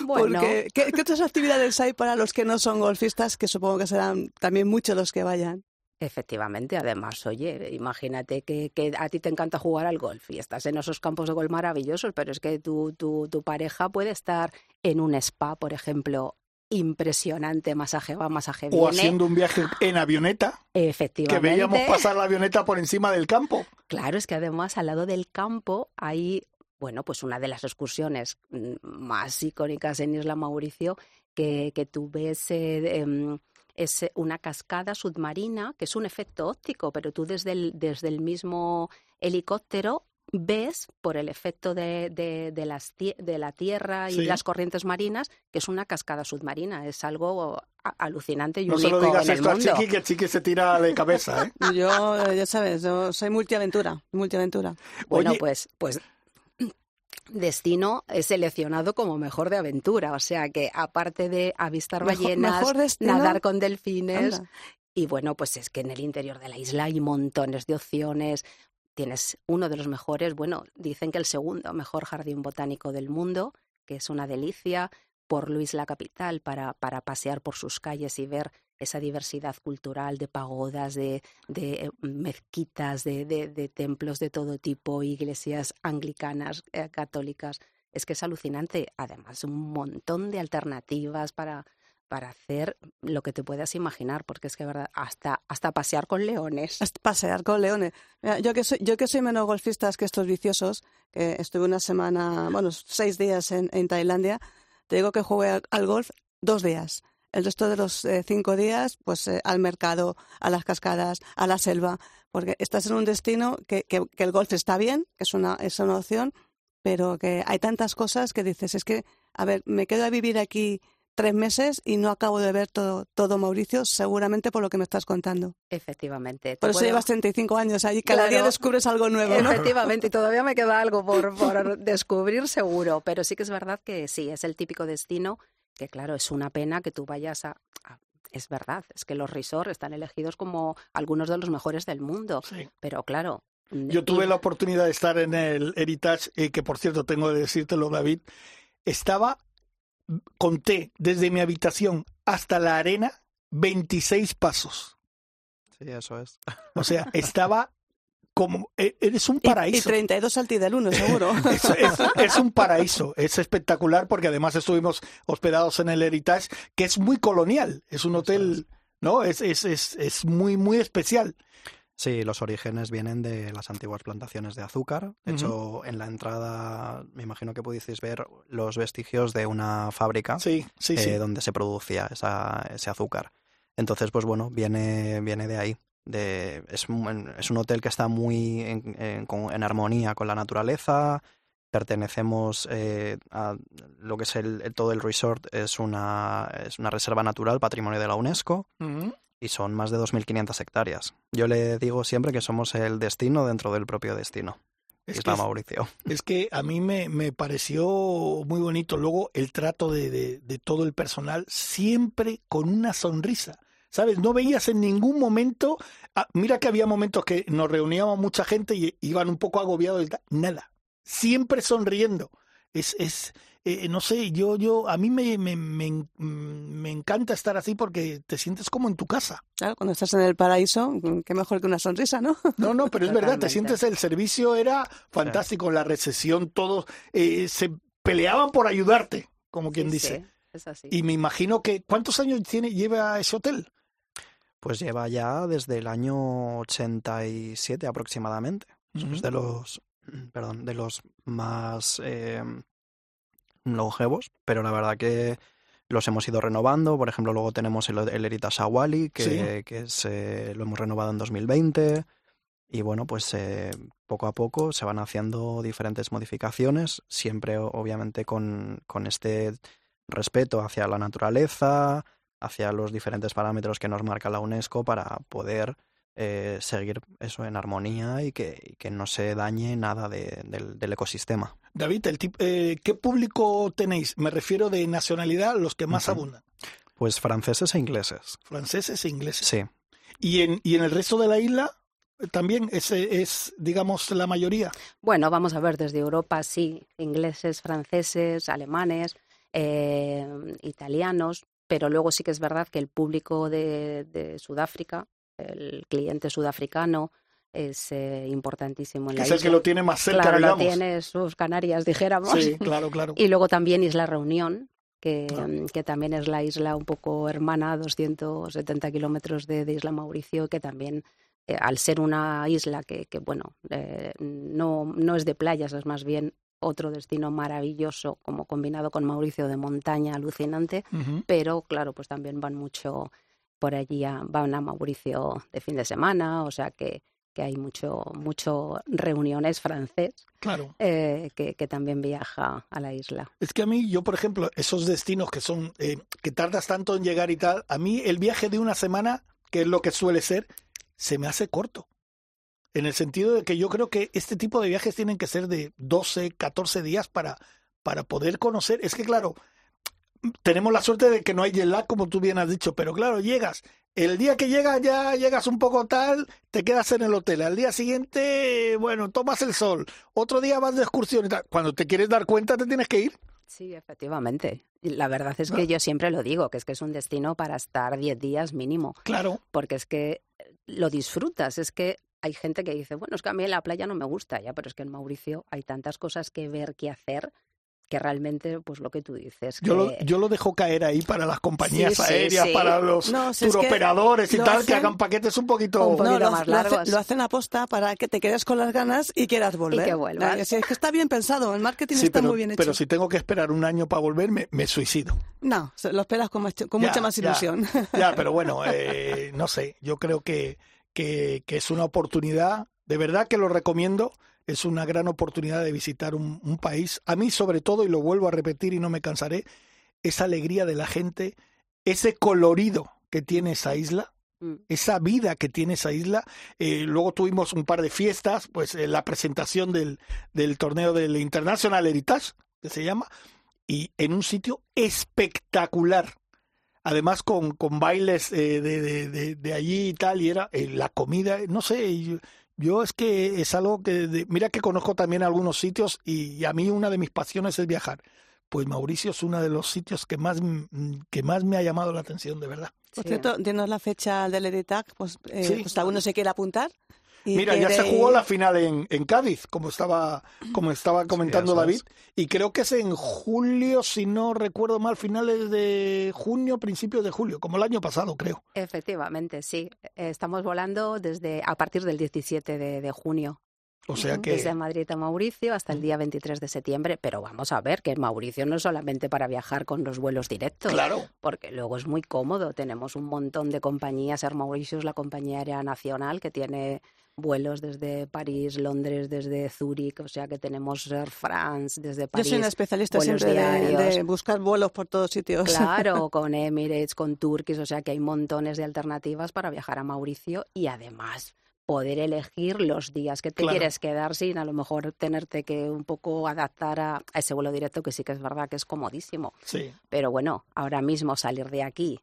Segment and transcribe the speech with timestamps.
[0.04, 0.40] Bueno.
[0.40, 3.36] Porque, ¿qué, ¿qué, otras actividades hay para los que no son golfistas?
[3.36, 5.64] Que supongo que serán también muchos los que vayan.
[6.00, 10.64] Efectivamente, además, oye, imagínate que, que, a ti te encanta jugar al golf y estás
[10.66, 14.52] en esos campos de golf maravillosos, pero es que tu, tu, tu pareja puede estar
[14.84, 16.36] en un spa, por ejemplo,
[16.70, 18.84] impresionante, masaje va, masaje viene.
[18.84, 20.60] O haciendo un viaje en avioneta.
[20.74, 21.48] Efectivamente.
[21.48, 23.66] Que veíamos pasar la avioneta por encima del campo.
[23.86, 26.46] Claro, es que además al lado del campo hay,
[26.78, 28.38] bueno, pues una de las excursiones
[28.82, 30.96] más icónicas en Isla Mauricio
[31.34, 32.50] que, que tú ves...
[32.50, 33.38] Eh, eh,
[33.78, 38.20] es una cascada submarina, que es un efecto óptico, pero tú desde el, desde el
[38.20, 38.90] mismo
[39.20, 44.24] helicóptero ves por el efecto de, de, de, las, de la tierra y sí.
[44.24, 46.86] las corrientes marinas que es una cascada submarina.
[46.86, 47.62] Es algo
[47.96, 49.72] alucinante y no único se lo digas en esto mundo.
[49.72, 51.44] a Chiqui, que Chiqui se tira de cabeza.
[51.46, 51.52] ¿eh?
[51.74, 54.74] Yo, ya sabes, yo soy multiaventura, multiaventura.
[55.08, 55.98] Bueno, Oye, pues, pues
[57.30, 62.60] Destino es seleccionado como mejor de aventura, o sea que aparte de avistar Mejor- ballenas,
[62.60, 64.50] mejor nadar con delfines, Anda.
[64.94, 68.44] y bueno, pues es que en el interior de la isla hay montones de opciones.
[68.98, 73.54] Tienes uno de los mejores, bueno, dicen que el segundo mejor jardín botánico del mundo,
[73.86, 74.90] que es una delicia,
[75.28, 80.18] por Luis la capital, para, para pasear por sus calles y ver esa diversidad cultural
[80.18, 86.88] de pagodas, de, de eh, mezquitas, de, de- templos de todo tipo, iglesias anglicanas, eh,
[86.90, 87.60] católicas.
[87.92, 88.88] es que es alucinante.
[88.96, 91.66] Además, un montón de alternativas para,
[92.08, 96.26] para hacer lo que te puedas imaginar, porque es que verdad, hasta, hasta pasear con
[96.26, 96.78] leones.
[97.02, 97.92] Pasear con leones.
[98.42, 102.48] Yo que soy, yo que soy menos golfista que estos viciosos, que estuve una semana,
[102.50, 104.40] bueno, seis días en, en Tailandia,
[104.86, 107.02] te digo que jugué al, al golf dos días.
[107.30, 111.46] El resto de los eh, cinco días, pues eh, al mercado, a las cascadas, a
[111.46, 111.98] la selva,
[112.30, 115.56] porque estás en un destino que, que, que el golf está bien, que es una,
[115.60, 116.32] es una opción,
[116.82, 119.04] pero que hay tantas cosas que dices, es que,
[119.34, 120.80] a ver, me quedo a vivir aquí
[121.18, 124.84] tres meses y no acabo de ver todo, todo Mauricio, seguramente por lo que me
[124.84, 125.54] estás contando.
[125.68, 126.50] Efectivamente.
[126.50, 129.50] te Por eso puedo- llevas 35 años allí, cada día descubres algo nuevo, ¿no?
[129.50, 133.80] Efectivamente, y todavía me queda algo por, por descubrir seguro, pero sí que es verdad
[133.82, 135.40] que sí, es el típico destino
[135.74, 137.56] que claro, es una pena que tú vayas a...
[137.84, 137.98] a-
[138.30, 142.42] es verdad, es que los resorts están elegidos como algunos de los mejores del mundo,
[142.48, 142.68] Sí.
[142.78, 143.42] pero claro...
[143.70, 147.40] Yo tuve la oportunidad de estar en el Heritage, eh, que por cierto tengo que
[147.40, 148.20] decírtelo, David.
[148.86, 149.36] Estaba,
[150.38, 154.98] conté desde mi habitación hasta la arena 26 pasos.
[155.78, 156.38] Sí, eso es.
[156.74, 157.72] O sea, estaba
[158.34, 159.88] como, e- eres un Y, y paraíso.
[159.88, 161.32] 32 al del uno, seguro.
[161.50, 166.84] Es, es- es un paraíso, es espectacular porque además estuvimos hospedados en el Heritage, que
[166.84, 168.66] es muy colonial, es un hotel,
[169.00, 169.24] ¿no?
[169.24, 171.34] Es, es, es, es muy, muy especial.
[172.00, 175.14] Sí, los orígenes vienen de las antiguas plantaciones de azúcar.
[175.24, 180.38] De hecho, en la entrada, me imagino que pudisteis ver los vestigios de una fábrica
[180.38, 181.10] Sí, sí, eh, sí.
[181.14, 183.32] donde se producía esa, ese azúcar.
[183.76, 185.76] Entonces, pues bueno, viene, viene de ahí.
[186.04, 190.28] De, es, un, es un hotel que está muy en, en- con- en armonía con
[190.28, 191.20] la naturaleza.
[191.72, 193.56] Pertenecemos eh, a
[193.98, 198.08] lo que es el, todo el resort, es una, es una reserva natural, patrimonio de
[198.08, 198.68] la UNESCO.
[199.40, 201.14] Y son más de 2.500 hectáreas.
[201.32, 204.58] Yo le digo siempre que somos el destino dentro del propio destino.
[205.06, 205.88] Es Isla que Mauricio.
[206.04, 207.86] Es que a mí me, me pareció
[208.46, 208.96] muy bonito.
[208.96, 213.58] Luego el trato de, de- de todo el personal, siempre con una sonrisa.
[213.90, 214.18] ¿Sabes?
[214.18, 215.78] No veías en ningún momento.
[216.14, 220.06] ah, mira que había momentos que nos reuníamos mucha gente y iban un poco agobiados.
[220.28, 220.70] Nada.
[221.04, 222.30] Siempre sonriendo.
[222.74, 223.32] Es, es
[223.64, 227.74] eh, no sé, yo, yo, a mí me, me, me, en- me encanta estar así
[227.74, 229.42] porque te sientes como en tu casa.
[229.56, 230.92] Claro, cuando estás en el paraíso,
[231.24, 232.36] qué mejor que una sonrisa, ¿no?
[232.56, 237.48] No, no, pero es verdad, te sientes, el servicio era fantástico, la recesión, todos eh,
[237.48, 237.70] se
[238.02, 240.20] peleaban por ayudarte, como quien Sí, dice.
[240.24, 240.88] sí, es así.
[240.90, 243.70] Y me imagino que, ¿cuántos años tiene, lleva ese hotel?
[244.60, 248.66] Pues lleva ya desde el año 87 aproximadamente.
[248.94, 249.14] Ujú.
[249.14, 249.80] Es de los,
[250.32, 252.42] perdón, de los más eh,
[253.76, 255.38] longevos, pero la verdad que
[255.88, 256.96] los hemos ido renovando.
[256.98, 259.64] Por ejemplo, luego tenemos el, el Heritage Awali, que, Sí.
[259.64, 262.04] que se, lo hemos renovado en 2020.
[262.70, 263.70] Y bueno, pues eh,
[264.06, 269.54] poco a poco se van haciendo diferentes modificaciones, siempre obviamente con, con este
[270.06, 272.04] respeto hacia la naturaleza,
[272.40, 275.76] hacia los diferentes parámetros que nos marca la UNESCO para poder
[276.16, 280.78] eh, seguir eso en armonía y que, y que no se dañe nada de- del,
[280.78, 281.56] del ecosistema.
[281.78, 284.18] David, el tip- eh, ¿qué público tenéis?
[284.18, 286.42] Me refiero de nacionalidad, los que más abundan,
[286.96, 288.38] Pues franceses e ingleses.
[288.42, 289.46] franceses e ingleses.
[289.46, 289.62] Sí,
[290.18, 291.70] Y en, y en el resto de la isla
[292.18, 294.72] eh, también es, es, digamos, la mayoría.
[295.00, 299.14] Bueno, vamos a ver, desde Europa sí, ingleses, franceses, alemanes,
[299.52, 300.26] eh,
[300.62, 305.06] italianos, pero luego sí que es verdad que el público de, de Sudáfrica,
[305.36, 307.12] el cliente sudafricano,
[307.52, 310.64] es eh, importantísimo en la es el que lo tiene más cerca, claro, lo digamos.
[310.78, 312.32] tiene sus Canarias, dijéramos.
[312.32, 313.14] Sí, claro, claro.
[313.16, 314.70] Y luego también Isla Reunión,
[315.00, 319.72] que, mm, que también es la isla un poco hermana, a 270 kilómetros de, de
[319.74, 321.04] Isla Mauricio, que también,
[321.46, 325.86] eh, al ser una isla que, que bueno, eh, no, no es de playas, es
[325.86, 330.84] más bien otro destino maravilloso, como combinado con Mauricio de montaña alucinante,
[331.26, 333.12] pero claro, pues también van mucho
[333.60, 337.02] por allí, a- van a Mauricio de fin de semana, o sea que,
[337.38, 340.74] que hay mucho, mucho reuniones francés Claro.
[340.80, 343.30] eh, que, que también viaja a la isla.
[343.38, 346.96] Es que a mí, yo por ejemplo, esos destinos que son, eh, que tardas tanto
[346.96, 349.22] en llegar y tal, a mí el viaje de una semana,
[349.52, 350.48] que es lo que suele ser,
[350.96, 351.86] se me hace corto.
[352.74, 355.46] En el sentido de que yo creo que este tipo de viajes tienen que ser
[355.46, 357.36] de 12, 14 días para,
[357.84, 358.80] para poder conocer.
[358.82, 359.36] Es que claro,
[360.42, 362.92] tenemos la suerte de que no hay jet lag, como tú bien has dicho, pero
[362.94, 363.62] claro, llegas.
[363.98, 367.42] El día que llegas ya llegas un poco tal, te quedas en el hotel.
[367.42, 369.86] Al día siguiente, bueno, tomas el sol.
[370.14, 371.42] Otro día vas de excursión y tal.
[371.50, 373.18] Cuando te quieres dar cuenta, te tienes que ir.
[373.46, 374.64] Sí, efectivamente.
[374.82, 375.56] La verdad es ¿No?
[375.56, 378.52] que yo siempre lo digo, que es que es un destino para estar 10 días
[378.52, 379.40] mínimo, Claro.
[379.50, 380.22] porque es que
[380.66, 383.88] lo disfrutas, es que hay gente que dice, bueno, es que a mí la playa
[383.88, 386.88] no me gusta ya, pero es que en Mauricio hay tantas cosas que ver, que
[386.90, 387.32] hacer,
[387.88, 389.58] que realmente, pues lo que tú dices.
[389.62, 392.52] Yo, lo, yo lo dejo caer ahí para las compañías Sí, aéreas, sí.
[392.52, 395.86] para los No, si turoperadores y lo tal, que hagan paquetes un poquito...
[395.86, 396.88] Un poquito No, lo, más lo hace- largos.
[396.90, 399.84] lo hacen aposta para que te quedes con las ganas y quieras volver.
[399.86, 400.46] que vuelvas.
[400.46, 402.58] Si es que está bien pensado, el marketing Sí, está pero, muy bien hecho.
[402.58, 405.16] pero si tengo que esperar un año para volver, me, me suicido.
[405.40, 407.66] No, lo esperas con, mucho- con Ya, mucha más ya, ilusión.
[407.98, 410.58] Ya, pero bueno, eh, no sé, yo creo que,
[410.92, 414.12] que, que es una oportunidad, de verdad que lo recomiendo,
[414.48, 417.00] es una gran oportunidad de visitar un, un país.
[417.06, 419.44] A mí sobre todo, y lo vuelvo a repetir y no me cansaré,
[420.02, 421.36] esa alegría de la gente,
[421.84, 424.54] ese colorido que tiene esa isla, Mm.
[424.68, 426.22] esa vida que tiene esa isla.
[426.58, 429.98] Eh, luego tuvimos un par de fiestas, pues eh, la presentación del,
[430.32, 432.32] del torneo del International Heritage,
[432.62, 433.08] que se llama,
[433.66, 436.14] y en un sitio espectacular.
[436.84, 440.68] Además con, con bailes eh, de, de, de, de allí y tal, y era eh,
[440.68, 442.20] la comida, no sé,
[442.58, 446.44] yo es que es algo que, de- mira que conozco también algunos sitios y, y
[446.44, 448.02] a mí una de mis pasiones es viajar.
[448.50, 451.92] Pues Mauricio es uno de los sitios que más, mm, que más me ha llamado
[451.92, 452.70] la atención, de verdad.
[452.94, 453.08] Por Sí.
[453.08, 455.54] cierto, dinos la fecha del EDITAC, pues, eh, Sí.
[455.62, 456.70] pues alguno se quiere apuntar.
[457.24, 461.54] Y Mira, ya se jugó la final en, en Cádiz, como estaba, como estaba comentando
[461.54, 461.84] David, es.
[462.16, 467.10] y creo que es en julio, si no recuerdo mal, finales de junio, principios de
[467.10, 468.42] julio, como el año pasado, creo.
[468.54, 469.70] Efectivamente, sí.
[469.94, 473.40] Estamos volando desde a partir del 17 de, de junio,
[473.86, 476.98] O sea que desde Madrid a Mauricio hasta el día 23 de septiembre.
[476.98, 480.72] Pero vamos a ver que Mauricio no es solamente para viajar con los vuelos directos.
[480.72, 481.02] Claro.
[481.20, 482.52] Porque luego es muy cómodo.
[482.52, 484.22] Tenemos un montón de compañías.
[484.24, 486.82] Air Mauritius, la compañía aérea nacional, que tiene
[487.18, 490.00] vuelos desde París, Londres, desde Zúrich.
[490.00, 492.28] O sea que tenemos Air France desde Yo París.
[492.28, 495.54] soy una especialista siempre de, de buscar vuelos por todos sitios.
[495.54, 499.84] Claro, con Emirates, con Turkish, o sea que hay montones de alternativas para viajar a
[499.84, 501.34] Mauricio y además
[501.66, 503.58] poder elegir los días que te Claro.
[503.58, 507.52] quieres quedar sin a lo mejor tenerte que un poco adaptar a, a ese vuelo
[507.52, 509.34] directo que sí que es verdad que es comodísimo.
[509.44, 509.70] sí.
[509.90, 512.00] Pero bueno, ahora mismo salir de aquí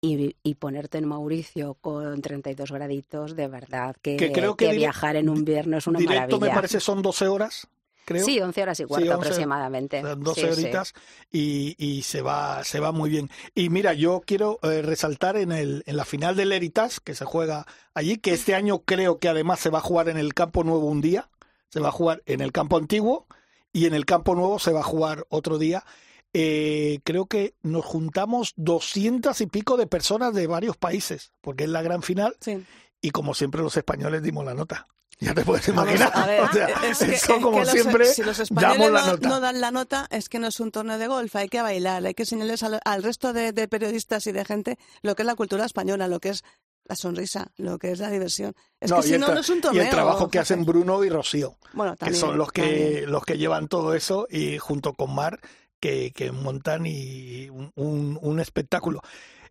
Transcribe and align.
y, 0.00 0.34
y 0.42 0.54
ponerte 0.54 0.98
en 0.98 1.06
Mauricio 1.08 1.74
con 1.80 2.20
32 2.22 2.72
graditos, 2.72 3.36
de 3.36 3.48
verdad 3.48 3.96
que, 4.00 4.16
Que 4.16 4.32
creo 4.32 4.56
que 4.56 4.66
dire- 4.70 4.76
viajar 4.78 5.16
en 5.16 5.28
invierno 5.28 5.76
es 5.78 5.86
una 5.86 5.98
Directo 5.98 6.36
maravilla. 6.38 6.46
me 6.48 6.54
parece 6.54 6.80
son 6.80 7.02
12 7.02 7.28
horas, 7.28 7.66
creo. 8.06 8.24
Sí, 8.24 8.40
11 8.40 8.62
horas 8.62 8.80
y 8.80 8.84
cuarto 8.84 9.10
11, 9.14 9.14
aproximadamente. 9.28 10.00
Son 10.00 10.20
12 10.24 10.40
Sí, 10.40 10.46
sí. 10.46 10.52
horitas 10.62 10.94
y, 11.30 11.76
y 11.78 12.02
se 12.02 12.22
va 12.22 12.64
se 12.64 12.80
va 12.80 12.92
muy 12.92 13.10
bien. 13.10 13.30
Y 13.54 13.68
mira, 13.68 13.92
yo 13.92 14.22
quiero 14.24 14.58
eh, 14.62 14.80
resaltar 14.82 15.36
en, 15.36 15.52
el, 15.52 15.82
en 15.86 15.96
la 15.96 16.04
final 16.06 16.34
del 16.34 16.52
Heritage, 16.52 16.98
que 17.04 17.14
se 17.14 17.24
juega 17.26 17.66
allí, 17.92 18.16
que 18.16 18.32
este 18.32 18.54
año 18.54 18.78
creo 18.80 19.18
que 19.18 19.28
además 19.28 19.60
se 19.60 19.68
va 19.70 19.78
a 19.78 19.82
jugar 19.82 20.08
en 20.08 20.16
el 20.16 20.32
campo 20.34 20.64
nuevo 20.64 20.86
un 20.86 21.02
día, 21.02 21.28
se 21.68 21.78
va 21.80 21.88
a 21.88 21.92
jugar 21.92 22.22
en 22.26 22.40
el 22.40 22.52
campo 22.52 22.78
antiguo 22.78 23.26
y 23.72 23.84
en 23.86 23.94
el 23.94 24.06
campo 24.06 24.34
nuevo 24.34 24.58
se 24.58 24.72
va 24.72 24.80
a 24.80 24.84
jugar 24.84 25.26
otro 25.28 25.58
día. 25.58 25.84
Eh, 26.32 27.00
creo 27.04 27.26
que 27.26 27.54
nos 27.62 27.84
juntamos 27.84 28.52
doscientas 28.56 29.40
y 29.40 29.46
pico 29.46 29.76
de 29.76 29.86
personas 29.88 30.32
de 30.32 30.46
varios 30.46 30.76
países, 30.76 31.32
porque 31.40 31.64
es 31.64 31.70
la 31.70 31.82
gran 31.82 32.02
final 32.02 32.36
Sí. 32.40 32.64
y 33.00 33.10
como 33.10 33.34
siempre 33.34 33.62
los 33.62 33.76
españoles 33.76 34.22
dimos 34.22 34.44
la 34.44 34.54
nota. 34.54 34.86
Ya 35.18 35.34
te 35.34 35.44
puedes 35.44 35.66
imaginar. 35.68 36.10
a 36.14 36.26
ver, 36.26 36.40
O 36.50 36.52
sea, 36.52 36.66
es 36.68 36.98
que- 36.98 37.04
eso 37.04 37.04
es 37.06 37.24
como 37.24 37.50
que 37.52 37.58
los- 37.60 37.68
siempre 37.70 38.06
si 38.06 38.22
los 38.22 38.38
españoles 38.38 38.90
la 38.92 39.00
no, 39.06 39.12
nota. 39.12 39.28
no 39.28 39.40
dan 39.40 39.60
la 39.60 39.70
nota, 39.70 40.06
es 40.10 40.28
que 40.28 40.38
no 40.38 40.46
es 40.46 40.60
un 40.60 40.70
torneo 40.70 40.98
de 40.98 41.08
golf, 41.08 41.34
hay 41.36 41.48
que 41.48 41.60
bailar, 41.62 42.06
hay 42.06 42.14
que 42.14 42.22
enseñarles 42.22 42.62
al, 42.62 42.80
al 42.84 43.02
resto 43.02 43.32
de, 43.32 43.52
de 43.52 43.66
periodistas 43.68 44.26
y 44.28 44.32
de 44.32 44.44
gente 44.44 44.78
lo 45.02 45.14
que 45.16 45.22
es 45.22 45.26
la 45.26 45.34
cultura 45.34 45.64
española, 45.66 46.06
lo 46.08 46.20
que 46.20 46.30
es 46.30 46.42
la 46.84 46.96
sonrisa, 46.96 47.48
lo 47.56 47.78
que 47.78 47.90
es 47.92 47.98
la 47.98 48.08
diversión. 48.10 48.54
Es 48.80 48.90
No, 48.90 49.00
que 49.00 49.08
y 49.08 49.10
si 49.12 49.18
no, 49.18 49.28
no 49.28 49.40
es 49.40 49.48
un 49.50 49.58
y 49.58 49.60
torneo. 49.60 49.82
el 49.82 49.90
trabajo 49.90 50.28
que 50.30 50.38
hacen 50.38 50.64
Bruno 50.64 51.04
y 51.04 51.10
Rocío, 51.10 51.56
bueno, 51.74 51.92
que 51.92 51.98
también, 51.98 52.20
son 52.20 52.38
los 52.38 52.50
que 52.50 52.62
también. 52.62 53.10
los 53.12 53.24
que 53.24 53.36
llevan 53.36 53.68
todo 53.68 53.94
eso 53.94 54.26
y 54.30 54.58
junto 54.58 54.94
con 54.94 55.14
Mar 55.14 55.38
que, 55.80 56.12
que 56.12 56.30
montan 56.32 56.84
y 56.86 57.48
un, 57.50 57.72
un- 57.74 58.18
un 58.20 58.40
espectáculo. 58.40 59.00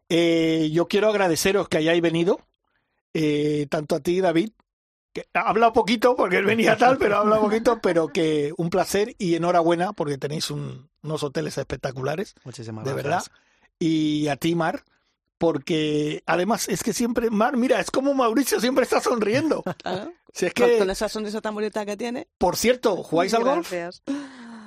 Eh, 0.07 0.69
yo 0.71 0.87
quiero 0.87 1.09
agradeceros 1.09 1.67
que 1.69 1.77
hayáis 1.77 2.01
venido, 2.01 2.39
eh, 3.13 3.67
tanto 3.69 3.95
a 3.95 3.99
ti, 3.99 4.21
David, 4.21 4.51
que 5.13 5.25
habla 5.33 5.73
poquito 5.73 6.15
porque 6.15 6.37
él 6.37 6.45
venía 6.45 6.77
tal, 6.77 6.97
pero 6.97 7.17
habla 7.17 7.39
poquito, 7.39 7.79
pero 7.81 8.07
que 8.09 8.53
un 8.57 8.69
placer 8.69 9.15
y 9.17 9.35
enhorabuena 9.35 9.93
porque 9.93 10.17
tenéis 10.17 10.49
un- 10.51 10.89
unos 11.01 11.23
hoteles 11.23 11.57
espectaculares 11.57 12.35
Muchísimas 12.43 12.85
de 12.85 12.93
gracias. 12.93 13.29
verdad. 13.29 13.41
Y 13.79 14.27
a 14.27 14.35
ti, 14.35 14.55
Mar, 14.55 14.83
porque 15.37 16.21
además 16.25 16.67
es 16.69 16.83
que 16.83 16.93
siempre, 16.93 17.29
Mar, 17.29 17.55
mira, 17.57 17.79
es 17.79 17.89
como 17.91 18.13
Mauricio 18.13 18.59
siempre 18.59 18.83
está 18.83 18.99
sonriendo. 19.01 19.63
Claro, 19.77 20.11
Si 20.33 20.45
es 20.45 20.53
que, 20.53 20.77
con 20.77 20.89
esa 20.89 21.09
sonrisa 21.09 21.41
tan 21.41 21.55
bonita 21.55 21.85
que 21.85 21.95
tiene. 21.97 22.27
por 22.37 22.55
cierto, 22.57 22.97
¿jugáis 23.03 23.33
al 23.33 23.43
golf? 23.43 23.71
Gracias. 23.71 24.03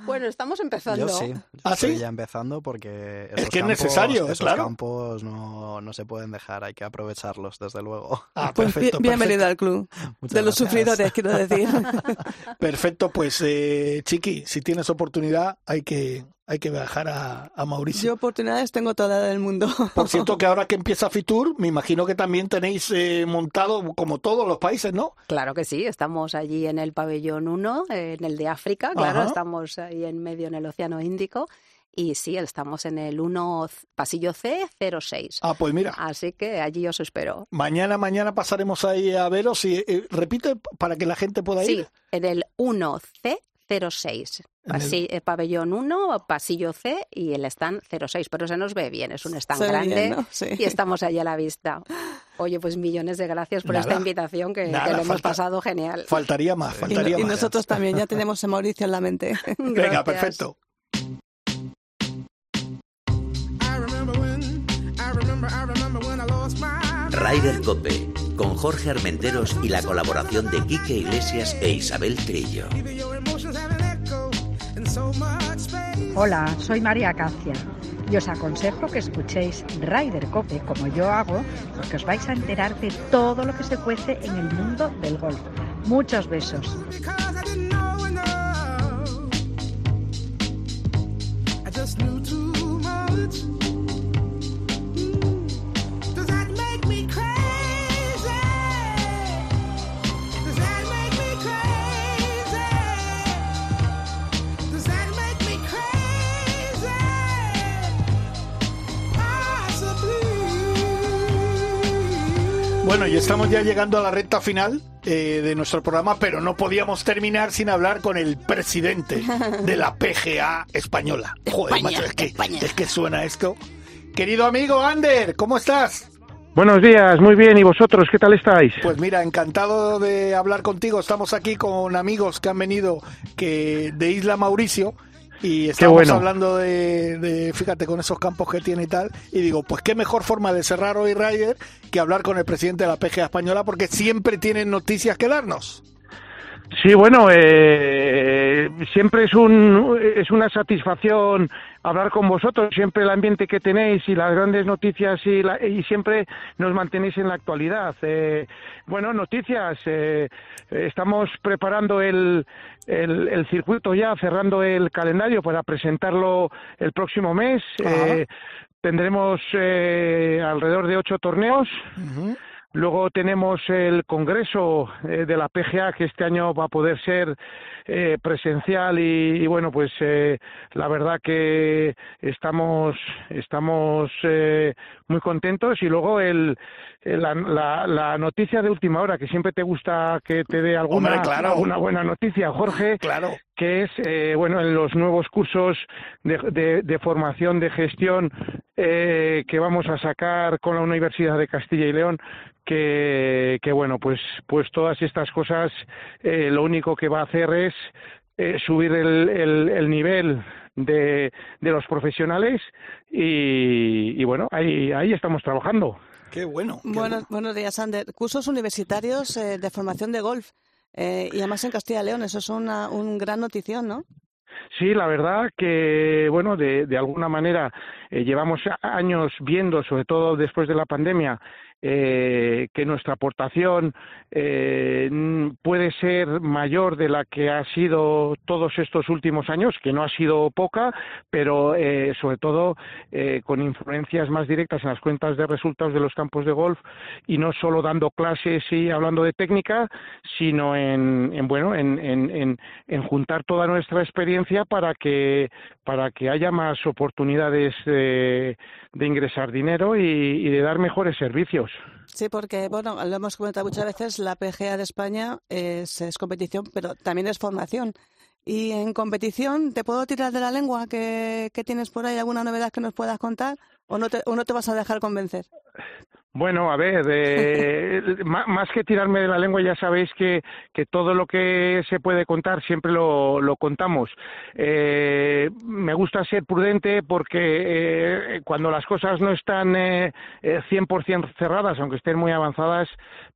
Bueno, 0.04 0.26
estamos 0.26 0.60
empezando. 0.60 1.06
Yo 1.06 1.12
sí, 1.16 1.32
¿Ah, 1.64 1.74
estoy 1.74 1.94
sí? 1.94 1.98
ya 1.98 2.08
empezando 2.08 2.60
porque 2.62 3.30
Es 3.36 3.48
que 3.50 3.60
es 3.60 3.64
necesario, 3.64 4.24
esos 4.24 4.40
claro. 4.40 4.64
campos 4.64 5.22
no, 5.22 5.80
no 5.80 5.92
se 5.92 6.04
pueden 6.04 6.30
dejar, 6.30 6.64
hay 6.64 6.74
que 6.74 6.84
aprovecharlos, 6.84 7.58
desde 7.58 7.82
luego. 7.82 8.24
Ah, 8.34 8.52
Pues 8.54 8.72
perfecto, 8.72 8.98
bien- 8.98 9.18
bienvenido 9.18 9.46
al 9.46 9.56
club 9.56 9.88
Muchas 10.20 10.34
de 10.34 10.42
los 10.42 10.56
gracias. 10.56 10.56
sufridores, 10.56 11.12
quiero 11.12 11.32
decir. 11.36 11.68
Perfecto, 12.58 13.10
pues 13.10 13.40
eh, 13.44 14.02
Chiqui, 14.04 14.44
si 14.46 14.60
tienes 14.60 14.90
oportunidad 14.90 15.58
hay 15.66 15.82
que, 15.82 16.24
hay 16.46 16.58
que 16.58 16.70
viajar 16.70 17.08
a, 17.08 17.52
a 17.54 17.64
Mauricio. 17.66 18.08
Yo 18.08 18.14
oportunidades 18.14 18.72
tengo 18.72 18.94
todas 18.94 19.28
del 19.28 19.38
mundo. 19.38 19.68
Por 19.94 20.08
cierto 20.08 20.36
que 20.36 20.46
ahora 20.46 20.66
que 20.66 20.74
empieza 20.74 21.08
Fitur, 21.08 21.54
me 21.58 21.68
imagino 21.68 22.04
que 22.04 22.14
también 22.14 22.48
tenéis 22.48 22.90
eh, 22.90 23.24
montado, 23.26 23.94
como 23.94 24.18
todos 24.18 24.46
los 24.46 24.58
países, 24.58 24.92
¿no? 24.92 25.14
Claro 25.28 25.54
que 25.54 25.64
sí, 25.64 25.84
estamos 25.86 26.34
allí 26.34 26.66
en 26.66 26.78
el 26.78 26.92
pabellón 26.92 27.48
1, 27.48 27.84
en 27.90 28.24
el 28.24 28.36
de 28.36 28.48
África, 28.48 28.92
claro, 28.94 29.20
Ajá. 29.20 29.28
estamos 29.28 29.78
ahí 29.78 30.04
en 30.04 30.22
medio 30.22 30.48
en 30.48 30.54
el 30.54 30.66
Océano 30.66 31.00
Índico 31.00 31.48
y 31.94 32.14
sí, 32.14 32.36
estamos 32.38 32.86
en 32.86 32.96
el 32.98 33.20
1 33.20 33.68
pasillo 33.94 34.32
C 34.32 34.66
06. 34.80 35.40
Ah, 35.42 35.54
pues 35.54 35.74
mira, 35.74 35.94
Así 35.98 36.32
que 36.32 36.60
allí 36.60 36.88
os 36.88 36.98
espero. 37.00 37.46
mañana, 37.50 37.98
mañana 37.98 38.34
pasaremos 38.34 38.84
ahí 38.84 39.14
a 39.14 39.28
veros 39.28 39.64
y 39.66 39.84
eh, 39.86 40.06
repite 40.10 40.56
para 40.78 40.96
que 40.96 41.04
la 41.06 41.16
gente 41.16 41.42
pueda 41.42 41.62
Sí, 41.64 41.72
ir. 41.80 41.88
en 42.10 42.24
el 42.24 42.44
1C06. 42.56 44.42
El- 44.64 45.08
eh, 45.10 45.20
pabellón 45.20 45.72
1, 45.72 46.24
pasillo 46.28 46.72
C 46.72 47.06
y 47.10 47.32
el 47.32 47.44
stand 47.46 47.82
06. 48.08 48.28
Pero 48.28 48.46
se 48.46 48.56
nos 48.56 48.74
ve 48.74 48.90
bien, 48.90 49.10
es 49.12 49.26
un 49.26 49.34
stand 49.34 49.60
Se 49.60 49.66
grande 49.68 49.94
bien, 49.94 50.10
¿no? 50.10 50.26
Sí. 50.30 50.46
y 50.58 50.64
estamos 50.64 51.02
allí 51.02 51.18
a 51.18 51.24
la 51.24 51.36
vista. 51.36 51.82
Oye, 52.38 52.60
pues 52.60 52.76
millones 52.76 53.18
de 53.18 53.26
gracias 53.26 53.62
por 53.64 53.72
Nada, 53.74 53.82
esta 53.82 53.94
invitación 53.96 54.54
que, 54.54 54.64
que 54.66 54.70
nada, 54.70 54.92
lo 54.96 55.02
hemos 55.02 55.20
pasado 55.20 55.60
genial. 55.60 56.04
Faltaría 56.06 56.54
más, 56.56 56.74
Y, 56.76 56.78
faltaría 56.78 57.18
y 57.18 57.22
más. 57.22 57.32
nosotros 57.32 57.66
también, 57.66 57.96
ya 57.96 58.06
tenemos 58.06 58.42
a 58.42 58.46
Mauricio 58.46 58.84
en 58.86 58.92
la 58.92 59.00
mente. 59.00 59.36
Venga, 59.58 60.04
perfecto. 60.04 60.56
Rider 67.10 67.60
Cope, 67.62 68.08
con 68.36 68.56
Jorge 68.56 68.90
Armenteros 68.90 69.56
y 69.62 69.68
la 69.68 69.82
colaboración 69.82 70.50
de 70.50 70.64
Quique 70.66 70.94
Iglesias 70.98 71.56
e 71.60 71.70
Isabel 71.70 72.16
Trillo. 72.16 72.66
Hola, 76.14 76.54
soy 76.58 76.80
María 76.82 77.10
Acacia 77.10 77.54
y 78.10 78.16
os 78.16 78.28
aconsejo 78.28 78.86
que 78.88 78.98
escuchéis 78.98 79.64
Rider 79.80 80.26
Cope 80.26 80.60
como 80.60 80.86
yo 80.88 81.10
hago 81.10 81.42
porque 81.74 81.96
os 81.96 82.04
vais 82.04 82.28
a 82.28 82.34
enterar 82.34 82.78
de 82.78 82.90
todo 83.10 83.44
lo 83.44 83.56
que 83.56 83.64
se 83.64 83.78
cuece 83.78 84.18
en 84.22 84.36
el 84.36 84.52
mundo 84.52 84.90
del 85.00 85.16
golf. 85.16 85.40
Muchos 85.86 86.28
besos. 86.28 86.76
Bueno, 113.02 113.16
y 113.16 113.18
estamos 113.18 113.50
ya 113.50 113.62
llegando 113.62 113.98
a 113.98 114.00
la 114.00 114.12
recta 114.12 114.40
final 114.40 114.80
eh, 115.04 115.40
de 115.42 115.56
nuestro 115.56 115.82
programa, 115.82 116.20
pero 116.20 116.40
no 116.40 116.56
podíamos 116.56 117.02
terminar 117.02 117.50
sin 117.50 117.68
hablar 117.68 118.00
con 118.00 118.16
el 118.16 118.36
presidente 118.38 119.24
de 119.64 119.76
la 119.76 119.96
PGA 119.96 120.68
española. 120.72 121.34
Joder, 121.50 121.78
España, 121.78 121.98
macho, 121.98 122.04
es 122.08 122.14
que, 122.14 122.24
España. 122.26 122.60
es 122.62 122.72
que 122.74 122.86
suena 122.86 123.24
esto. 123.24 123.56
Querido 124.14 124.46
amigo 124.46 124.80
Ander, 124.80 125.34
¿cómo 125.34 125.56
estás? 125.56 126.12
Buenos 126.54 126.80
días, 126.80 127.18
muy 127.20 127.34
bien. 127.34 127.58
¿Y 127.58 127.64
vosotros 127.64 128.06
qué 128.08 128.20
tal 128.20 128.34
estáis? 128.34 128.72
Pues 128.80 128.96
mira, 128.98 129.24
encantado 129.24 129.98
de 129.98 130.36
hablar 130.36 130.62
contigo. 130.62 131.00
Estamos 131.00 131.32
aquí 131.32 131.56
con 131.56 131.96
amigos 131.96 132.38
que 132.38 132.50
han 132.50 132.58
venido 132.58 133.00
que 133.34 133.90
de 133.96 134.12
Isla 134.12 134.36
Mauricio 134.36 134.94
y 135.42 135.68
estamos 135.68 135.94
bueno. 135.94 136.14
hablando 136.14 136.56
de, 136.56 137.18
de, 137.18 137.52
fíjate, 137.52 137.86
con 137.86 138.00
esos 138.00 138.18
campos 138.18 138.50
que 138.50 138.60
tiene 138.60 138.84
y 138.84 138.86
tal. 138.86 139.10
Y 139.32 139.40
digo, 139.40 139.62
pues 139.62 139.82
qué 139.82 139.94
mejor 139.94 140.22
forma 140.22 140.52
de 140.52 140.62
cerrar 140.62 140.96
hoy 140.96 141.14
Ryder 141.14 141.56
que 141.90 142.00
hablar 142.00 142.22
con 142.22 142.38
el 142.38 142.44
presidente 142.44 142.84
de 142.84 142.90
la 142.90 142.96
PGA 142.96 143.24
española 143.24 143.64
porque 143.64 143.88
siempre 143.88 144.38
tienen 144.38 144.70
noticias 144.70 145.18
que 145.18 145.28
darnos. 145.28 145.82
Sí, 146.80 146.94
bueno, 146.94 147.28
eh, 147.30 148.70
siempre 148.92 149.24
es, 149.24 149.34
un, 149.34 149.98
es 150.16 150.30
una 150.30 150.48
satisfacción 150.48 151.50
hablar 151.82 152.10
con 152.10 152.28
vosotros, 152.28 152.68
siempre 152.74 153.02
el 153.02 153.10
ambiente 153.10 153.46
que 153.46 153.60
tenéis 153.60 154.08
y 154.08 154.14
las 154.14 154.32
grandes 154.34 154.64
noticias 154.66 155.20
y, 155.26 155.42
la- 155.42 155.64
y 155.64 155.82
siempre 155.84 156.26
nos 156.58 156.72
mantenéis 156.72 157.16
en 157.18 157.28
la 157.28 157.34
actualidad. 157.34 157.94
Eh, 158.02 158.46
bueno, 158.86 159.12
noticias, 159.12 159.78
eh, 159.86 160.28
estamos 160.70 161.28
preparando 161.42 162.00
el, 162.00 162.46
el, 162.86 163.28
el 163.28 163.46
circuito 163.48 163.94
ya, 163.94 164.14
cerrando 164.16 164.62
el 164.62 164.90
calendario 164.90 165.42
para 165.42 165.62
presentarlo 165.62 166.50
el 166.78 166.92
próximo 166.92 167.34
mes. 167.34 167.62
Eh, 167.84 168.26
tendremos 168.80 169.40
eh, 169.52 170.40
alrededor 170.44 170.86
de 170.86 170.96
ocho 170.96 171.18
torneos. 171.18 171.68
Luego 172.74 173.10
tenemos 173.10 173.60
el 173.68 174.04
Congreso 174.06 174.90
eh, 175.06 175.26
de 175.26 175.36
la 175.36 175.48
PGA 175.48 175.92
que 175.92 176.04
este 176.04 176.24
año 176.24 176.54
va 176.54 176.64
a 176.64 176.68
poder 176.68 176.98
ser 177.02 177.36
eh, 177.86 178.18
presencial 178.22 178.98
y, 178.98 179.42
y 179.42 179.46
bueno 179.46 179.70
pues 179.70 179.90
eh, 180.00 180.38
la 180.74 180.88
verdad 180.88 181.20
que 181.22 181.94
estamos 182.20 182.96
estamos 183.30 184.10
eh, 184.22 184.74
muy 185.08 185.20
contentos 185.20 185.82
y 185.82 185.86
luego 185.88 186.20
el, 186.20 186.56
el- 187.02 187.22
la, 187.22 187.34
la- 187.34 187.86
la 187.86 188.18
noticia 188.18 188.62
de 188.62 188.70
última 188.70 189.00
hora 189.00 189.18
que 189.18 189.26
siempre 189.28 189.52
te 189.52 189.62
gusta 189.62 190.20
que 190.24 190.44
te 190.44 190.62
dé 190.62 190.76
alguna 190.76 191.08
Hombre, 191.10 191.22
claro. 191.22 191.48
alguna 191.50 191.76
buena 191.76 192.04
noticia 192.04 192.50
Jorge 192.52 192.98
claro 192.98 193.30
que 193.56 193.82
es 193.82 193.90
eh, 194.06 194.34
bueno 194.36 194.60
en 194.60 194.74
los 194.74 194.94
nuevos 194.94 195.28
cursos 195.28 195.76
de, 196.22 196.38
de- 196.50 196.82
de 196.82 196.98
formación 196.98 197.60
de 197.60 197.70
gestión 197.70 198.30
eh, 198.76 199.44
que 199.46 199.58
vamos 199.58 199.86
a 199.88 199.98
sacar 199.98 200.58
con 200.60 200.76
la 200.76 200.82
Universidad 200.82 201.36
de 201.38 201.46
Castilla 201.48 201.86
y 201.86 201.92
León 201.92 202.18
que, 202.64 203.58
que 203.62 203.72
bueno 203.72 203.98
pues 203.98 204.20
pues 204.46 204.70
todas 204.70 205.00
estas 205.02 205.30
cosas 205.32 205.72
eh, 206.22 206.48
lo 206.50 206.62
único 206.62 206.94
que 206.96 207.08
va 207.08 207.20
a 207.20 207.24
hacer 207.24 207.52
es 207.52 207.71
eh, 208.36 208.58
subir 208.66 208.92
el, 208.92 209.28
el- 209.28 209.68
el 209.68 209.90
nivel 209.90 210.42
de, 210.76 211.30
de 211.60 211.70
los 211.70 211.84
profesionales 211.86 212.60
y, 213.10 214.14
y 214.20 214.24
bueno 214.24 214.48
ahí 214.50 214.92
ahí 214.92 215.12
estamos 215.12 215.42
trabajando 215.42 215.98
Qué 216.30 216.46
bueno. 216.46 216.80
Buenos, 216.82 217.28
buenos 217.28 217.54
días, 217.54 217.78
Ander. 217.78 218.06
Cursos 218.14 218.48
universitarios 218.48 219.36
eh, 219.36 219.58
de 219.58 219.68
formación 219.68 220.12
de 220.12 220.22
golf. 220.22 220.52
eh, 220.94 221.28
y 221.30 221.38
además 221.40 221.62
en 221.64 221.70
Castilla 221.72 222.00
y 222.00 222.06
León, 222.06 222.22
eso 222.22 222.38
es 222.38 222.48
una 222.48 222.88
un 222.88 223.18
gran 223.18 223.38
notición, 223.40 223.86
¿no? 223.86 224.04
Sí, 224.78 224.94
la 224.94 225.06
verdad 225.06 225.50
que, 225.58 226.28
bueno, 226.30 226.56
de, 226.56 226.86
de 226.86 226.96
alguna 226.96 227.28
manera 227.28 227.70
eh, 228.10 228.24
llevamos 228.24 228.60
años 228.80 229.30
viendo, 229.40 229.82
sobre 229.82 230.06
todo 230.06 230.34
después 230.36 230.66
de 230.68 230.74
la 230.74 230.86
pandemia, 230.86 231.38
eh, 231.82 232.68
que 232.72 232.86
nuestra 232.86 233.14
aportación 233.14 233.92
eh, 234.30 235.10
puede 235.62 235.90
ser 235.92 236.40
mayor 236.40 236.96
de 236.96 237.08
la 237.08 237.24
que 237.24 237.50
ha 237.50 237.64
sido 237.74 238.34
todos 238.46 238.78
estos 238.78 239.08
últimos 239.08 239.50
años, 239.50 239.76
que 239.82 239.92
no 239.92 240.04
ha 240.04 240.08
sido 240.08 240.50
poca, 240.50 240.94
pero 241.28 241.74
eh, 241.74 242.14
sobre 242.20 242.36
todo 242.36 242.76
eh, 243.10 243.42
con 243.44 243.60
influencias 243.60 244.30
más 244.30 244.46
directas 244.46 244.82
en 244.84 244.90
las 244.90 245.00
cuentas 245.00 245.36
de 245.36 245.46
resultados 245.46 245.92
de 245.92 246.00
los 246.00 246.14
campos 246.14 246.46
de 246.46 246.52
golf 246.52 246.78
y 247.26 247.36
no 247.36 247.52
solo 247.52 247.82
dando 247.82 248.10
clases 248.10 248.62
y 248.70 248.90
hablando 248.90 249.24
de 249.24 249.32
técnica, 249.32 249.88
sino 250.38 250.76
en, 250.76 251.32
en 251.34 251.48
bueno, 251.48 251.74
en, 251.74 251.98
en, 251.98 252.58
en, 252.86 253.02
juntar 253.02 253.42
toda 253.42 253.66
nuestra 253.66 254.02
experiencia 254.02 254.64
para 254.64 254.94
que 254.94 255.50
para 255.84 256.12
que 256.12 256.30
haya 256.30 256.52
más 256.52 256.86
oportunidades 256.86 257.74
de, 257.84 258.56
ingresar 258.94 259.50
dinero 259.50 259.96
y 259.96 260.48
de 260.48 260.60
dar 260.60 260.78
mejores 260.78 261.16
servicios. 261.16 261.71
Sí, 262.06 262.28
porque, 262.28 262.68
bueno, 262.68 263.02
lo 263.04 263.16
hemos 263.16 263.36
comentado 263.36 263.64
muchas 263.64 263.86
veces, 263.86 264.18
la 264.18 264.36
PGA 264.36 264.76
de 264.76 264.82
España 264.82 265.38
es, 265.48 266.02
competición, 266.18 266.64
pero 266.72 266.94
también 266.94 267.26
es 267.26 267.38
formación. 267.38 267.94
Y 268.44 268.72
en 268.72 268.92
competición, 268.92 269.72
¿te 269.72 269.84
puedo 269.84 270.04
tirar 270.04 270.32
de 270.32 270.40
la 270.40 270.50
lengua? 270.50 270.86
¿Qué, 270.86 271.50
qué 271.54 271.64
tienes 271.64 271.90
por 271.90 272.04
ahí? 272.04 272.18
¿Alguna 272.18 272.44
novedad 272.44 272.70
que 272.70 272.80
nos 272.80 272.92
puedas 272.92 273.18
contar? 273.18 273.56
¿O 273.86 273.98
no 273.98 274.10
te, 274.10 274.22
o 274.26 274.36
no 274.36 274.44
te 274.44 274.52
vas 274.52 274.68
a 274.68 274.74
dejar 274.74 275.00
convencer? 275.00 275.46
Bueno, 276.34 276.72
a 276.72 276.78
ver, 276.78 277.04
eh, 277.10 278.02
má- 278.24 278.46
más 278.46 278.70
que 278.70 278.84
tirarme 278.84 279.20
de 279.20 279.28
la 279.28 279.38
lengua, 279.38 279.60
ya 279.60 279.74
sabéis 279.76 280.10
que, 280.14 280.40
que 280.72 280.86
todo 280.86 281.12
lo 281.12 281.26
que 281.26 281.82
se 281.90 282.00
puede 282.00 282.24
contar 282.24 282.62
siempre 282.62 282.90
lo, 282.90 283.38
lo 283.42 283.56
contamos. 283.56 284.08
Eh, 284.54 285.50
me 285.66 285.92
gusta 285.92 286.24
ser 286.24 286.44
prudente 286.44 287.02
porque 287.02 287.38
eh, 287.38 288.40
cuando 288.44 288.70
las 288.70 288.86
cosas 288.86 289.20
no 289.20 289.30
están 289.30 289.76
eh, 289.76 290.12
eh, 290.40 290.60
100% 290.70 291.28
cerradas, 291.38 291.78
aunque 291.78 291.96
estén 291.96 292.16
muy 292.16 292.32
avanzadas, 292.32 292.88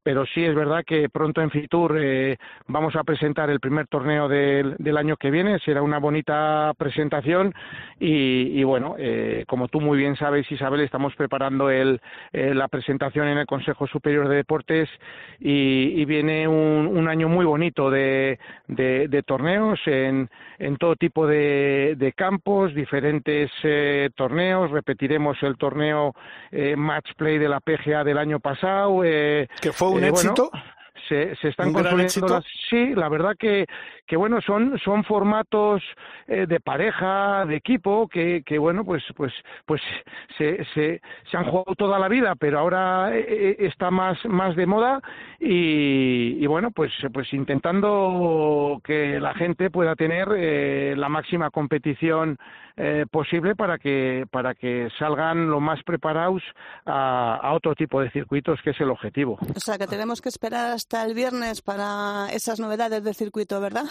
pero 0.03 0.25
sí 0.25 0.43
es 0.43 0.55
verdad 0.55 0.83
que 0.87 1.11
pronto 1.11 1.43
en 1.43 1.51
Fitur 1.51 1.99
eh, 2.01 2.39
vamos 2.67 2.97
a 2.97 3.05
presentar 3.05 3.51
el 3.51 3.61
primer 3.61 3.89
torneo 3.89 4.27
del, 4.27 4.75
del 4.79 4.97
año 4.97 5.19
que 5.19 5.31
viene, 5.31 5.59
será 5.59 5.83
una 5.83 5.99
bonita 5.99 6.73
presentación 6.79 7.53
y, 8.01 8.59
y 8.59 8.65
bueno, 8.65 8.95
eh, 8.99 9.45
como 9.47 9.69
tú 9.69 9.83
muy 9.83 9.99
bien 9.99 10.17
sabes 10.17 10.51
Isabel, 10.51 10.81
estamos 10.81 11.15
preparando 11.15 11.69
el, 11.69 12.01
eh, 12.33 12.55
la 12.55 12.69
presentación 12.69 12.86
en 12.89 13.39
el 13.39 13.47
Consejo 13.47 13.87
Superior 13.87 14.29
de 14.29 14.37
Deportes 14.37 14.89
y, 15.41 16.01
y 16.01 16.05
viene 16.05 16.47
un, 16.49 16.87
un 16.87 17.09
año 17.09 17.29
muy 17.29 17.45
bonito 17.45 17.91
de, 17.91 18.39
de- 18.69 19.09
de 19.09 19.23
torneos 19.23 19.79
en, 19.87 20.29
en 20.59 20.77
todo 20.77 20.97
tipo 20.97 21.27
de, 21.27 21.95
de 21.97 22.13
campos, 22.13 22.75
diferentes 22.75 23.51
eh, 23.63 24.11
torneos, 24.15 24.71
repetiremos 24.71 25.37
el 25.43 25.57
torneo 25.57 26.15
eh, 26.51 26.77
Match 26.77 27.11
Play 27.17 27.39
de 27.39 27.49
la 27.49 27.61
PGA 27.61 28.05
del 28.05 28.19
año 28.19 28.41
pasado. 28.41 29.03
eh, 29.05 29.49
que 29.61 29.73
fue 29.73 29.89
un 29.91 30.05
eh, 30.05 30.11
bueno, 30.11 30.31
éxito. 30.33 30.51
se, 31.09 31.35
se 31.37 31.49
están 31.49 31.69
¿Un 31.69 31.73
gran 31.75 31.85
consolidando 31.97 32.05
éxito? 32.07 32.29
las- 32.29 32.45
sí 32.71 32.95
la 32.95 33.09
verdad 33.09 33.37
que 33.39 33.67
que 34.07 34.17
bueno 34.17 34.41
son 34.41 34.79
son 34.85 35.05
formatos 35.05 35.83
eh, 36.27 36.47
de 36.47 36.61
pareja 36.61 37.45
de 37.47 37.57
equipo 37.57 38.09
que, 38.09 38.43
que 38.45 38.59
bueno 38.59 38.85
pues 38.85 39.03
pues 39.17 39.33
pues 39.65 39.81
se, 40.39 40.65
se, 40.75 41.01
se 41.31 41.37
han 41.37 41.45
jugado 41.45 41.75
toda 41.77 41.99
la 41.99 42.09
vida 42.09 42.35
pero 42.37 42.59
ahora 42.59 43.17
eh, 43.17 43.27
eh, 43.29 43.57
está 43.61 43.91
más 43.91 44.19
más 44.27 44.57
de 44.57 44.67
moda 44.67 45.01
y, 45.41 46.39
y 46.39 46.47
bueno 46.47 46.71
pues 46.71 46.93
pues 47.13 47.33
intentando 47.33 48.81
que 48.85 49.19
la 49.21 49.35
gente 49.35 49.71
pueda 49.71 49.95
tener 49.97 50.29
eh, 50.37 50.95
la 50.97 51.09
máxima 51.09 51.51
competición 51.51 52.39
posible 53.11 53.57
para 53.57 53.79
que 53.79 54.27
para 54.31 54.55
que 54.55 54.91
salgan 54.99 55.49
lo 55.49 55.61
más 55.61 55.83
preparados 55.83 56.43
a, 56.85 57.37
a 57.43 57.55
otro 57.55 57.75
tipo 57.75 58.03
de 58.03 58.11
circuitos 58.11 58.61
que 58.61 58.71
es 58.71 58.81
el 58.83 58.91
objetivo 58.91 59.39
O 59.55 59.61
sea, 59.61 59.79
que 59.79 59.87
tenemos 59.87 60.21
que 60.21 60.29
esperar 60.29 60.73
hasta 60.73 61.05
el 61.05 61.15
viernes 61.15 61.63
para 61.63 62.29
esas 62.33 62.61
novedades 62.61 63.03
del 63.03 63.15
circuito, 63.15 63.61
¿verdad? 63.61 63.85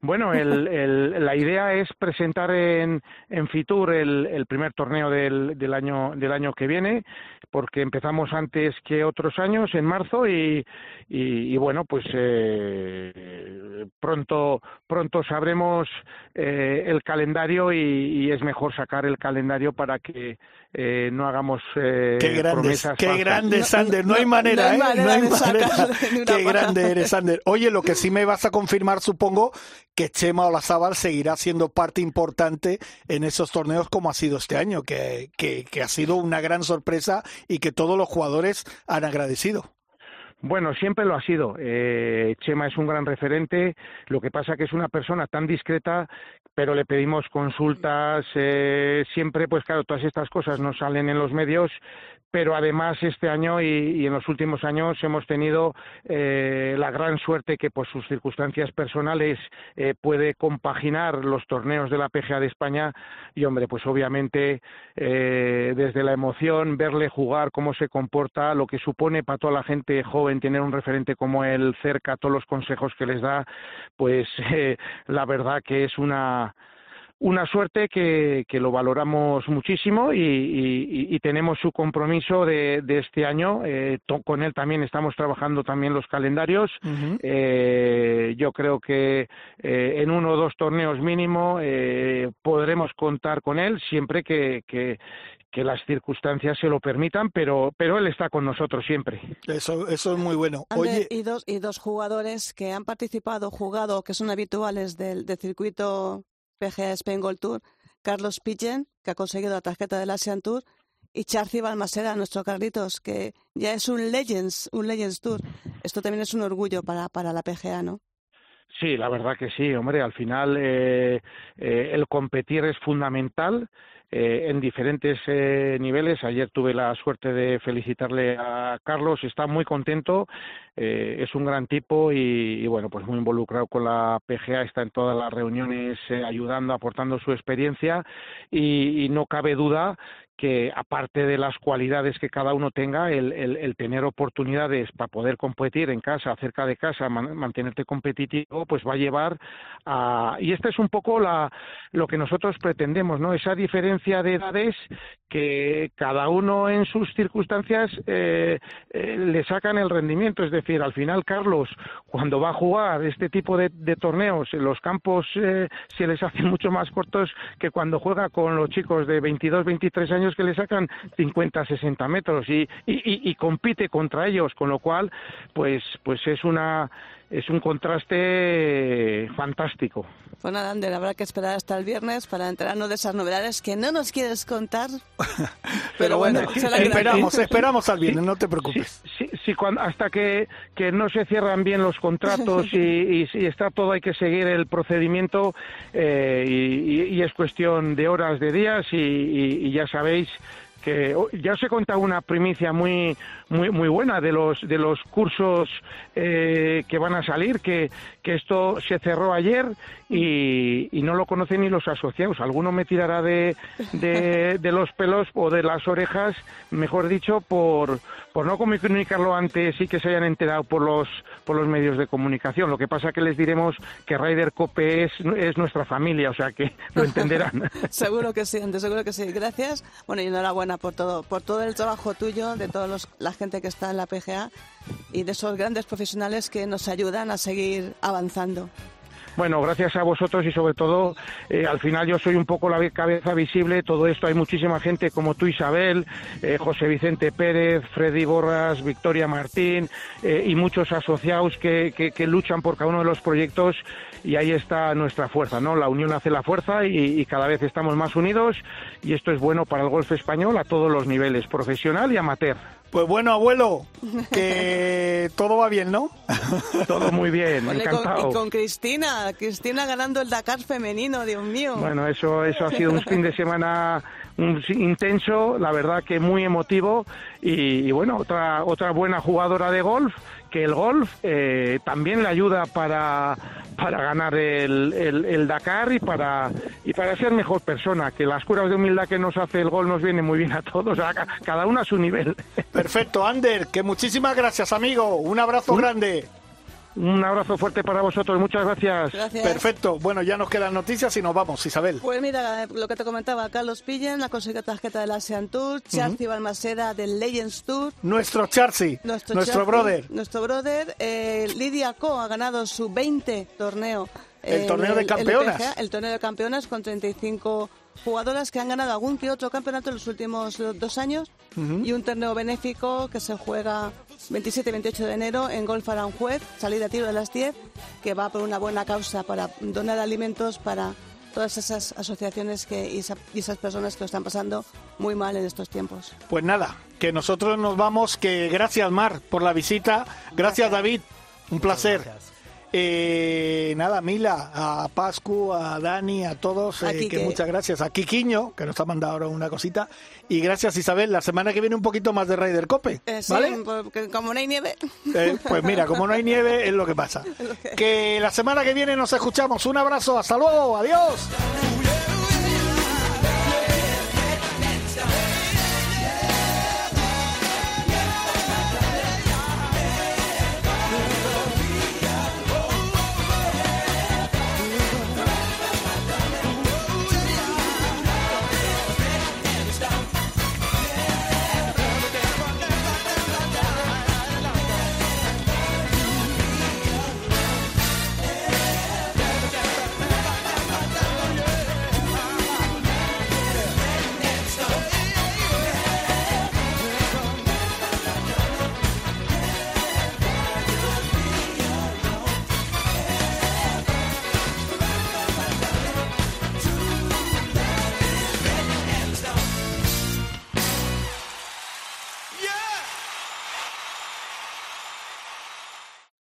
Bueno, 0.00 0.32
el, 0.32 0.68
el- 0.68 1.24
la 1.24 1.34
idea 1.34 1.74
es 1.74 1.88
presentar 1.98 2.50
en, 2.52 3.00
en 3.30 3.48
Fitur 3.48 3.92
el, 3.92 4.26
el 4.26 4.46
primer 4.46 4.72
torneo 4.72 5.10
del, 5.10 5.58
del 5.58 5.74
año 5.74 6.12
del 6.14 6.30
año 6.30 6.52
que 6.52 6.68
viene, 6.68 7.02
porque 7.50 7.80
empezamos 7.82 8.32
antes 8.32 8.76
que 8.84 9.02
otros 9.02 9.36
años 9.40 9.74
en 9.74 9.84
marzo 9.84 10.28
y, 10.28 10.64
y, 11.08 11.56
bueno, 11.56 11.84
pues 11.84 12.04
eh, 12.12 13.86
pronto 13.98 14.60
pronto 14.86 15.24
sabremos 15.24 15.88
eh, 16.34 16.84
el 16.86 17.02
calendario 17.02 17.72
y, 17.72 18.30
es 18.30 18.42
mejor 18.42 18.74
sacar 18.76 19.04
el 19.06 19.18
calendario 19.18 19.72
para 19.72 19.98
que 19.98 20.38
eh, 20.72 21.10
no 21.12 21.26
hagamos 21.28 21.62
eh, 21.76 22.18
qué 22.20 22.34
grande, 22.34 22.52
promesas 22.52 22.96
qué 22.98 23.06
falsas. 23.06 23.24
grande 23.24 23.62
Sander 23.64 24.04
no, 24.06 24.14
hay 24.14 24.26
manera, 24.26 24.64
no 24.64 24.70
hay 24.70 24.76
¿eh? 24.76 24.78
manera 24.78 25.04
no 25.04 25.10
hay 25.10 25.20
de 25.22 25.30
manera. 25.30 25.68
sacarle 25.68 25.96
ni 26.12 26.20
una 26.20 26.36
qué 26.36 26.44
pata. 26.44 26.52
grande 26.52 26.90
eres 26.90 27.10
Sander 27.10 27.40
oye 27.46 27.70
lo 27.70 27.82
que 27.82 27.94
sí 27.94 28.10
me 28.10 28.24
vas 28.24 28.44
a 28.44 28.50
confirmar 28.50 29.00
supongo 29.00 29.52
que 29.94 30.10
Chema 30.10 30.46
Olazábal 30.46 30.94
seguirá 30.94 31.36
siendo 31.36 31.70
parte 31.70 32.00
importante 32.02 32.78
en 33.08 33.24
esos 33.24 33.50
torneos 33.50 33.88
como 33.88 34.10
ha 34.10 34.14
sido 34.14 34.36
este 34.38 34.56
año 34.56 34.82
que, 34.82 35.30
que, 35.36 35.64
que 35.64 35.82
ha 35.82 35.88
sido 35.88 36.16
una 36.16 36.40
gran 36.40 36.62
sorpresa 36.62 37.22
y 37.48 37.58
que 37.60 37.72
todos 37.72 37.96
los 37.96 38.08
jugadores 38.08 38.64
han 38.86 39.04
agradecido 39.04 39.72
Bueno, 40.40 40.72
siempre 40.74 41.04
lo 41.04 41.16
ha 41.16 41.20
sido. 41.22 41.56
Eh, 41.58 42.36
Chema 42.40 42.68
es 42.68 42.76
un 42.76 42.86
gran 42.86 43.04
referente. 43.04 43.74
Lo 44.06 44.20
que 44.20 44.30
pasa 44.30 44.56
que 44.56 44.64
es 44.64 44.72
una 44.72 44.88
persona 44.88 45.26
tan 45.26 45.48
discreta, 45.48 46.08
pero 46.58 46.74
le 46.74 46.84
pedimos 46.84 47.24
consultas. 47.28 48.26
Eh, 48.34 49.04
siempre, 49.14 49.46
pues 49.46 49.62
claro, 49.62 49.84
todas 49.84 50.02
estas 50.02 50.28
cosas 50.28 50.58
no 50.58 50.72
salen 50.72 51.08
en 51.08 51.16
los 51.16 51.32
medios. 51.32 51.70
Pero 52.30 52.54
además 52.54 52.98
este 53.02 53.28
año 53.30 53.62
y, 53.62 53.66
y 53.66 54.06
en 54.06 54.12
los 54.12 54.28
últimos 54.28 54.62
años 54.62 55.02
hemos 55.02 55.26
tenido 55.26 55.74
eh, 56.04 56.76
la 56.78 56.90
gran 56.90 57.16
suerte 57.18 57.56
que 57.56 57.70
por 57.70 57.86
sus 57.86 58.06
circunstancias 58.06 58.70
personales 58.72 59.38
eh, 59.76 59.94
puede 59.98 60.34
compaginar 60.34 61.24
los 61.24 61.46
torneos 61.46 61.90
de 61.90 61.96
la 61.96 62.10
PGA 62.10 62.38
de 62.38 62.46
España 62.46 62.92
y 63.34 63.46
hombre, 63.46 63.66
pues 63.66 63.86
obviamente 63.86 64.60
eh, 64.94 65.72
desde 65.74 66.02
la 66.02 66.12
emoción, 66.12 66.76
verle 66.76 67.08
jugar, 67.08 67.50
cómo 67.50 67.72
se 67.72 67.88
comporta, 67.88 68.54
lo 68.54 68.66
que 68.66 68.78
supone 68.78 69.22
para 69.22 69.38
toda 69.38 69.54
la 69.54 69.62
gente 69.62 70.02
joven 70.02 70.40
tener 70.40 70.60
un 70.60 70.72
referente 70.72 71.16
como 71.16 71.44
él 71.44 71.74
cerca, 71.80 72.18
todos 72.18 72.34
los 72.34 72.44
consejos 72.44 72.92
que 72.98 73.06
les 73.06 73.22
da, 73.22 73.46
pues 73.96 74.28
eh, 74.52 74.76
la 75.06 75.24
verdad 75.24 75.62
que 75.64 75.84
es 75.84 75.96
una 75.96 76.47
una 77.20 77.46
suerte 77.46 77.88
que, 77.88 78.44
que 78.46 78.60
lo 78.60 78.70
valoramos 78.70 79.48
muchísimo 79.48 80.12
y, 80.12 80.20
y, 80.20 81.14
y 81.16 81.18
tenemos 81.18 81.58
su 81.58 81.72
compromiso 81.72 82.44
de, 82.46 82.80
de 82.84 82.98
este 82.98 83.26
año. 83.26 83.62
Eh, 83.64 83.98
to- 84.06 84.22
con 84.22 84.44
él 84.44 84.54
también 84.54 84.84
estamos 84.84 85.16
trabajando 85.16 85.64
también 85.64 85.94
los 85.94 86.06
calendarios. 86.06 86.70
Eh, 87.20 88.34
yo 88.38 88.52
creo 88.52 88.78
que 88.78 89.28
eh, 89.58 89.94
en 89.96 90.10
uno 90.12 90.32
o 90.32 90.36
dos 90.36 90.52
torneos 90.56 91.00
mínimo 91.00 91.58
eh, 91.60 92.30
podremos 92.40 92.92
contar 92.94 93.42
con 93.42 93.58
él 93.58 93.80
siempre 93.90 94.22
que, 94.22 94.62
que, 94.64 95.00
que 95.50 95.64
las 95.64 95.84
circunstancias 95.86 96.56
se 96.60 96.68
lo 96.68 96.78
permitan, 96.78 97.30
pero, 97.30 97.72
pero 97.76 97.98
él 97.98 98.06
está 98.06 98.28
con 98.30 98.44
nosotros 98.44 98.84
siempre. 98.86 99.20
eso 99.48 99.88
eso 99.88 100.12
es 100.12 100.18
muy 100.20 100.36
bueno 100.36 100.66
oye 100.76 101.08
y, 101.10 101.22
dos, 101.24 101.42
y 101.48 101.58
dos 101.58 101.78
jugadores 101.78 102.54
que 102.54 102.70
han 102.70 102.84
participado, 102.84 103.50
jugado, 103.50 104.02
que 104.02 104.14
son 104.14 104.30
habituales 104.30 104.96
del, 104.96 105.26
del 105.26 105.36
circuito 105.38 106.22
PGA 106.58 106.92
Spain 106.92 107.20
Gold 107.20 107.38
Tour, 107.38 107.62
Carlos 108.02 108.40
Pigeon, 108.40 108.86
que 109.02 109.12
ha 109.12 109.14
conseguido 109.14 109.52
la 109.52 109.60
tarjeta 109.60 109.98
del 109.98 110.10
Asian 110.10 110.40
Tour, 110.40 110.64
y 111.12 111.24
Charci 111.24 111.60
Balmasera, 111.60 112.14
nuestro 112.16 112.44
Carlitos, 112.44 113.00
que 113.00 113.34
ya 113.54 113.72
es 113.72 113.88
un 113.88 114.12
Legends, 114.12 114.68
un 114.72 114.86
Legends 114.86 115.20
Tour. 115.20 115.40
Esto 115.82 116.02
también 116.02 116.22
es 116.22 116.34
un 116.34 116.42
orgullo 116.42 116.82
para, 116.82 117.08
para 117.08 117.32
la 117.32 117.42
PGA, 117.42 117.82
¿no? 117.82 118.00
Sí, 118.80 118.96
la 118.96 119.08
verdad 119.08 119.36
que 119.36 119.50
sí, 119.50 119.74
hombre. 119.74 120.00
Al 120.02 120.12
final 120.12 120.56
eh, 120.58 121.20
eh, 121.56 121.90
el 121.92 122.06
competir 122.06 122.64
es 122.64 122.78
fundamental 122.78 123.68
eh, 124.10 124.46
en 124.48 124.60
diferentes 124.60 125.18
eh, 125.26 125.78
niveles. 125.80 126.22
Ayer 126.22 126.48
tuve 126.50 126.72
la 126.74 126.94
suerte 126.94 127.32
de 127.32 127.58
felicitarle 127.60 128.36
a 128.38 128.78
Carlos. 128.84 129.22
Está 129.24 129.46
muy 129.46 129.64
contento. 129.64 130.26
eh, 130.76 131.16
es 131.20 131.34
un 131.34 131.44
gran 131.44 131.66
tipo 131.66 132.12
y, 132.12 132.16
y, 132.62 132.66
bueno, 132.68 132.88
pues 132.88 133.04
muy 133.06 133.18
involucrado 133.18 133.66
con 133.66 133.84
la 133.84 134.20
PGA. 134.26 134.62
Está 134.62 134.82
en 134.82 134.90
todas 134.90 135.16
las 135.16 135.32
reuniones 135.32 135.98
ayudando, 136.24 136.72
aportando 136.72 137.18
su 137.18 137.32
experiencia 137.32 138.04
y, 138.50 139.04
y 139.04 139.08
no 139.08 139.26
cabe 139.26 139.54
duda 139.56 139.96
que 140.38 140.72
aparte 140.74 141.26
de 141.26 141.36
las 141.36 141.58
cualidades 141.58 142.16
que 142.20 142.30
cada 142.30 142.54
uno 142.54 142.70
tenga, 142.70 143.10
el, 143.10 143.74
tener 143.76 144.04
oportunidades 144.04 144.90
para 144.92 145.08
poder 145.08 145.36
competir 145.36 145.90
en 145.90 146.00
casa, 146.00 146.34
cerca 146.36 146.64
de 146.64 146.76
casa, 146.76 147.08
man, 147.08 147.36
mantenerte 147.36 147.84
competitivo, 147.84 148.64
pues 148.64 148.84
va 148.86 148.94
a 148.94 148.96
llevar 148.96 149.36
a... 149.84 150.36
Y 150.38 150.52
esta 150.52 150.68
es 150.68 150.78
un 150.78 150.88
poco 150.88 151.18
la, 151.18 151.50
lo 151.90 152.06
que 152.06 152.16
nosotros 152.16 152.56
pretendemos, 152.62 153.18
¿no? 153.18 153.34
Esa 153.34 153.56
diferencia 153.56 154.22
de 154.22 154.34
edades 154.34 154.76
que 155.28 155.90
cada 155.96 156.28
uno 156.28 156.70
en 156.70 156.86
sus 156.86 157.12
circunstancias 157.14 157.90
eh, 158.06 158.60
eh, 158.90 159.16
le 159.18 159.44
sacan 159.44 159.76
el 159.76 159.90
rendimiento. 159.90 160.44
Es 160.44 160.52
decir, 160.52 160.80
al 160.82 160.92
final, 160.92 161.24
Carlos, 161.24 161.68
cuando 162.06 162.38
va 162.38 162.50
a 162.50 162.54
jugar 162.54 163.04
este 163.04 163.28
tipo 163.28 163.56
de, 163.56 163.70
de 163.72 163.96
torneos, 163.96 164.52
los 164.52 164.80
campos 164.80 165.26
eh, 165.34 165.68
se 165.96 166.06
les 166.06 166.22
hacen 166.22 166.46
mucho 166.46 166.70
más 166.70 166.90
cortos 166.92 167.30
que 167.58 167.72
cuando 167.72 167.98
juega 167.98 168.28
con 168.28 168.54
los 168.54 168.70
chicos 168.70 169.06
de 169.08 169.20
22, 169.20 169.64
23 169.64 170.10
años 170.12 170.27
que 170.34 170.44
le 170.44 170.54
sacan 170.54 170.88
50, 171.16 171.64
60 171.64 172.08
metros 172.08 172.48
y, 172.48 172.68
y, 172.86 172.94
y, 172.94 173.30
y 173.30 173.34
compite 173.34 173.88
contra 173.88 174.26
ellos, 174.26 174.52
con 174.54 174.68
lo 174.68 174.78
cual, 174.78 175.10
pues, 175.52 175.82
pues 176.02 176.20
es 176.26 176.44
una 176.44 176.90
es 177.30 177.48
un 177.50 177.60
contraste 177.60 179.28
fantástico. 179.36 180.06
Pues 180.40 180.54
nada, 180.54 180.70
Ander, 180.70 180.94
habrá 180.94 181.14
que 181.14 181.24
esperar 181.24 181.56
hasta 181.56 181.76
el 181.76 181.84
viernes 181.84 182.26
para 182.26 182.48
enterarnos 182.48 182.88
de 182.88 182.94
esas 182.94 183.14
novedades 183.14 183.60
que 183.60 183.76
no 183.76 183.92
nos 183.92 184.12
quieres 184.12 184.46
contar. 184.46 184.88
pero 185.98 186.18
bueno 186.18 186.40
esperamos 186.40 187.34
esperamos 187.38 187.88
al 187.88 187.98
viernes 187.98 188.24
no 188.24 188.36
te 188.36 188.48
preocupes 188.48 189.02
Sí, 189.18 189.27
cuando, 189.54 189.80
hasta 189.80 190.10
que, 190.10 190.48
que 190.74 190.92
no 190.92 191.08
se 191.08 191.24
cierran 191.24 191.64
bien 191.64 191.82
los 191.82 191.98
contratos 191.98 192.66
y, 192.72 193.28
y 193.32 193.46
está 193.46 193.70
todo, 193.70 193.92
hay 193.92 194.00
que 194.00 194.14
seguir 194.14 194.46
el 194.46 194.66
procedimiento 194.66 195.54
eh, 195.92 196.44
y, 196.48 197.22
es 197.22 197.32
cuestión 197.32 197.96
de 197.96 198.08
horas, 198.08 198.38
de 198.38 198.52
días 198.52 198.86
y 198.92 199.70
ya 199.72 199.86
sabéis 199.86 200.28
que 200.82 201.14
oh, 201.14 201.28
ya 201.32 201.52
os 201.52 201.62
he 201.62 201.68
contado 201.68 201.98
una 201.98 202.20
primicia 202.20 202.72
muy 202.72 203.16
muy 203.48 203.70
muy 203.70 203.88
buena 203.88 204.20
de 204.20 204.32
los 204.32 204.60
de 204.66 204.78
los 204.78 205.02
cursos 205.04 205.68
eh, 206.14 206.84
que 206.88 206.98
van 206.98 207.14
a 207.14 207.22
salir 207.22 207.60
que, 207.60 207.90
que 208.22 208.34
esto 208.34 208.80
se 208.80 208.98
cerró 208.98 209.32
ayer 209.32 209.66
y, 210.08 210.88
y 210.96 211.02
no 211.02 211.14
lo 211.14 211.26
conocen 211.26 211.60
ni 211.60 211.68
los 211.68 211.86
asociados 211.88 212.40
alguno 212.40 212.72
me 212.72 212.84
tirará 212.84 213.22
de, 213.22 213.56
de, 213.92 214.58
de 214.60 214.72
los 214.72 214.90
pelos 214.92 215.28
o 215.34 215.50
de 215.50 215.62
las 215.62 215.86
orejas 215.86 216.36
mejor 216.70 217.08
dicho 217.08 217.40
por 217.40 218.00
por 218.32 218.46
no 218.46 218.56
comunicarlo 218.56 219.34
antes 219.34 219.80
y 219.80 219.88
que 219.88 220.00
se 220.00 220.08
hayan 220.08 220.24
enterado 220.24 220.62
por 220.64 220.82
los 220.82 221.08
por 221.44 221.56
los 221.56 221.66
medios 221.66 221.98
de 221.98 222.06
comunicación 222.06 222.70
lo 222.70 222.78
que 222.78 222.88
pasa 222.88 223.12
que 223.12 223.20
les 223.20 223.36
diremos 223.36 223.76
que 224.06 224.16
Ryder 224.16 224.52
Cope 224.52 225.04
es, 225.04 225.12
es 225.36 225.56
nuestra 225.58 225.84
familia 225.84 226.30
o 226.30 226.34
sea 226.34 226.52
que 226.52 226.72
lo 226.94 227.04
entenderán 227.04 227.70
seguro 227.90 228.32
que 228.32 228.44
sí, 228.44 228.60
seguro 228.78 229.04
que 229.04 229.12
sí. 229.12 229.24
Gracias. 229.32 229.84
Bueno, 230.06 230.22
y 230.22 230.26
enhorabuena 230.26 230.78
por 230.78 230.94
todo, 230.94 231.22
por 231.22 231.42
todo 231.42 231.62
el 231.62 231.74
trabajo 231.74 232.14
tuyo, 232.14 232.56
de 232.56 232.68
toda 232.68 232.96
la 233.18 233.32
gente 233.32 233.60
que 233.60 233.68
está 233.68 233.90
en 233.90 233.96
la 233.96 234.06
PGA 234.06 234.50
y 235.12 235.22
de 235.24 235.32
esos 235.32 235.56
grandes 235.56 235.86
profesionales 235.86 236.50
que 236.50 236.66
nos 236.66 236.88
ayudan 236.88 237.30
a 237.30 237.38
seguir 237.38 237.94
avanzando. 238.00 238.68
Bueno, 239.38 239.62
gracias 239.62 239.94
a 239.94 240.02
vosotros 240.02 240.44
y 240.44 240.50
sobre 240.50 240.74
todo, 240.74 241.14
eh, 241.48 241.64
al 241.64 241.78
final 241.78 242.08
yo 242.08 242.18
soy 242.18 242.34
un 242.34 242.44
poco 242.44 242.68
la 242.68 242.90
cabeza 242.90 243.34
visible. 243.34 243.84
Todo 243.84 244.08
esto 244.08 244.26
hay 244.26 244.34
muchísima 244.34 244.80
gente 244.80 245.12
como 245.12 245.36
tú, 245.36 245.46
Isabel, 245.46 246.06
eh, 246.42 246.58
José 246.58 246.88
Vicente 246.88 247.30
Pérez, 247.30 247.84
Freddy 247.94 248.24
Borras, 248.24 248.82
Victoria 248.82 249.28
Martín 249.28 249.88
eh, 250.24 250.42
y 250.44 250.56
muchos 250.56 250.90
asociados 250.90 251.56
que, 251.56 251.94
que, 251.96 252.10
que, 252.10 252.26
luchan 252.26 252.62
por 252.62 252.76
cada 252.76 252.90
uno 252.90 252.98
de 252.98 253.04
los 253.04 253.20
proyectos 253.20 253.76
y 254.24 254.34
ahí 254.34 254.50
está 254.50 254.92
nuestra 254.96 255.28
fuerza, 255.28 255.60
¿no? 255.60 255.76
La 255.76 255.88
unión 255.88 256.12
hace 256.12 256.30
la 256.30 256.42
fuerza 256.42 256.84
y, 256.84 257.20
y 257.20 257.24
cada 257.24 257.46
vez 257.46 257.62
estamos 257.62 257.94
más 257.94 258.16
unidos 258.16 258.56
y 259.04 259.12
esto 259.12 259.30
es 259.30 259.38
bueno 259.38 259.66
para 259.66 259.84
el 259.84 259.88
golf 259.88 260.10
español 260.10 260.58
a 260.58 260.64
todos 260.64 260.90
los 260.90 261.06
niveles, 261.06 261.46
profesional 261.46 262.12
y 262.12 262.16
amateur. 262.16 262.56
Pues 262.90 263.06
bueno, 263.06 263.32
abuelo, 263.32 263.84
que 264.32 265.30
todo 265.36 265.58
va 265.58 265.68
bien, 265.68 265.90
¿no? 265.90 266.10
Todo 266.86 267.12
muy 267.12 267.30
bien, 267.30 267.64
y 267.64 267.66
con- 267.66 267.76
encantado. 267.80 268.30
y 268.30 268.32
con 268.32 268.50
Cristina, 268.50 269.30
Cristina 269.38 269.84
ganando 269.86 270.20
el 270.22 270.30
Dakar 270.30 270.60
femenino, 270.60 271.24
Dios 271.26 271.42
mío. 271.42 271.76
Bueno, 271.76 272.06
eso, 272.08 272.44
eso 272.44 272.64
ha 272.66 272.70
sido 272.70 272.92
un 272.92 273.02
fin 273.02 273.20
de 273.22 273.34
semana 273.34 274.02
un- 274.38 274.62
intenso, 274.70 275.58
la 275.58 275.70
verdad 275.72 276.02
que 276.02 276.18
muy 276.18 276.44
emotivo 276.44 277.04
y, 277.42 277.52
y 277.88 277.92
bueno, 277.92 278.16
otra, 278.16 278.64
otra 278.64 278.90
buena 278.92 279.20
jugadora 279.20 279.70
de 279.70 279.82
golf, 279.82 280.14
que 280.50 280.64
el 280.64 280.74
golf 280.74 281.10
eh, 281.22 281.78
también 281.84 282.22
le 282.22 282.28
ayuda 282.28 282.64
para, 282.66 283.36
para 283.76 284.02
ganar 284.02 284.34
el, 284.34 284.92
el- 284.92 285.24
el 285.24 285.46
Dakar 285.46 285.92
y 285.92 285.98
para, 286.00 286.50
y 286.84 286.92
para 286.92 287.16
ser 287.16 287.32
mejor 287.32 287.60
persona, 287.60 288.10
que 288.10 288.26
las 288.26 288.44
curas 288.44 288.68
de 288.68 288.74
humildad 288.76 289.06
que 289.08 289.18
nos 289.18 289.36
hace 289.36 289.60
el 289.60 289.70
golf 289.70 289.88
nos 289.88 290.02
viene 290.02 290.22
muy 290.22 290.38
bien 290.38 290.52
a 290.52 290.62
todos, 290.62 290.98
a 290.98 291.12
cada 291.44 291.66
uno 291.66 291.80
a 291.80 291.84
su 291.84 291.96
nivel. 291.98 292.34
Perfecto, 292.72 293.26
Ander, 293.26 293.66
que 293.68 293.82
muchísimas 293.82 294.36
gracias, 294.36 294.72
amigo. 294.72 295.16
Un 295.16 295.38
abrazo 295.38 295.74
grande. 295.76 296.24
Un 296.98 297.24
abrazo 297.24 297.56
fuerte 297.56 297.84
para 297.84 298.02
vosotros, 298.02 298.40
muchas 298.40 298.64
gracias. 298.64 299.12
Gracias. 299.12 299.46
Perfecto. 299.46 300.00
Bueno, 300.00 300.20
ya 300.22 300.36
nos 300.36 300.50
quedan 300.50 300.74
noticias 300.74 301.16
y 301.16 301.22
nos 301.22 301.32
vamos, 301.32 301.64
Isabel. 301.64 302.00
Pues 302.02 302.20
mira, 302.20 302.66
lo 302.66 302.88
que 302.88 302.96
te 302.96 303.04
comentaba, 303.04 303.48
Carlos 303.50 303.82
Pillen 303.82 304.22
ha 304.24 304.28
conseguido 304.28 304.64
tarjeta 304.64 305.00
del 305.00 305.12
Asian 305.12 305.46
Tour, 305.46 305.80
Charcy 305.82 306.26
Balmaceda 306.26 306.94
del 306.94 307.20
Legends 307.20 307.62
Tour, 307.62 307.92
Nuestro 308.02 308.48
Charcy, 308.48 308.98
nuestro, 309.04 309.44
Charcy, 309.44 309.64
brother. 309.64 310.10
Nuestro 310.10 310.42
brother, 310.42 310.96
eh, 310.98 311.46
Lidia 311.56 311.92
Co 311.92 312.18
ha 312.18 312.26
ganado 312.26 312.66
su 312.66 312.92
20 312.92 313.46
torneo. 313.56 314.08
El 314.42 314.66
torneo 314.66 314.94
de 314.94 315.06
campeonas. 315.06 315.60
LPGA, 315.60 315.72
el 315.74 315.90
torneo 315.90 316.10
de 316.10 316.18
campeonas 316.18 316.66
con 316.66 316.82
35 316.82 317.70
jugadoras 318.04 318.50
que 318.50 318.60
han 318.60 318.68
ganado 318.68 318.92
algún 318.92 319.18
que 319.18 319.30
otro 319.30 319.50
campeonato 319.50 319.90
en 319.90 319.94
los 319.96 320.06
últimos 320.06 320.56
dos 320.78 320.98
años 320.98 321.30
y 321.56 321.92
un 321.92 322.02
torneo 322.04 322.34
benéfico 322.34 323.08
que 323.08 323.18
se 323.18 323.36
juega 323.36 323.90
27 324.30 324.70
y 324.70 324.72
28 324.72 325.06
de 325.06 325.12
enero 325.14 325.50
en 325.50 325.64
Golf 325.64 325.88
Aranjuez, 325.88 326.40
salida 326.58 326.86
a 326.86 326.88
tiro 326.88 327.06
de 327.06 327.12
las 327.12 327.32
10, 327.32 327.54
que 328.02 328.14
va 328.14 328.28
por 328.28 328.42
una 328.42 328.58
buena 328.58 328.84
causa 328.84 329.24
para 329.24 329.50
donar 329.60 329.98
alimentos 329.98 330.58
para 330.58 330.94
todas 331.34 331.58
esas 331.58 331.92
asociaciones 331.96 332.64
que, 332.66 332.88
y, 332.90 332.98
esa- 332.98 333.16
y 333.34 333.40
esas 333.40 333.58
personas 333.58 333.94
que 333.96 334.00
lo 334.00 334.06
están 334.06 334.22
pasando 334.24 334.64
muy 334.98 335.14
mal 335.14 335.36
en 335.36 335.44
estos 335.44 335.68
tiempos. 335.68 336.12
Pues 336.28 336.44
nada, 336.44 336.76
que 337.00 337.12
nosotros 337.12 337.58
nos 337.58 337.76
vamos, 337.76 338.16
que 338.16 338.48
gracias 338.48 338.90
Mar 338.90 339.20
por 339.20 339.42
la 339.42 339.52
visita, 339.52 340.06
gracias 340.36 340.70
David, 340.70 341.00
un 341.50 341.60
placer. 341.60 342.08
Eh, 342.72 343.72
nada, 343.76 344.00
Mila, 344.00 344.50
a 344.54 344.88
Pascu, 344.88 345.52
a 345.54 345.80
Dani, 345.80 346.24
a 346.26 346.34
todos, 346.34 346.82
eh, 346.82 347.08
que 347.08 347.20
muchas 347.20 347.46
gracias. 347.46 347.80
A 347.80 347.90
Quiquiño, 347.90 348.54
que 348.54 348.66
nos 348.66 348.78
ha 348.78 348.84
mandado 348.84 349.14
ahora 349.14 349.28
una 349.28 349.48
cosita. 349.48 349.88
Y 350.28 350.40
gracias 350.40 350.76
Isabel, 350.76 351.10
la 351.10 351.22
semana 351.22 351.52
que 351.54 351.60
viene 351.60 351.74
un 351.76 351.82
poquito 351.82 352.12
más 352.12 352.28
de 352.28 352.36
Raider 352.36 352.66
Cope, 352.66 353.00
Eh, 353.06 353.22
sí, 353.22 353.32
¿vale? 353.32 353.58
porque 353.64 354.08
como 354.10 354.34
no 354.34 354.40
hay 354.40 354.46
nieve, 354.46 354.76
Eh, 355.14 355.38
pues 355.42 355.62
mira, 355.64 355.86
como 355.86 356.06
no 356.06 356.12
hay 356.12 356.22
nieve, 356.22 356.68
es 356.68 356.74
lo 356.74 356.84
que 356.84 356.94
pasa. 356.94 357.24
Que 357.76 358.18
la 358.20 358.30
semana 358.30 358.62
que 358.64 358.74
viene 358.74 358.96
nos 358.96 359.12
escuchamos. 359.12 359.64
Un 359.66 359.76
abrazo, 359.78 360.18
hasta 360.18 360.36
luego, 360.36 360.76
adiós. 360.76 361.28